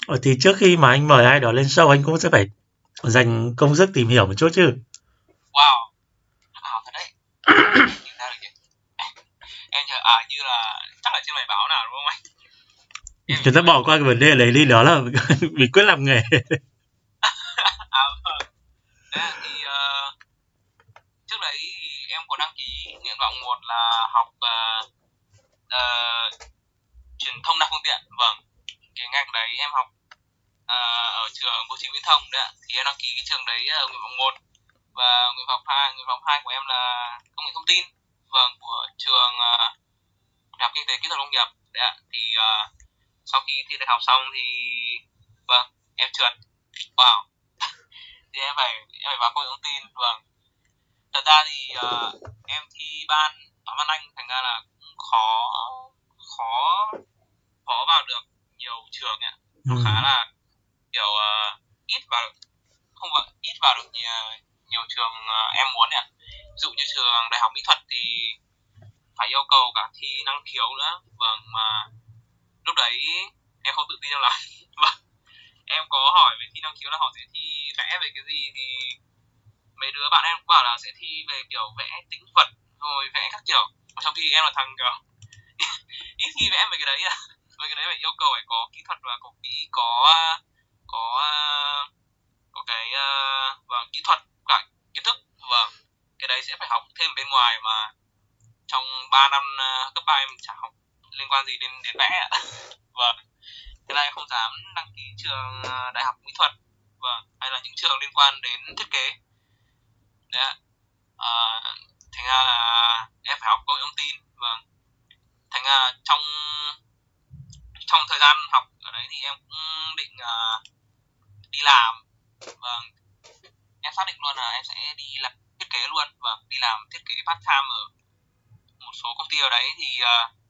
[0.07, 2.47] Ờ, thì trước khi mà anh mời ai đó lên show anh cũng sẽ phải
[3.03, 4.75] dành công sức tìm hiểu một chút chứ.
[5.53, 5.91] Wow.
[6.85, 7.09] Thật đấy.
[9.71, 12.36] Em chờ à như là chắc là trên bài báo nào đúng không anh?
[13.27, 15.01] Chúng ta bỏ qua cái vấn đề đấy đi đó là
[15.53, 16.23] mình quyết làm nghề.
[17.91, 18.39] à vâng.
[19.17, 20.15] Đấy, thì uh,
[21.27, 24.93] trước đấy thì em có đăng ký nguyện vọng một là học uh,
[25.81, 26.51] uh,
[27.19, 28.37] truyền thông đa phương tiện vâng
[28.95, 29.89] cái ngành đấy em học
[30.63, 33.69] uh, ở trường bộ chính viễn thông đấy thì em đăng ký cái trường đấy
[33.69, 34.35] ở nguyện vọng một
[34.93, 36.83] và nguyện vọng hai nguyện vọng hai của em là
[37.37, 37.85] công nghệ thông tin
[38.35, 39.71] vâng của trường uh,
[40.59, 41.93] đại học kinh tế kỹ thuật công nghiệp đấy ạ.
[42.13, 42.86] thì uh,
[43.27, 44.45] sau khi thi đại học xong thì
[45.49, 45.67] vâng
[45.97, 46.33] em trượt.
[46.97, 47.19] Wow.
[48.33, 50.23] Thì em phải em phải vào công nghệ thông tin vâng.
[51.13, 52.13] Thật ra thì ờ,
[52.47, 53.33] em thi ban
[53.79, 55.27] văn anh thành ra là cũng khó
[56.37, 56.93] khó
[57.67, 58.23] khó vào được
[58.57, 59.33] nhiều trường ạ
[59.71, 59.77] Ừ.
[59.85, 60.27] khá là
[60.93, 62.23] kiểu ờ, ít vào
[62.95, 64.11] không vào ít vào được nhiều,
[64.67, 66.05] nhiều trường ờ, em muốn ạ
[66.53, 68.03] ví dụ như trường đại học mỹ thuật thì
[69.19, 71.01] phải yêu cầu cả thi năng khiếu nữa.
[71.19, 71.87] Vâng mà
[72.67, 72.97] lúc đấy
[73.65, 74.33] em không tự tin lắm.
[74.83, 74.99] Vâng.
[75.67, 77.47] Em có hỏi về thi năng khiếu là họ sẽ thi
[77.79, 78.67] vẽ về cái gì thì
[79.81, 82.49] mấy đứa bạn em cũng bảo là sẽ thi về kiểu vẽ tĩnh vật,
[82.81, 83.65] rồi vẽ các kiểu.
[84.03, 84.95] Trong khi em là thằng, kiểu,
[86.25, 87.17] ít khi vẽ về cái đấy à.
[87.59, 89.91] Về cái đấy phải yêu cầu phải có kỹ thuật và có kỹ, có
[90.87, 91.05] có
[92.53, 92.87] có cái
[93.69, 94.59] và kỹ thuật, cả
[94.95, 95.17] kiến thức.
[95.51, 95.71] Và
[96.19, 97.93] cái đấy sẽ phải học thêm bên ngoài mà
[98.67, 100.73] trong 3 năm ờ, cấp ba em chả học
[101.19, 102.29] liên quan gì đến đến vẽ ạ?
[103.01, 103.17] Vâng.
[103.89, 106.53] Thế này không dám đăng ký trường ờ, đại học mỹ thuật.
[106.99, 109.13] Vâng hay là những trường liên quan đến thiết kế.
[110.33, 110.55] Đấy ạ.
[111.17, 111.33] À,
[112.13, 112.61] thành ra là
[113.23, 114.15] em phải học công nghệ thông tin.
[114.37, 114.61] Vâng.
[115.51, 116.21] Thành ra trong
[117.87, 120.63] trong thời gian học ở đấy thì em cũng định uh,
[121.51, 121.95] đi làm.
[122.41, 122.83] Vâng.
[123.83, 126.09] Em xác định luôn là em sẽ đi làm thiết kế luôn.
[126.19, 127.83] Vâng đi làm thiết kế part time ở
[128.87, 130.46] một số công ty ở đấy thì uh,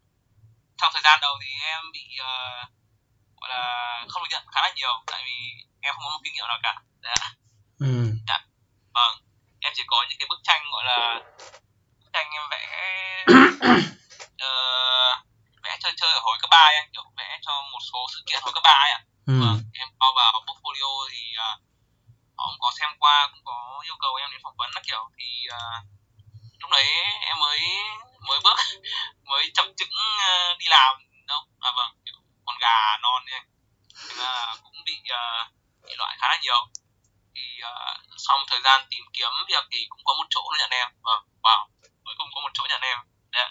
[0.78, 2.68] trong thời gian đầu thì em bị uh,
[3.40, 5.36] gọi là không được nhận khá là nhiều tại vì
[5.80, 7.28] em không có một kinh nghiệm nào cả Đấy ạ.
[7.78, 8.12] Ừ.
[8.94, 9.14] vâng
[9.60, 11.20] em chỉ có những cái bức tranh gọi là
[12.04, 12.64] bức tranh em vẽ
[14.38, 14.52] ờ,
[15.62, 18.38] vẽ chơi chơi ở hồi cấp ba ấy, kiểu vẽ cho một số sự kiện
[18.42, 19.40] hồi cấp ba ấy ạ Ừ.
[19.40, 21.60] vâng em cho vào portfolio thì uh,
[22.38, 25.10] họ cũng có xem qua cũng có yêu cầu em đến phỏng vấn các kiểu
[25.18, 25.84] thì uh,
[26.60, 26.86] lúc đấy
[27.20, 27.60] em mới
[28.28, 28.58] mới bước
[29.30, 30.96] mới chập chững uh, đi làm
[31.26, 31.40] đâu.
[31.60, 32.14] À vâng kiểu
[32.46, 33.40] con gà non ấy
[34.08, 35.52] Thế là cũng bị uh,
[35.86, 36.60] bị loại khá là nhiều.
[37.34, 40.70] Thì uh, sau một thời gian tìm kiếm việc thì cũng có một chỗ nhận
[40.70, 41.66] em vâng wow
[42.04, 42.98] cuối cùng có một chỗ nhận em
[43.32, 43.48] đấy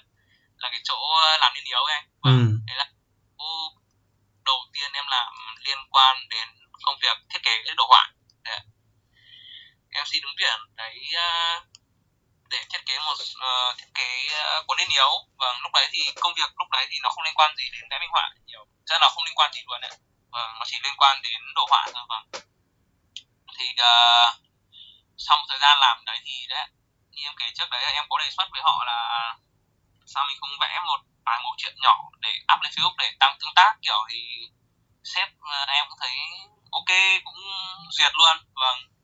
[0.57, 2.03] là cái chỗ ờ, làm liên yếu anh.
[2.23, 2.57] Vâng Ừ.
[2.67, 2.85] đấy là
[3.37, 3.45] chỗ
[4.45, 5.33] đầu tiên em làm
[5.65, 6.47] liên quan đến
[6.83, 8.13] công việc thiết kế đồ họa.
[8.43, 8.59] Đấy.
[9.91, 11.59] em xin ứng tuyển đấy ờ,
[12.49, 15.11] để thiết kế một uh, thiết kế ờ, cuốn liên yếu.
[15.39, 17.83] Và lúc đấy thì công việc lúc đấy thì nó không liên quan gì đến
[17.91, 18.65] vẽ minh họa nhiều.
[18.85, 19.91] Rất là không liên quan gì luôn ạ.
[20.31, 22.43] Và nó chỉ liên quan đến đồ họa thôi vâng.
[23.57, 24.29] Thì uh,
[25.17, 26.65] sau một thời gian làm đấy thì đấy
[27.11, 28.99] như em kể trước đấy em có đề xuất với họ là
[30.05, 33.37] sao mình không vẽ một vài mẫu chuyện nhỏ để up lên Facebook để tăng
[33.39, 34.19] tương tác kiểu thì
[35.03, 35.29] sếp
[35.67, 36.15] em cũng thấy
[36.71, 36.91] ok
[37.23, 37.39] cũng
[37.89, 38.37] duyệt luôn.
[38.53, 38.94] Vâng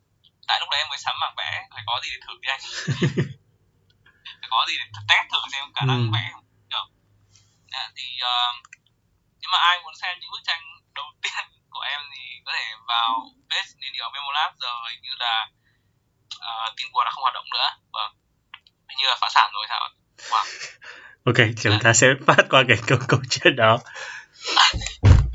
[0.48, 2.62] tại lúc đấy em mới sắm bảng vẽ phải có gì để thử đi anh.
[4.42, 6.10] Phải có gì để test thử xem khả năng Ừ.
[6.14, 6.46] vẽ không?
[6.72, 6.88] Được.
[7.72, 8.38] Dạ, thì ờ,
[9.42, 10.62] nếu mà ai muốn xem những bức tranh
[10.96, 13.10] đầu tiên của của em thì có thể vào
[13.50, 15.48] page liên điều Memolab giờ hình như là
[16.36, 17.68] uh, tin buồn là không hoạt động nữa.
[17.94, 18.12] Vâng.
[18.90, 19.90] Hình như là phá sản rồi sao
[20.30, 20.46] wow.
[21.26, 23.78] ok chúng ta sẽ phát qua cái câu câu chuyện đó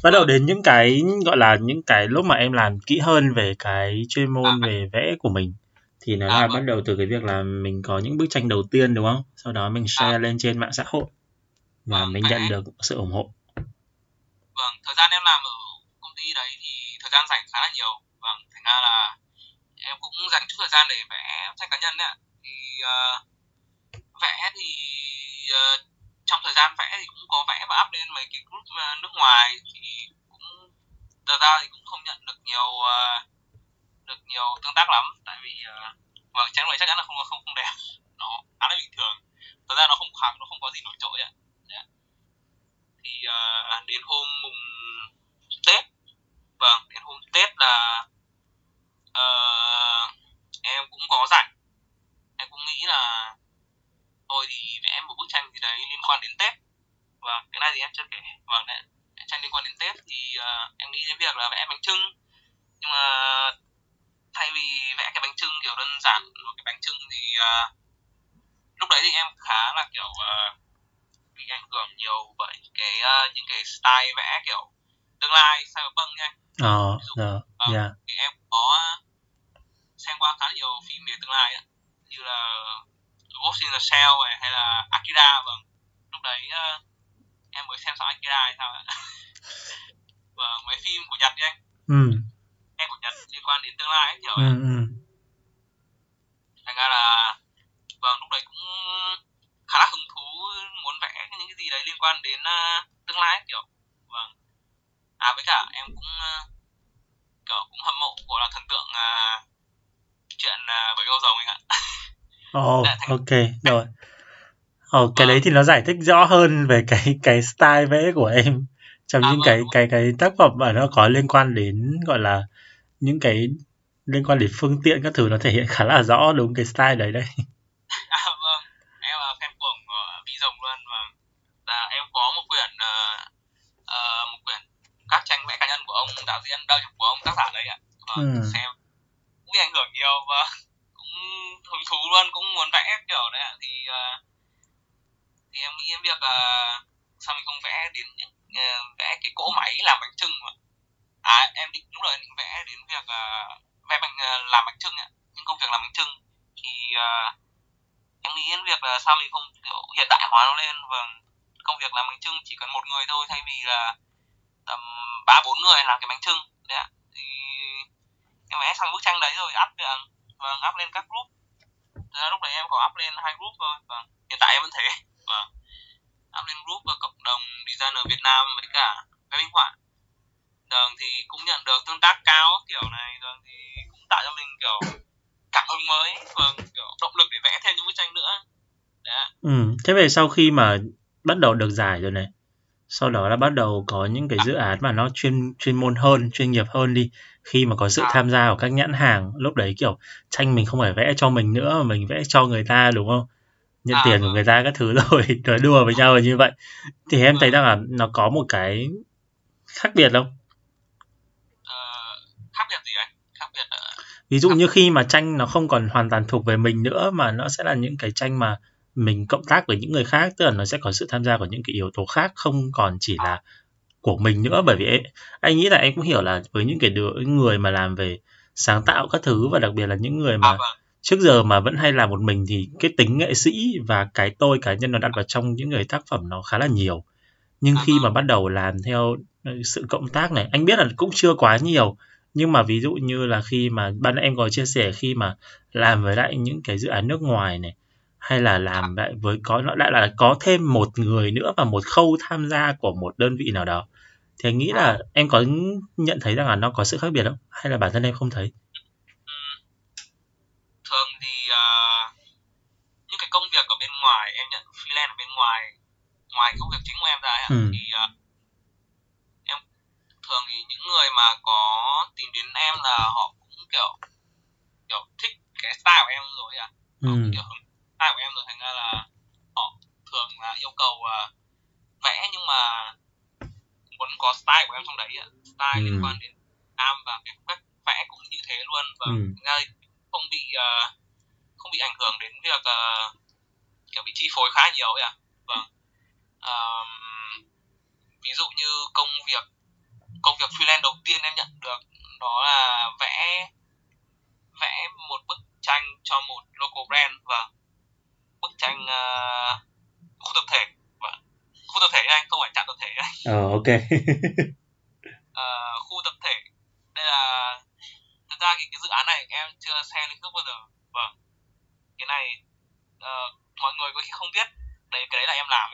[0.06, 3.34] bắt đầu đến những cái gọi là những cái lúc mà em làm kỹ hơn
[3.34, 4.66] về cái chuyên môn À.
[4.66, 5.54] về vẽ của mình
[6.00, 6.54] thì nó À, là vâng.
[6.54, 9.22] bắt đầu từ cái việc là mình có những bức tranh đầu tiên đúng không
[9.36, 11.04] sau đó mình share lên trên mạng xã hội
[11.84, 12.48] và Vâng, mình nhận đấy.
[12.50, 13.24] được sự ủng hộ
[14.58, 15.56] vâng thời gian em làm ở
[16.00, 19.16] công ty đấy thì thời gian rảnh khá là nhiều vâng thành ra là
[19.76, 22.50] em cũng dành chút thời gian để vẽ tranh cá nhân đấy ạ thì
[22.82, 22.98] ờ,
[24.22, 24.68] vẽ thì
[25.54, 25.76] ờ,
[26.26, 28.94] trong thời gian vẽ thì cũng có vẽ và up lên mấy cái group ờ,
[29.02, 30.70] nước ngoài thì cũng
[31.26, 33.22] thật ra thì cũng không nhận được nhiều uh,
[34.04, 35.04] được nhiều tương tác lắm.
[35.24, 35.96] Tại vì uh,
[36.34, 37.72] vâng tranh này chắc chắn là không không không đẹp.
[38.18, 39.16] Nó khá là bình thường.
[39.68, 41.30] Thật ra nó không khoảng nó không có gì nổi trội ạ.
[41.70, 41.86] Yeah.
[43.04, 44.60] thì uh, đến hôm mùng
[45.66, 45.84] tết.
[46.58, 48.06] Vâng đến hôm tết là
[49.24, 50.10] uh,
[50.62, 51.52] em cũng có rảnh.
[52.38, 53.34] Em cũng nghĩ là
[54.28, 56.52] thôi thì vẽ một bức tranh gì đấy liên quan đến tết
[57.20, 58.82] vâng cái này thì em chưa kể vâng đấy
[59.28, 62.02] tranh liên quan đến tết thì ờ, em nghĩ đến việc là vẽ bánh trưng
[62.80, 63.06] nhưng mà
[64.34, 64.66] thay vì
[64.98, 67.54] vẽ cái bánh trưng kiểu đơn giản một cái bánh trưng thì ờ,
[68.76, 70.56] lúc đấy thì em khá là kiểu ờ,
[71.34, 74.72] bị ảnh hưởng nhiều bởi cái ờ, những cái style vẽ kiểu
[75.20, 76.30] tương lai cyberpunk nha
[76.62, 77.74] ờ rồi Vâng.
[77.74, 77.90] yeah.
[78.08, 78.96] thì em có
[79.98, 81.62] xem qua khá nhiều phim về tương lai á
[82.08, 82.64] như là
[83.46, 85.60] Ghost in the Shell này hay là Akira vâng.
[86.12, 86.82] Lúc đấy ờ,
[87.50, 88.82] em mới xem xong Akira hay sao ạ?
[90.38, 91.58] Vâng mấy phim của Nhật đi anh.
[91.88, 92.02] Ừ.
[92.76, 94.76] Em của Nhật liên quan đến tương lai ấy kiểu ừ ừ.
[96.66, 97.34] Thành ra là
[98.02, 98.64] vâng lúc đấy cũng
[99.68, 100.26] khá là hứng thú
[100.82, 103.62] muốn vẽ những cái gì đấy liên quan đến ờ, tương lai ấy, kiểu.
[104.06, 104.30] Vâng.
[105.18, 106.44] À với cả em cũng ờ,
[107.46, 109.38] kiểu cũng hâm mộ gọi là thần tượng uh,
[110.38, 111.58] chuyện uh, bảy câu rồng anh ạ
[112.56, 113.30] Ồ, Dạ, thành- ok,
[113.62, 113.84] rồi.
[114.90, 115.28] Ồ, cái Vâng.
[115.34, 118.66] đấy thì nó giải thích rõ hơn về cái cái style vẽ của em
[119.06, 122.00] trong À, những vâng, cái cái cái tác phẩm mà nó có liên quan đến
[122.06, 122.42] gọi là
[123.00, 123.46] những cái
[124.06, 126.64] liên quan đến phương tiện các thứ nó thể hiện khá là rõ đúng cái
[126.64, 127.24] style đấy đấy.
[128.08, 128.62] À vâng,
[129.00, 131.00] em là fan cuồng của Vĩ Rồng luôn và
[131.66, 132.94] là em có một quyển ờ,
[133.84, 134.60] ờ, một quyển
[135.10, 137.64] các tranh vẽ cá nhân của ông đạo diễn đâu của ông tác giả đấy
[137.66, 137.78] ạ.
[138.08, 138.40] Vâng, Ừ.
[138.54, 138.68] xem
[139.44, 140.40] cũng bị ảnh hưởng nhiều và
[141.86, 143.52] cũng thú luôn cũng muốn vẽ kiểu đấy ạ.
[143.60, 144.24] Thì uh,
[145.52, 146.36] thì em nghĩ việc là
[147.18, 150.52] sao mình không vẽ đến những ờ, vẽ cái cỗ máy làm bánh trưng mà.
[151.22, 154.78] À em định lúc đấy định vẽ đến việc uh, vẽ bánh uh, làm bánh
[154.78, 155.08] trưng ạ.
[155.34, 156.08] Những công việc làm bánh trưng
[156.62, 157.34] thì uh,
[158.22, 160.76] em nghĩ đến việc là sao mình không kiểu hiện đại hóa nó lên.
[160.90, 160.98] Và
[161.64, 163.94] công việc làm bánh trưng chỉ cần một người thôi thay vì là
[164.66, 164.80] tầm
[165.26, 166.86] ba bốn người làm cái bánh trưng đấy ạ.
[167.14, 167.24] Thì
[168.50, 169.70] em vẽ xong bức tranh đấy rồi up
[170.38, 171.35] vâng up lên các group.
[172.16, 174.74] Ra lúc đấy em có up lên hai group thôi vâng hiện tại em vẫn
[174.76, 174.86] thế
[175.30, 175.48] vâng
[176.38, 178.88] up lên group và cộng đồng designer Việt Nam với cả
[179.30, 179.68] cái minh họa
[180.70, 183.56] vâng thì cũng nhận được tương tác cao kiểu này vâng thì
[183.90, 184.78] cũng tạo cho mình kiểu
[185.54, 188.32] cảm hứng mới vâng kiểu động lực để vẽ thêm những bức tranh nữa
[189.06, 189.26] đấy ạ.
[189.42, 190.78] Ừ, thế về sau khi mà
[191.24, 192.26] bắt đầu được giải rồi này,
[192.88, 195.94] sau đó là bắt đầu có những cái dự án mà nó chuyên chuyên môn
[195.96, 197.10] hơn, chuyên nghiệp hơn đi.
[197.46, 198.10] Khi mà có sự À.
[198.12, 199.98] tham gia của các nhãn hàng, lúc đấy kiểu
[200.30, 203.08] tranh mình không phải vẽ cho mình nữa mà mình vẽ cho người ta đúng
[203.08, 203.26] không?
[203.84, 204.34] Nhận À, tiền của vâng.
[204.34, 206.52] người ta các thứ rồi, nói đùa với nhau là như vậy.
[207.10, 208.88] Thì em thấy rằng là nó có một cái
[209.66, 210.36] khác biệt không?
[211.64, 211.74] Ờ,
[212.52, 213.08] khác biệt gì anh
[213.40, 213.76] khác biệt
[214.30, 217.10] Ví dụ như khi mà tranh nó không còn hoàn toàn thuộc về mình nữa
[217.10, 218.56] mà nó sẽ là những cái tranh mà
[218.94, 221.38] mình cộng tác với những người khác, tức là nó sẽ có sự tham gia
[221.38, 223.42] của những cái yếu tố khác không còn chỉ là
[224.06, 224.62] của mình nữa.
[224.66, 225.02] Bởi vì ấy,
[225.40, 228.18] anh nghĩ là em cũng hiểu là với những cái đứa người mà làm về
[228.54, 230.60] sáng tạo các thứ và đặc biệt là những người à mà vâng.
[231.00, 234.30] trước giờ mà vẫn hay làm một mình thì cái tính nghệ sĩ và cái
[234.38, 237.04] tôi cá nhân nó đặt vào trong những người tác phẩm nó khá là nhiều.
[237.60, 238.02] Nhưng À khi vâng.
[238.02, 241.34] mà bắt đầu làm theo ờ, sự cộng tác này anh biết là cũng chưa
[241.34, 241.96] quá nhiều.
[242.34, 245.36] Nhưng mà ví dụ như là khi mà ban em có chia sẻ khi mà
[245.72, 247.74] làm với lại những cái dự án nước ngoài này
[248.18, 251.64] hay là làm lại với có nó lại là có thêm một người nữa và
[251.64, 253.86] một khâu tham gia của một đơn vị nào đó
[254.38, 255.44] thì anh nghĩ là em có
[255.96, 258.14] nhận thấy rằng là nó có sự khác biệt không hay là bản thân em
[258.14, 258.52] không thấy
[260.84, 261.64] thường thì ờ,
[263.08, 265.60] những cái công việc ở bên ngoài em nhận freelance ở bên ngoài
[266.34, 267.70] ngoài công việc chính của em ra ấy, Ừ.
[267.72, 268.06] thì ờ,
[269.44, 269.58] em
[270.28, 271.58] thường thì những người mà có
[272.16, 273.90] tìm đến em là họ cũng kiểu
[274.88, 276.68] kiểu thích cái style của em rồi ạ
[277.00, 277.08] ừ.
[277.08, 277.62] họ kiểu hứng
[277.96, 279.06] style của em rồi thành ra là
[279.56, 279.64] họ
[280.12, 281.20] thường là yêu cầu ờ,
[282.04, 282.60] vẽ nhưng mà
[284.08, 285.26] muốn có style của em trong đấy ạ.
[285.52, 285.84] Style Ừ.
[285.84, 286.32] liên quan đến
[286.76, 288.84] am và cái cách vẽ cũng như thế luôn.
[289.00, 289.18] Và Ừ.
[289.46, 289.54] ra
[290.12, 290.70] không bị ờ,
[291.56, 293.12] không bị ảnh hưởng đến việc ờ,
[293.92, 295.12] kiểu bị chi phối khá nhiều ấy ạ.
[295.46, 295.64] Vâng.
[296.40, 296.88] Ờm,
[298.22, 299.44] ví dụ như công việc
[300.22, 301.80] công việc freelance đầu tiên em nhận được
[302.20, 303.48] đó là vẽ
[304.60, 307.14] vẽ một bức tranh cho một local brand.
[307.24, 307.50] Và
[308.40, 309.58] bức tranh ờ,
[310.20, 310.66] khu tập thể
[311.76, 313.14] khu tập thể anh không phải trạm tập thể anh.
[313.36, 313.68] Ờ ok.
[315.44, 315.48] Ờ,
[315.86, 316.34] khu tập thể.
[316.94, 317.20] Đây là
[318.30, 320.56] thực ra cái, cái dự án này em chưa share lên bao giờ.
[320.96, 321.12] Vâng.
[321.98, 322.24] Cái này
[323.00, 323.14] ờ,
[323.62, 324.48] mọi người có khi không biết.
[324.92, 325.70] Đấy cái đấy là em làm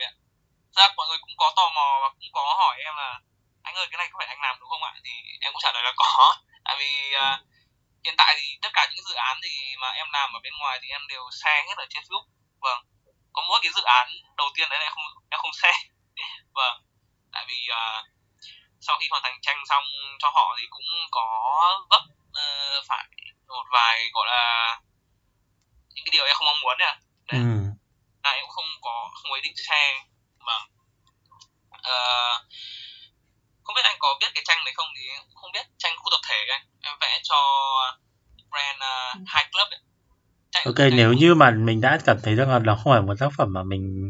[0.69, 3.19] Thực ra mọi người cũng có tò mò và cũng có hỏi em là
[3.63, 4.93] anh ơi cái này có phải anh làm đúng không ạ?
[5.05, 6.35] Thì em cũng trả lời là có.
[6.65, 7.39] Tại vì ờ,
[8.05, 10.79] hiện tại thì tất cả những dự án thì mà em làm ở bên ngoài
[10.81, 12.25] thì em đều share hết ở trên Facebook.
[12.59, 12.79] Vâng.
[13.33, 15.92] Có mỗi cái dự án đầu tiên đấy là em không em không share
[16.59, 16.75] vâng
[17.31, 18.03] tại vì ờ,
[18.81, 19.83] sau khi hoàn thành tranh xong
[20.19, 21.25] cho họ thì cũng có
[21.89, 22.01] vấp
[22.33, 22.45] ờ,
[22.87, 23.05] phải
[23.47, 24.79] một vài gọi là
[25.95, 26.93] những cái điều em không mong muốn ạ
[27.27, 27.37] Ừ.
[28.23, 29.93] là em cũng không có không có ý định share.
[30.45, 30.53] Mà
[31.83, 31.97] Ờ,
[33.63, 35.91] không biết anh có biết cái tranh đấy không thì em cũng không biết tranh
[35.97, 37.35] khu tập thể anh em vẽ cho
[38.51, 39.79] brand uh, High Club ấy.
[40.51, 42.93] Tranh- Ok, tranh nếu khu- như mà mình đã cảm thấy rằng là nó không
[42.93, 44.02] phải một tác phẩm mà mình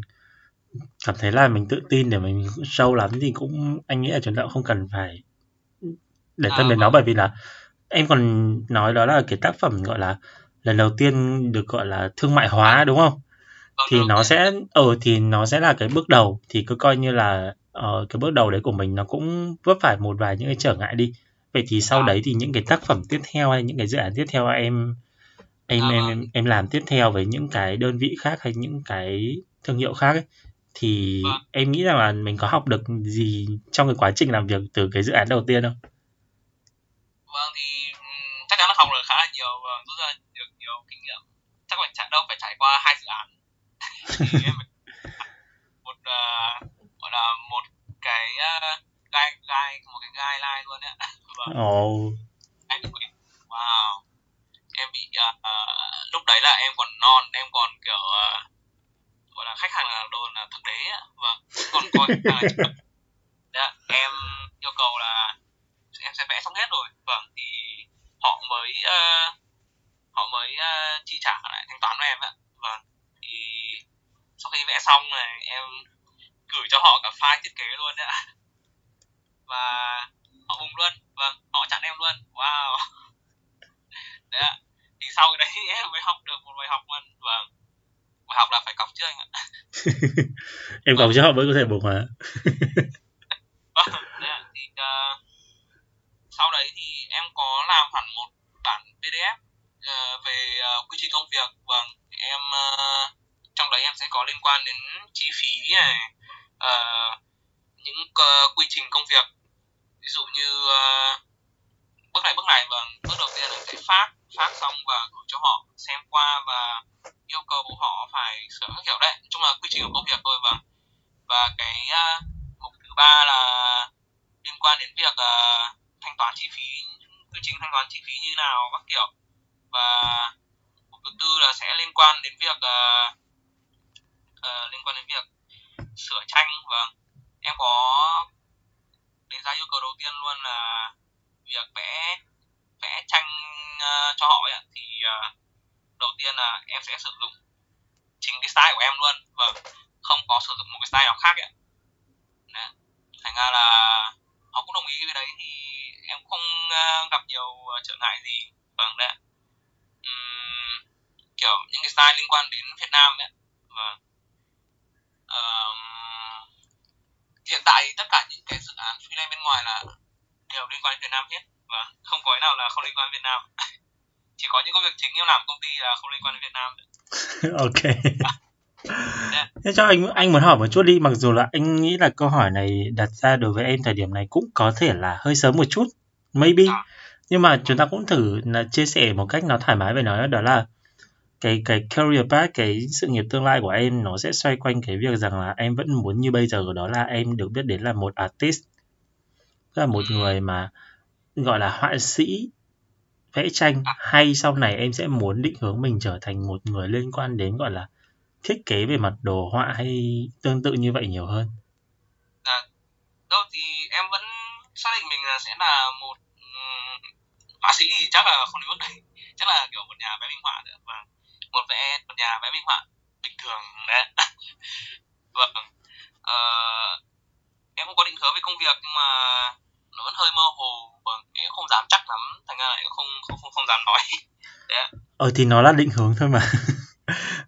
[1.05, 4.19] cảm thấy là mình tự tin để mình show lắm thì cũng anh nghĩ là
[4.19, 5.23] chúng ta cũng không cần phải
[6.37, 6.93] để À, tâm đến nó vâng.
[6.93, 7.31] bởi vì là
[7.89, 10.17] em còn nói đó là cái tác phẩm gọi là
[10.63, 13.13] lần đầu tiên được gọi là thương mại hóa đúng không?
[13.77, 16.97] Vâng, thì nó sẽ ờ thì nó sẽ là cái bước đầu thì cứ coi
[16.97, 20.37] như là ờ, cái bước đầu đấy của mình nó cũng vấp phải một vài
[20.37, 21.13] những cái trở ngại đi
[21.53, 22.05] vậy thì sau À.
[22.07, 24.47] đấy thì những cái tác phẩm tiếp theo hay những cái dự án tiếp theo
[24.47, 24.95] em
[25.67, 26.09] em À, em vâng.
[26.09, 29.77] em em làm tiếp theo với những cái đơn vị khác hay những cái thương
[29.77, 30.23] hiệu khác ấy,
[30.73, 31.41] thì Vâng.
[31.51, 34.61] em nghĩ rằng là mình có học được gì trong cái quá trình làm việc
[34.73, 35.79] từ cái dự án đầu tiên không?
[37.33, 37.91] vâng thì
[38.49, 41.21] chắc chắn là học được khá là nhiều và rút ra được nhiều kinh nghiệm.
[41.67, 43.27] Chắc là chạy đâu phải trải qua hai dự án.
[45.83, 46.59] Một ờ,
[47.01, 47.63] gọi là một
[48.01, 48.79] cái uh,
[49.11, 50.93] gai gai một cái guideline luôn đấy
[51.37, 51.49] vâng.
[51.49, 51.55] Bị
[53.49, 54.01] wow.
[54.77, 55.09] Em bị
[55.41, 55.51] ờ,
[56.11, 58.43] lúc đấy là em còn non em còn kiểu ờ,
[59.43, 61.37] gọi là khách hàng là đồn là thực ạ vâng.
[61.71, 62.73] Còn coi khách hàng là trực tiếp.
[63.53, 64.11] Đấy ạ, em
[64.59, 65.37] yêu cầu là
[66.01, 66.87] em sẽ vẽ xong hết rồi.
[67.05, 67.43] Vâng thì
[68.23, 69.31] họ mới ờ,
[70.11, 72.81] họ mới ờ, chi trả lại thanh toán cho em ạ vâng
[73.21, 73.37] thì
[74.37, 75.63] sau khi vẽ xong này em
[76.47, 78.25] gửi cho họ cả file thiết kế luôn đấy ạ
[79.45, 79.63] và
[80.47, 80.93] họ bùng luôn.
[81.15, 82.15] Vâng họ chặn em luôn.
[82.33, 82.77] Wow.
[84.31, 84.53] Đấy ạ.
[85.01, 87.03] Thì sau cái đấy em mới học được một bài học luôn.
[87.19, 87.62] Vâng
[88.35, 89.27] học là phải cọc trước anh ạ.
[90.85, 92.01] Em còn cho họ mới có thể bùng hả?
[93.75, 94.01] vâng
[94.55, 95.19] thì ờ,
[96.37, 98.29] sau đấy thì em có làm hẳn một
[98.63, 99.37] bản PDF
[99.87, 101.49] ờ, về ờ, quy trình công việc.
[101.67, 102.67] Vâng thì em ờ,
[103.55, 104.75] trong đấy em sẽ có liên quan đến
[105.13, 105.95] chi phí này
[106.57, 106.79] ờ,
[107.75, 109.25] những ờ, quy trình công việc.
[110.01, 111.19] Ví dụ như ờ,
[112.13, 112.87] bước này bước này vâng.
[113.03, 114.07] Bước đầu tiên là sẽ phát
[114.37, 116.83] phát xong và gửi cho họ xem qua và
[117.27, 119.13] yêu cầu họ phải sửa các kiểu đấy.
[119.21, 120.59] Nói chung là quy trình của công việc thôi vâng.
[121.27, 122.23] Và cái uh,
[122.59, 123.41] mục thứ ba là
[124.43, 126.67] liên quan đến việc uh, thanh toán chi phí
[127.31, 129.07] quy trình thanh toán chi phí như nào các kiểu.
[129.71, 129.87] Và
[130.91, 133.17] mục thứ tư là sẽ liên quan đến việc uh,
[134.47, 135.25] uh, liên quan đến việc
[135.97, 136.89] sửa tranh vâng.
[137.41, 137.73] Em có
[139.29, 140.91] đề ra yêu cầu đầu tiên luôn là
[141.53, 142.17] việc vẽ
[142.81, 143.27] vẽ tranh
[143.79, 145.17] ờ, cho họ ấy thì ờ,
[145.99, 147.33] đầu tiên là em sẽ sử dụng
[148.19, 149.15] chính cái style của em luôn.
[149.37, 149.61] Và
[150.01, 151.51] không có sử dụng một cái style nào khác ấy
[152.53, 152.69] Đấy.
[153.23, 153.67] thành ra là
[154.53, 155.51] họ cũng đồng ý với đấy thì
[156.07, 157.47] em không ờ, gặp nhiều
[157.83, 158.51] trở ngại gì.
[158.77, 159.13] Vâng đấy
[160.09, 160.75] uhm,
[161.37, 163.29] kiểu những cái style liên quan đến Việt Nam ấy
[163.69, 163.99] và vâng.
[167.49, 169.83] Hiện tại thì tất cả những cái dự án freelance bên ngoài là
[170.53, 172.95] đều liên quan đến Việt Nam hết và không có cái nào là không liên
[172.97, 173.39] quan đến Việt Nam
[174.39, 176.41] chỉ có những công việc chính em làm công ty là không liên quan đến
[176.45, 176.69] Việt Nam
[177.65, 177.81] ok.
[179.63, 182.09] Thế cho anh anh muốn hỏi một chút đi, mặc dù là anh nghĩ là
[182.09, 185.17] câu hỏi này đặt ra đối với em thời điểm này cũng có thể là
[185.19, 185.83] hơi sớm một chút,
[186.33, 186.63] maybe.
[186.69, 186.85] À.
[187.29, 190.01] Nhưng mà chúng ta cũng thử là chia sẻ một cách nó thoải mái về
[190.01, 190.65] nó đó là
[191.41, 194.81] cái cái career path, cái sự nghiệp tương lai của em nó sẽ xoay quanh
[194.81, 197.65] cái việc rằng là em vẫn muốn như bây giờ đó là em được biết
[197.65, 198.59] đến là một artist,
[199.73, 200.69] tức là một người mà
[201.35, 202.49] gọi là họa sĩ
[203.33, 206.87] vẽ tranh hay sau này em sẽ muốn định hướng mình trở thành một người
[206.87, 207.87] liên quan đến gọi là
[208.43, 209.87] thiết kế về mặt đồ họa hay
[210.43, 211.47] tương tự như vậy nhiều hơn?
[212.45, 212.65] Vâng.
[213.29, 213.59] Đâu thì
[213.91, 214.21] em vẫn
[214.75, 217.11] xác định mình là sẽ là một um,
[217.61, 219.01] họa sĩ thì chắc là không đến mức đấy.
[219.37, 221.05] Chắc là kiểu một nhà vẽ minh họa được và
[221.51, 222.85] một vẽ một nhà vẽ minh họa
[223.23, 224.05] bình thường đấy.
[225.33, 225.65] Vâng.
[226.21, 227.12] Uh,
[227.75, 229.07] em không có định hướng về công việc nhưng mà
[229.97, 230.69] nó vẫn hơi mơ hồ.
[231.05, 232.19] Vâng em không dám chắc lắm.
[232.47, 233.99] Thành ra lại không không không, không dám nói.
[234.69, 234.83] Đấy
[235.17, 236.41] ờ thì nó là định hướng thôi mà.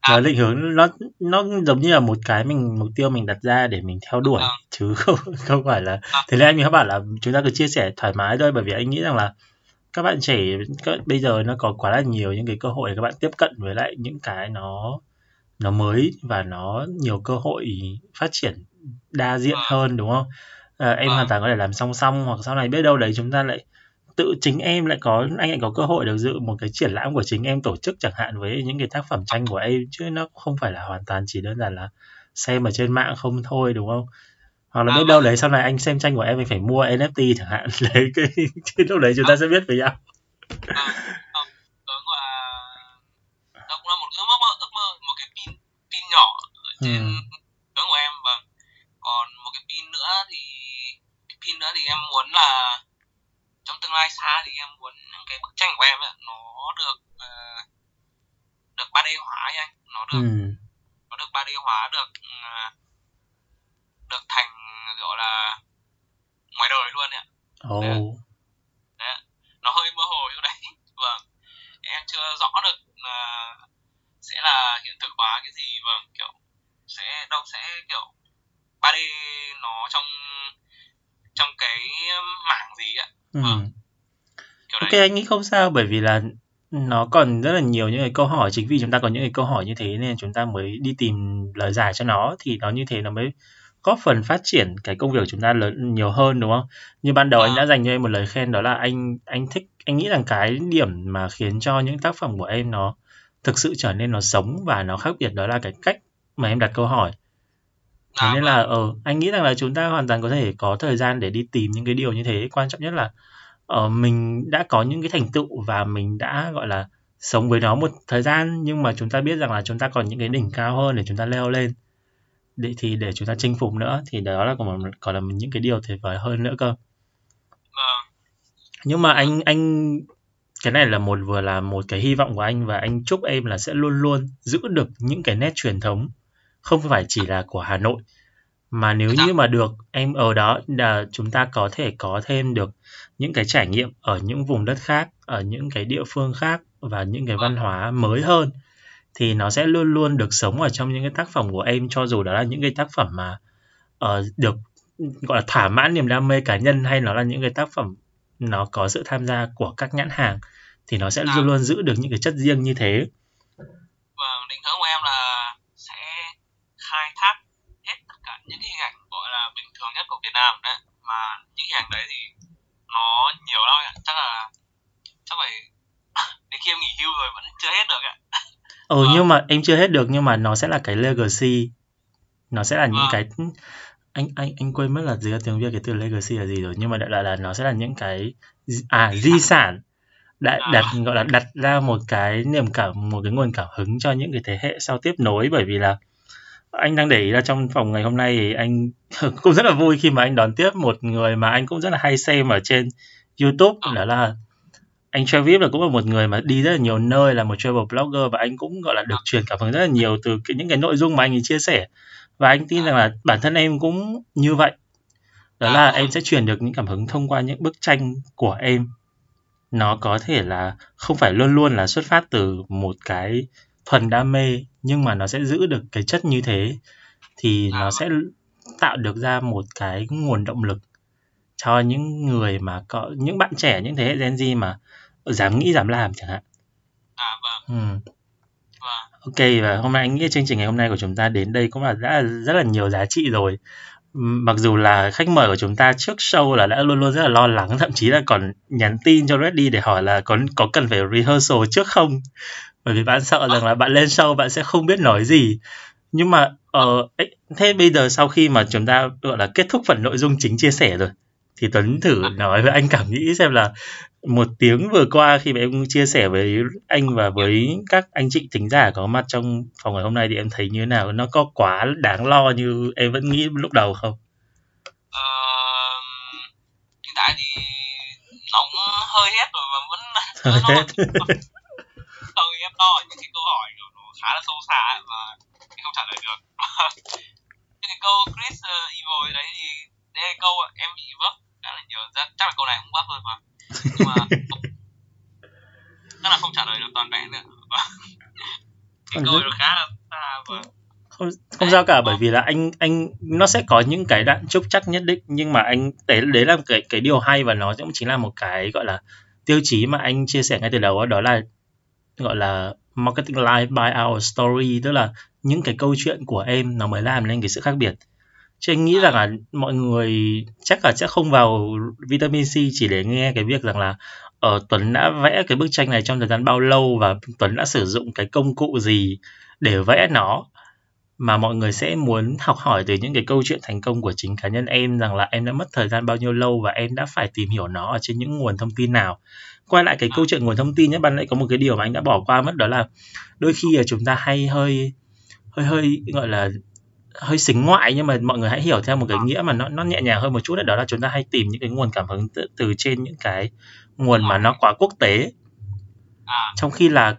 [0.02, 0.14] À.
[0.14, 0.88] nó định hướng nó
[1.20, 4.22] nó giống như là một cái mình mục tiêu mình đặt ra để mình theo
[4.22, 4.42] đuổi.
[4.42, 4.50] Vâng.
[4.70, 6.24] chứ không không phải là À.
[6.28, 8.64] thế nên anh mới bảo là chúng ta cứ chia sẻ thoải mái thôi bởi
[8.64, 9.34] vì anh nghĩ rằng là
[9.94, 10.38] các bạn trẻ
[10.84, 13.14] các, bây giờ nó có quá là nhiều những cái cơ hội để các bạn
[13.20, 15.00] tiếp cận với lại những cái nó
[15.60, 17.66] nó mới và nó nhiều cơ hội
[18.20, 18.66] phát triển
[19.12, 19.64] đa diện Vâng.
[19.66, 20.26] hơn đúng không
[20.78, 21.16] à, em Vâng.
[21.16, 23.44] hoàn toàn có thể làm song song hoặc sau này biết đâu đấy chúng ta
[23.44, 23.66] lại
[24.16, 26.92] tự chính em lại có anh lại có cơ hội được dự một cái triển
[26.92, 29.58] lãm của chính em tổ chức chẳng hạn với những cái tác phẩm tranh của
[29.58, 31.90] em chứ nó không phải là hoàn toàn chỉ đơn giản là
[32.36, 34.06] xem ở trên mạng không thôi đúng không
[34.70, 35.26] hoặc là À, biết đâu vâng.
[35.26, 38.12] đấy sau này anh xem tranh của em anh phải mua NFT chẳng hạn đấy
[38.16, 38.28] cái,
[38.76, 39.96] cái lúc đấy chúng ta sẽ biết với nhau
[40.76, 41.48] Vâng,
[41.88, 42.32] vâng, vâng, là
[43.70, 45.50] đó cũng là một ước mơ ước mơ một cái pin
[45.92, 46.28] pin nhỏ
[46.70, 47.06] ở trên Ừ.
[47.76, 48.42] hướng của em vâng
[49.08, 50.42] còn một cái pin nữa thì
[51.42, 52.80] pin nữa thì em muốn là
[53.64, 54.94] trong tương lai xa thì em muốn
[55.30, 57.30] cái bức tranh của em ấy, nó được ờ,
[58.78, 59.76] được 3D hóa ấy anh.
[59.94, 60.54] Nó được ừ.
[61.10, 62.10] nó được 3D hóa được
[62.44, 62.72] ờ,
[64.10, 64.50] được thành
[65.00, 65.60] gọi là
[66.58, 67.26] ngoài đời luôn ấy ạ.
[67.60, 67.82] Ồ,
[69.62, 70.60] nó hơi mơ hồ chỗ đấy.
[71.04, 71.22] Vâng.
[71.82, 73.56] Em chưa rõ được là
[74.22, 75.80] sẽ là hiện thực hóa cái gì.
[75.86, 76.34] Vâng kiểu
[76.88, 78.14] sẽ đâu sẽ kiểu
[78.86, 79.00] 3D
[79.62, 80.04] nó trong
[81.34, 81.78] trong cái
[82.50, 83.42] mảng gì ạ ừ.
[83.44, 83.72] Vâng.
[84.70, 86.22] kiểu Ok đấy anh nghĩ không sao bởi vì là
[86.72, 89.24] nó còn rất là nhiều những cái câu hỏi chính vì chúng ta có những
[89.24, 92.36] cái câu hỏi như thế nên chúng ta mới đi tìm lời giải cho nó
[92.40, 93.32] thì nó như thế nó mới
[93.84, 96.68] góp phần phát triển cái công việc của chúng ta lớn nhiều hơn đúng không?
[97.02, 97.58] Như ban đầu anh Vâng.
[97.58, 100.24] đã dành cho em một lời khen đó là anh anh thích anh nghĩ rằng
[100.24, 102.96] cái điểm mà khiến cho những tác phẩm của em nó
[103.44, 105.98] thực sự trở nên nó sống và nó khác biệt đó là cái cách
[106.38, 107.12] mà em đặt câu hỏi.
[108.22, 110.76] Thế nên là ờ anh nghĩ rằng là chúng ta hoàn toàn có thể có
[110.80, 112.48] thời gian để đi tìm những cái điều như thế.
[112.52, 113.12] Quan trọng nhất là
[113.66, 116.88] ờ, mình đã có những cái thành tựu và mình đã gọi là
[117.20, 119.90] sống với nó một thời gian nhưng mà chúng ta biết rằng là chúng ta
[119.90, 121.74] còn những cái đỉnh cao hơn để chúng ta leo lên.
[122.56, 125.52] Để thì để chúng ta chinh phục nữa thì đó là còn còn là những
[125.52, 126.68] cái điều tuyệt vời hơn nữa cơ.
[126.68, 128.06] Vâng.
[128.86, 129.92] Nhưng mà anh anh
[130.64, 133.24] cái này là một vừa là một cái hy vọng của anh và anh chúc
[133.24, 136.10] em là sẽ luôn luôn giữ được những cái nét truyền thống
[136.66, 138.02] không phải chỉ là của Hà Nội.
[138.72, 142.54] Mà nếu như mà được em ở đó là chúng ta có thể có thêm
[142.54, 142.72] được
[143.18, 146.62] những cái trải nghiệm ở những vùng đất khác ở những cái địa phương khác
[146.80, 148.52] và những cái văn hóa mới hơn
[149.16, 151.90] thì nó sẽ luôn luôn được sống ở trong những cái tác phẩm của em
[151.90, 153.38] cho dù đó là những cái tác phẩm mà
[154.00, 154.56] ờ, được
[154.98, 157.70] gọi là thỏa mãn niềm đam mê cá nhân hay nó là những cái tác
[157.74, 157.96] phẩm
[158.40, 160.40] nó có sự tham gia của các nhãn hàng
[160.88, 161.34] thì nó sẽ À.
[161.36, 163.06] luôn luôn giữ được những cái chất riêng như thế
[164.18, 165.94] vâng định hướng của em là sẽ
[166.78, 167.34] khai thác
[167.84, 170.56] hết tất cả những cái hình ảnh gọi là bình thường nhất của Việt Nam
[170.64, 170.78] đấy.
[171.10, 171.20] Mà
[171.56, 172.20] những hình ảnh đấy thì
[172.94, 173.06] nó
[173.48, 173.94] nhiều lắm ạ.
[174.06, 174.50] Chắc là
[175.26, 175.52] chắc phải
[176.50, 178.16] đến khi em nghỉ hưu rồi vẫn chưa hết được ạ.
[178.88, 179.12] Ừ Vâng.
[179.14, 181.70] nhưng mà em chưa hết được nhưng mà nó sẽ là cái legacy.
[182.52, 183.10] Nó sẽ là những Vâng.
[183.12, 183.24] cái
[184.14, 186.74] anh anh anh quên mất là gì tiếng việt cái từ legacy là gì rồi.
[186.78, 188.34] Nhưng mà đại loại là nó sẽ là những cái
[188.90, 189.82] à di sản.
[190.40, 190.70] đã À.
[190.72, 194.12] đặt gọi là đặt ra một cái niềm cảm một cái nguồn cảm hứng cho
[194.12, 195.50] những cái thế hệ sau tiếp nối.
[195.52, 195.98] Bởi vì là
[196.78, 198.90] anh đang để ý là trong phòng ngày hôm nay thì anh
[199.42, 201.90] cũng rất là vui khi mà anh đón tiếp một người mà anh cũng rất
[201.90, 202.88] là hay xem ở trên
[203.42, 203.80] YouTube.
[203.96, 204.36] Đó là
[205.12, 207.56] anh Travis là cũng là một người mà đi rất là nhiều nơi là một
[207.60, 210.40] travel blogger và anh cũng gọi là được truyền cảm hứng rất là nhiều từ
[210.46, 211.88] cái, những cái nội dung mà anh ấy chia sẻ.
[212.38, 214.72] Và anh tin rằng là bản thân em cũng như vậy.
[215.60, 218.54] Đó là em sẽ truyền được những cảm hứng thông qua những bức tranh của
[218.54, 218.88] em.
[219.72, 223.48] Nó có thể là không phải luôn luôn là xuất phát từ một cái
[223.86, 226.78] thuần đam mê nhưng mà nó sẽ giữ được cái chất như thế
[227.38, 228.10] thì nó sẽ
[228.80, 230.78] tạo được ra một cái nguồn động lực
[231.58, 234.78] cho những người mà có những bạn trẻ những thế hệ Gen Z mà
[235.26, 236.44] dám nghĩ dám làm chẳng hạn.
[237.16, 238.12] à vâng Ừ.
[238.82, 241.30] vâng Ok và hôm nay anh nghĩ chương trình ngày hôm nay của chúng ta
[241.30, 243.58] đến đây cũng là đã rất là nhiều giá trị rồi.
[244.14, 247.14] Ừm, Mặc dù là khách mời của chúng ta trước show là đã luôn luôn
[247.14, 250.22] rất là lo lắng thậm chí là còn nhắn tin cho Reddy để hỏi là
[250.22, 252.22] có có cần phải rehearsal trước không
[252.86, 255.60] bởi vì bạn sợ rằng là bạn lên show bạn sẽ không biết nói gì.
[256.12, 259.66] Nhưng mà ờ ấy, thế bây giờ sau khi mà chúng ta gọi là kết
[259.70, 261.10] thúc phần nội dung chính chia sẻ rồi
[261.58, 263.72] thì Tuấn thử nói với anh cảm nghĩ xem là
[264.28, 266.58] một tiếng vừa qua khi mà em chia sẻ với
[266.88, 270.28] anh và với các anh chị thính giả có mặt trong phòng ngày hôm nay
[270.30, 271.12] thì em thấy như thế nào?
[271.12, 274.14] Nó có quá đáng lo như em vẫn nghĩ lúc đầu không?
[275.12, 275.22] Ờ,
[277.04, 277.62] hiện tại thì
[278.76, 280.00] nó hơi hết rồi mà vẫn
[280.66, 281.36] Hơi hết.
[282.66, 285.22] Không em lo những cái câu hỏi kiểu nó khá là sâu xa ấy mà
[285.78, 286.40] em không trả lời được.
[287.80, 289.68] Những cái câu Chris uh, Evil đấy thì
[290.16, 291.34] đấy là câu em bị vấp
[291.64, 293.36] khá là nhiều chắc, chắc là câu này cũng vấp thôi mà.
[293.96, 294.16] Nhưng mà
[296.24, 297.44] chắc là không trả lời được toàn vẹn nữa.
[299.12, 300.62] Cái câu nó khá là xa và
[301.10, 301.30] không
[301.60, 304.64] không sao cả bởi vì là anh anh nó sẽ có những cái đoạn trúc
[304.70, 307.74] chắc nhất định nhưng mà anh đấy đấy là cái cái điều hay và nó
[307.78, 309.02] cũng chính là một cái gọi là
[309.46, 311.42] tiêu chí mà anh chia sẻ ngay từ đầu đó, đó là
[312.18, 315.14] gọi là marketing life by our story tức là
[315.44, 317.94] những cái câu chuyện của em nó mới làm nên cái sự khác biệt.
[318.60, 321.70] Chứ anh nghĩ rằng là mọi người chắc là sẽ không vào
[322.10, 323.96] vitamin C chỉ để nghe cái việc rằng là
[324.40, 327.56] ờ, Tuấn đã vẽ cái bức tranh này trong thời gian bao lâu và Tuấn
[327.56, 329.18] đã sử dụng cái công cụ gì
[329.60, 330.46] để vẽ nó.
[331.18, 334.14] Mà mọi người sẽ muốn học hỏi từ những cái câu chuyện thành công của
[334.16, 336.72] chính cá nhân em rằng là em đã mất thời gian bao nhiêu lâu và
[336.72, 339.20] em đã phải tìm hiểu nó ở trên những nguồn thông tin nào
[339.70, 341.76] quay lại cái câu chuyện nguồn thông tin nhé ban nãy có một cái điều
[341.76, 342.88] mà anh đã bỏ qua mất đó là
[343.40, 344.94] đôi khi là chúng ta hay hơi
[345.50, 346.50] hơi hơi gọi là
[347.16, 349.70] hơi xính ngoại nhưng mà mọi người hãy hiểu theo một cái nghĩa mà nó
[349.70, 351.70] nó nhẹ nhàng hơn một chút đấy đó là chúng ta hay tìm những cái
[351.70, 353.50] nguồn cảm hứng từ, từ trên những cái
[353.98, 355.32] nguồn mà nó quá quốc tế.
[356.26, 356.54] À.
[356.56, 357.16] Trong khi là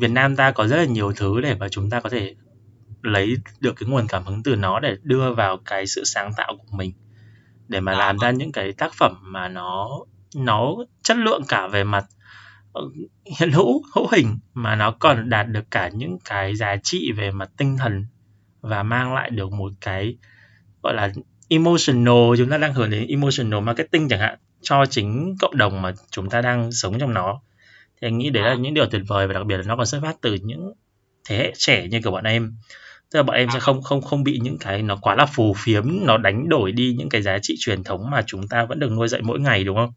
[0.00, 2.34] Việt Nam ta có rất là nhiều thứ để mà chúng ta có thể
[3.02, 6.56] lấy được cái nguồn cảm hứng từ nó để đưa vào cái sự sáng tạo
[6.56, 6.92] của mình
[7.68, 10.00] để mà À, làm ra những cái tác phẩm mà nó
[10.36, 12.04] nó chất lượng cả về mặt
[12.72, 12.82] ờ,
[13.38, 17.30] hiện hữu hữu hình mà nó còn đạt được cả những cái giá trị về
[17.30, 18.06] mặt tinh thần
[18.60, 20.16] và mang lại được một cái
[20.82, 21.12] gọi là
[21.48, 25.92] emotional chúng ta đang hướng đến emotional marketing chẳng hạn cho chính cộng đồng mà
[26.10, 27.40] chúng ta đang sống trong nó.
[28.00, 29.86] Thì anh nghĩ đấy là những điều tuyệt vời và đặc biệt là nó còn
[29.86, 30.72] xuất phát từ những
[31.28, 32.56] thế hệ trẻ như của bọn em.
[33.10, 35.54] Tức là bọn em sẽ không không không bị những cái nó quá là phù
[35.58, 38.78] phiếm nó đánh đổi đi những cái giá trị truyền thống mà chúng ta vẫn
[38.78, 39.92] được nuôi dạy mỗi ngày đúng không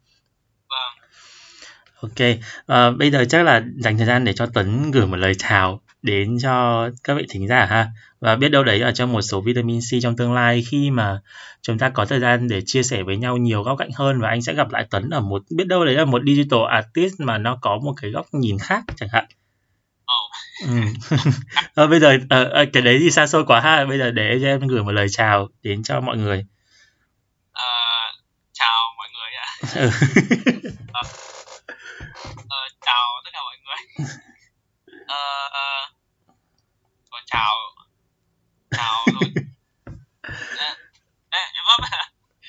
[2.06, 2.38] ok
[2.68, 5.82] à, bây giờ chắc là dành thời gian để cho Tuấn gửi một lời chào
[6.02, 7.88] đến cho các vị thính giả ha.
[8.20, 11.20] Và biết đâu đấy ở trong một số vitamin C trong tương lai khi mà
[11.62, 14.30] chúng ta có thời gian để chia sẻ với nhau nhiều góc cạnh hơn và
[14.30, 17.38] anh sẽ gặp lại Tuấn ở một biết đâu đấy là một digital artist mà
[17.38, 19.26] nó có một cái góc nhìn khác chẳng hạn.
[20.62, 20.68] Ừ.
[21.76, 23.86] Ờ, bây giờ ờ, cái đấy thì xa xôi quá ha.
[23.86, 26.46] Bây giờ để cho em gửi một lời chào đến cho mọi người.
[27.52, 27.64] Ờ,
[28.54, 29.48] chào mọi người ạ.
[29.76, 29.90] Ừ.
[32.50, 33.85] Ờ, chào tất cả mọi người
[35.08, 35.16] Ờ,
[35.52, 35.90] ờ,
[37.12, 37.52] còn chào.
[38.72, 39.30] Chào rồi.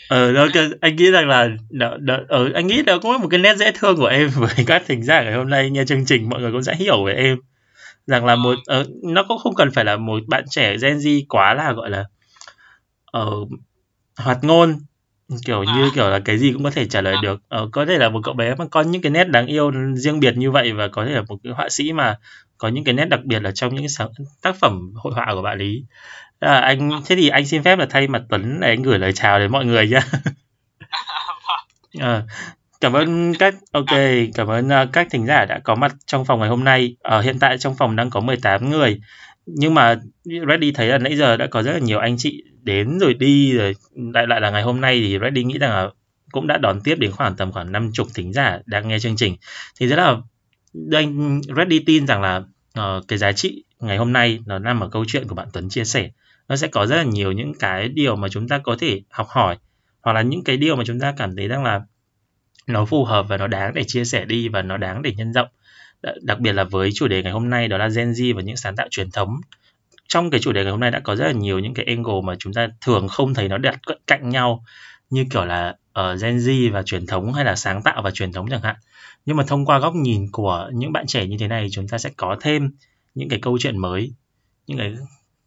[0.08, 3.18] Ờ đó, cái- anh nghĩ rằng là đó, đó, ờ, anh nghĩ đó cũng là
[3.18, 5.70] một cái nét dễ thương của em với các thính giả ngày hôm nay.
[5.70, 7.38] Nghe chương trình mọi người cũng sẽ hiểu về em.
[8.06, 11.22] Rằng là một ờ, nó cũng không cần phải là một bạn trẻ Gen Z
[11.28, 12.04] quá là gọi là
[13.12, 13.30] ờ,
[14.18, 14.78] hoạt ngôn
[15.46, 15.90] kiểu như À.
[15.94, 17.20] kiểu là cái gì cũng có thể trả lời À.
[17.22, 17.42] được.
[17.48, 20.20] Ờ, có thể là một cậu bé mà có những cái nét đáng yêu riêng
[20.20, 22.18] biệt như vậy và có thể là một cái họa sĩ mà
[22.58, 24.08] có những cái nét đặc biệt là trong những cái sáng,
[24.42, 25.84] tác phẩm hội họa của bạn ấy
[26.40, 29.12] à, anh thế thì anh xin phép là thay mặt Tuấn để anh gửi lời
[29.12, 30.00] chào đến mọi người nhé
[32.00, 32.22] Ờ,
[32.80, 33.86] cảm ơn các ok
[34.34, 36.96] cảm ơn uh, các thính giả đã có mặt trong phòng ngày hôm nay.
[37.02, 39.00] Ở hiện tại trong phòng đang có 18 người
[39.46, 42.98] nhưng mà Reddy thấy là nãy giờ đã có rất là nhiều anh chị đến
[42.98, 43.74] rồi đi rồi
[44.12, 45.90] đại lại là ngày hôm nay thì Reddy nghĩ rằng là
[46.32, 49.36] cũng đã đón tiếp đến khoảng tầm khoảng 50 thính giả đang nghe chương trình.
[49.80, 50.16] Thì rất là
[50.92, 52.36] anh Reddy tin rằng là
[52.78, 55.68] uh, cái giá trị ngày hôm nay nó nằm ở câu chuyện của bạn Tuấn
[55.68, 56.10] chia sẻ.
[56.48, 59.26] Nó sẽ có rất là nhiều những cái điều mà chúng ta có thể học
[59.28, 59.56] hỏi
[60.02, 61.80] hoặc là những cái điều mà chúng ta cảm thấy rằng là
[62.66, 65.32] nó phù hợp và nó đáng để chia sẻ đi và nó đáng để nhân
[65.32, 65.48] rộng
[66.22, 68.56] đặc biệt là với chủ đề ngày hôm nay đó là Gen Z và những
[68.56, 69.40] sáng tạo truyền thống.
[70.08, 72.20] Trong cái chủ đề ngày hôm nay đã có rất là nhiều những cái angle
[72.24, 74.64] mà chúng ta thường không thấy nó đặt cạnh nhau
[75.10, 78.32] như kiểu là uh, Gen Z và truyền thống hay là sáng tạo và truyền
[78.32, 78.76] thống chẳng hạn.
[79.26, 81.98] Nhưng mà thông qua góc nhìn của những bạn trẻ như thế này chúng ta
[81.98, 82.70] sẽ có thêm
[83.14, 84.12] những cái câu chuyện mới
[84.66, 84.94] những cái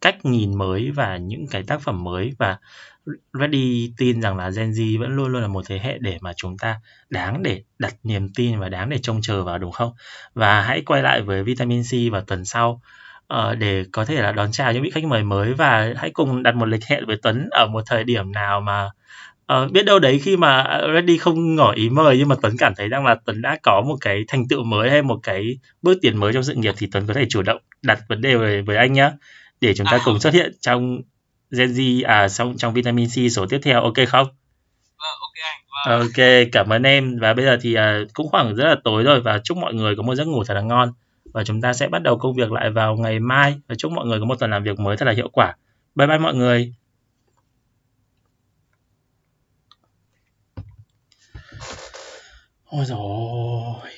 [0.00, 2.58] cách nhìn mới và những cái tác phẩm mới và
[3.40, 6.32] Reddy tin rằng là Gen Z vẫn luôn luôn là một thế hệ để mà
[6.36, 9.92] chúng ta đáng để đặt niềm tin và đáng để trông chờ vào đúng không?
[10.34, 12.80] Và hãy quay lại với Vitamin C vào tuần sau
[13.26, 16.42] ờ, để có thể là đón chào những vị khách mời mới và hãy cùng
[16.42, 18.90] đặt một lịch hẹn với Tuấn ở một thời điểm nào mà
[19.46, 22.74] ờ, biết đâu đấy khi mà Reddy không ngỏ ý mời nhưng mà Tuấn cảm
[22.76, 25.98] thấy rằng là Tuấn đã có một cái thành tựu mới hay một cái bước
[26.02, 28.62] tiến mới trong sự nghiệp thì Tuấn có thể chủ động đặt vấn đề với,
[28.62, 29.10] với anh nhé
[29.60, 30.00] để chúng ta À.
[30.04, 30.98] cùng xuất hiện trong
[31.50, 34.26] Gen Z à trong trong Vitamin C số tiếp theo ok không?
[34.98, 38.54] vâng ok anh vâng Ok, cảm ơn em và bây giờ thì à, cũng khoảng
[38.54, 40.92] rất là tối rồi và chúc mọi người có một giấc ngủ thật là ngon
[41.24, 44.06] và chúng ta sẽ bắt đầu công việc lại vào ngày mai và chúc mọi
[44.06, 45.56] người có một tuần làm việc mới thật là hiệu quả.
[45.94, 46.72] Bye bye mọi người.
[52.70, 53.90] ôi rồi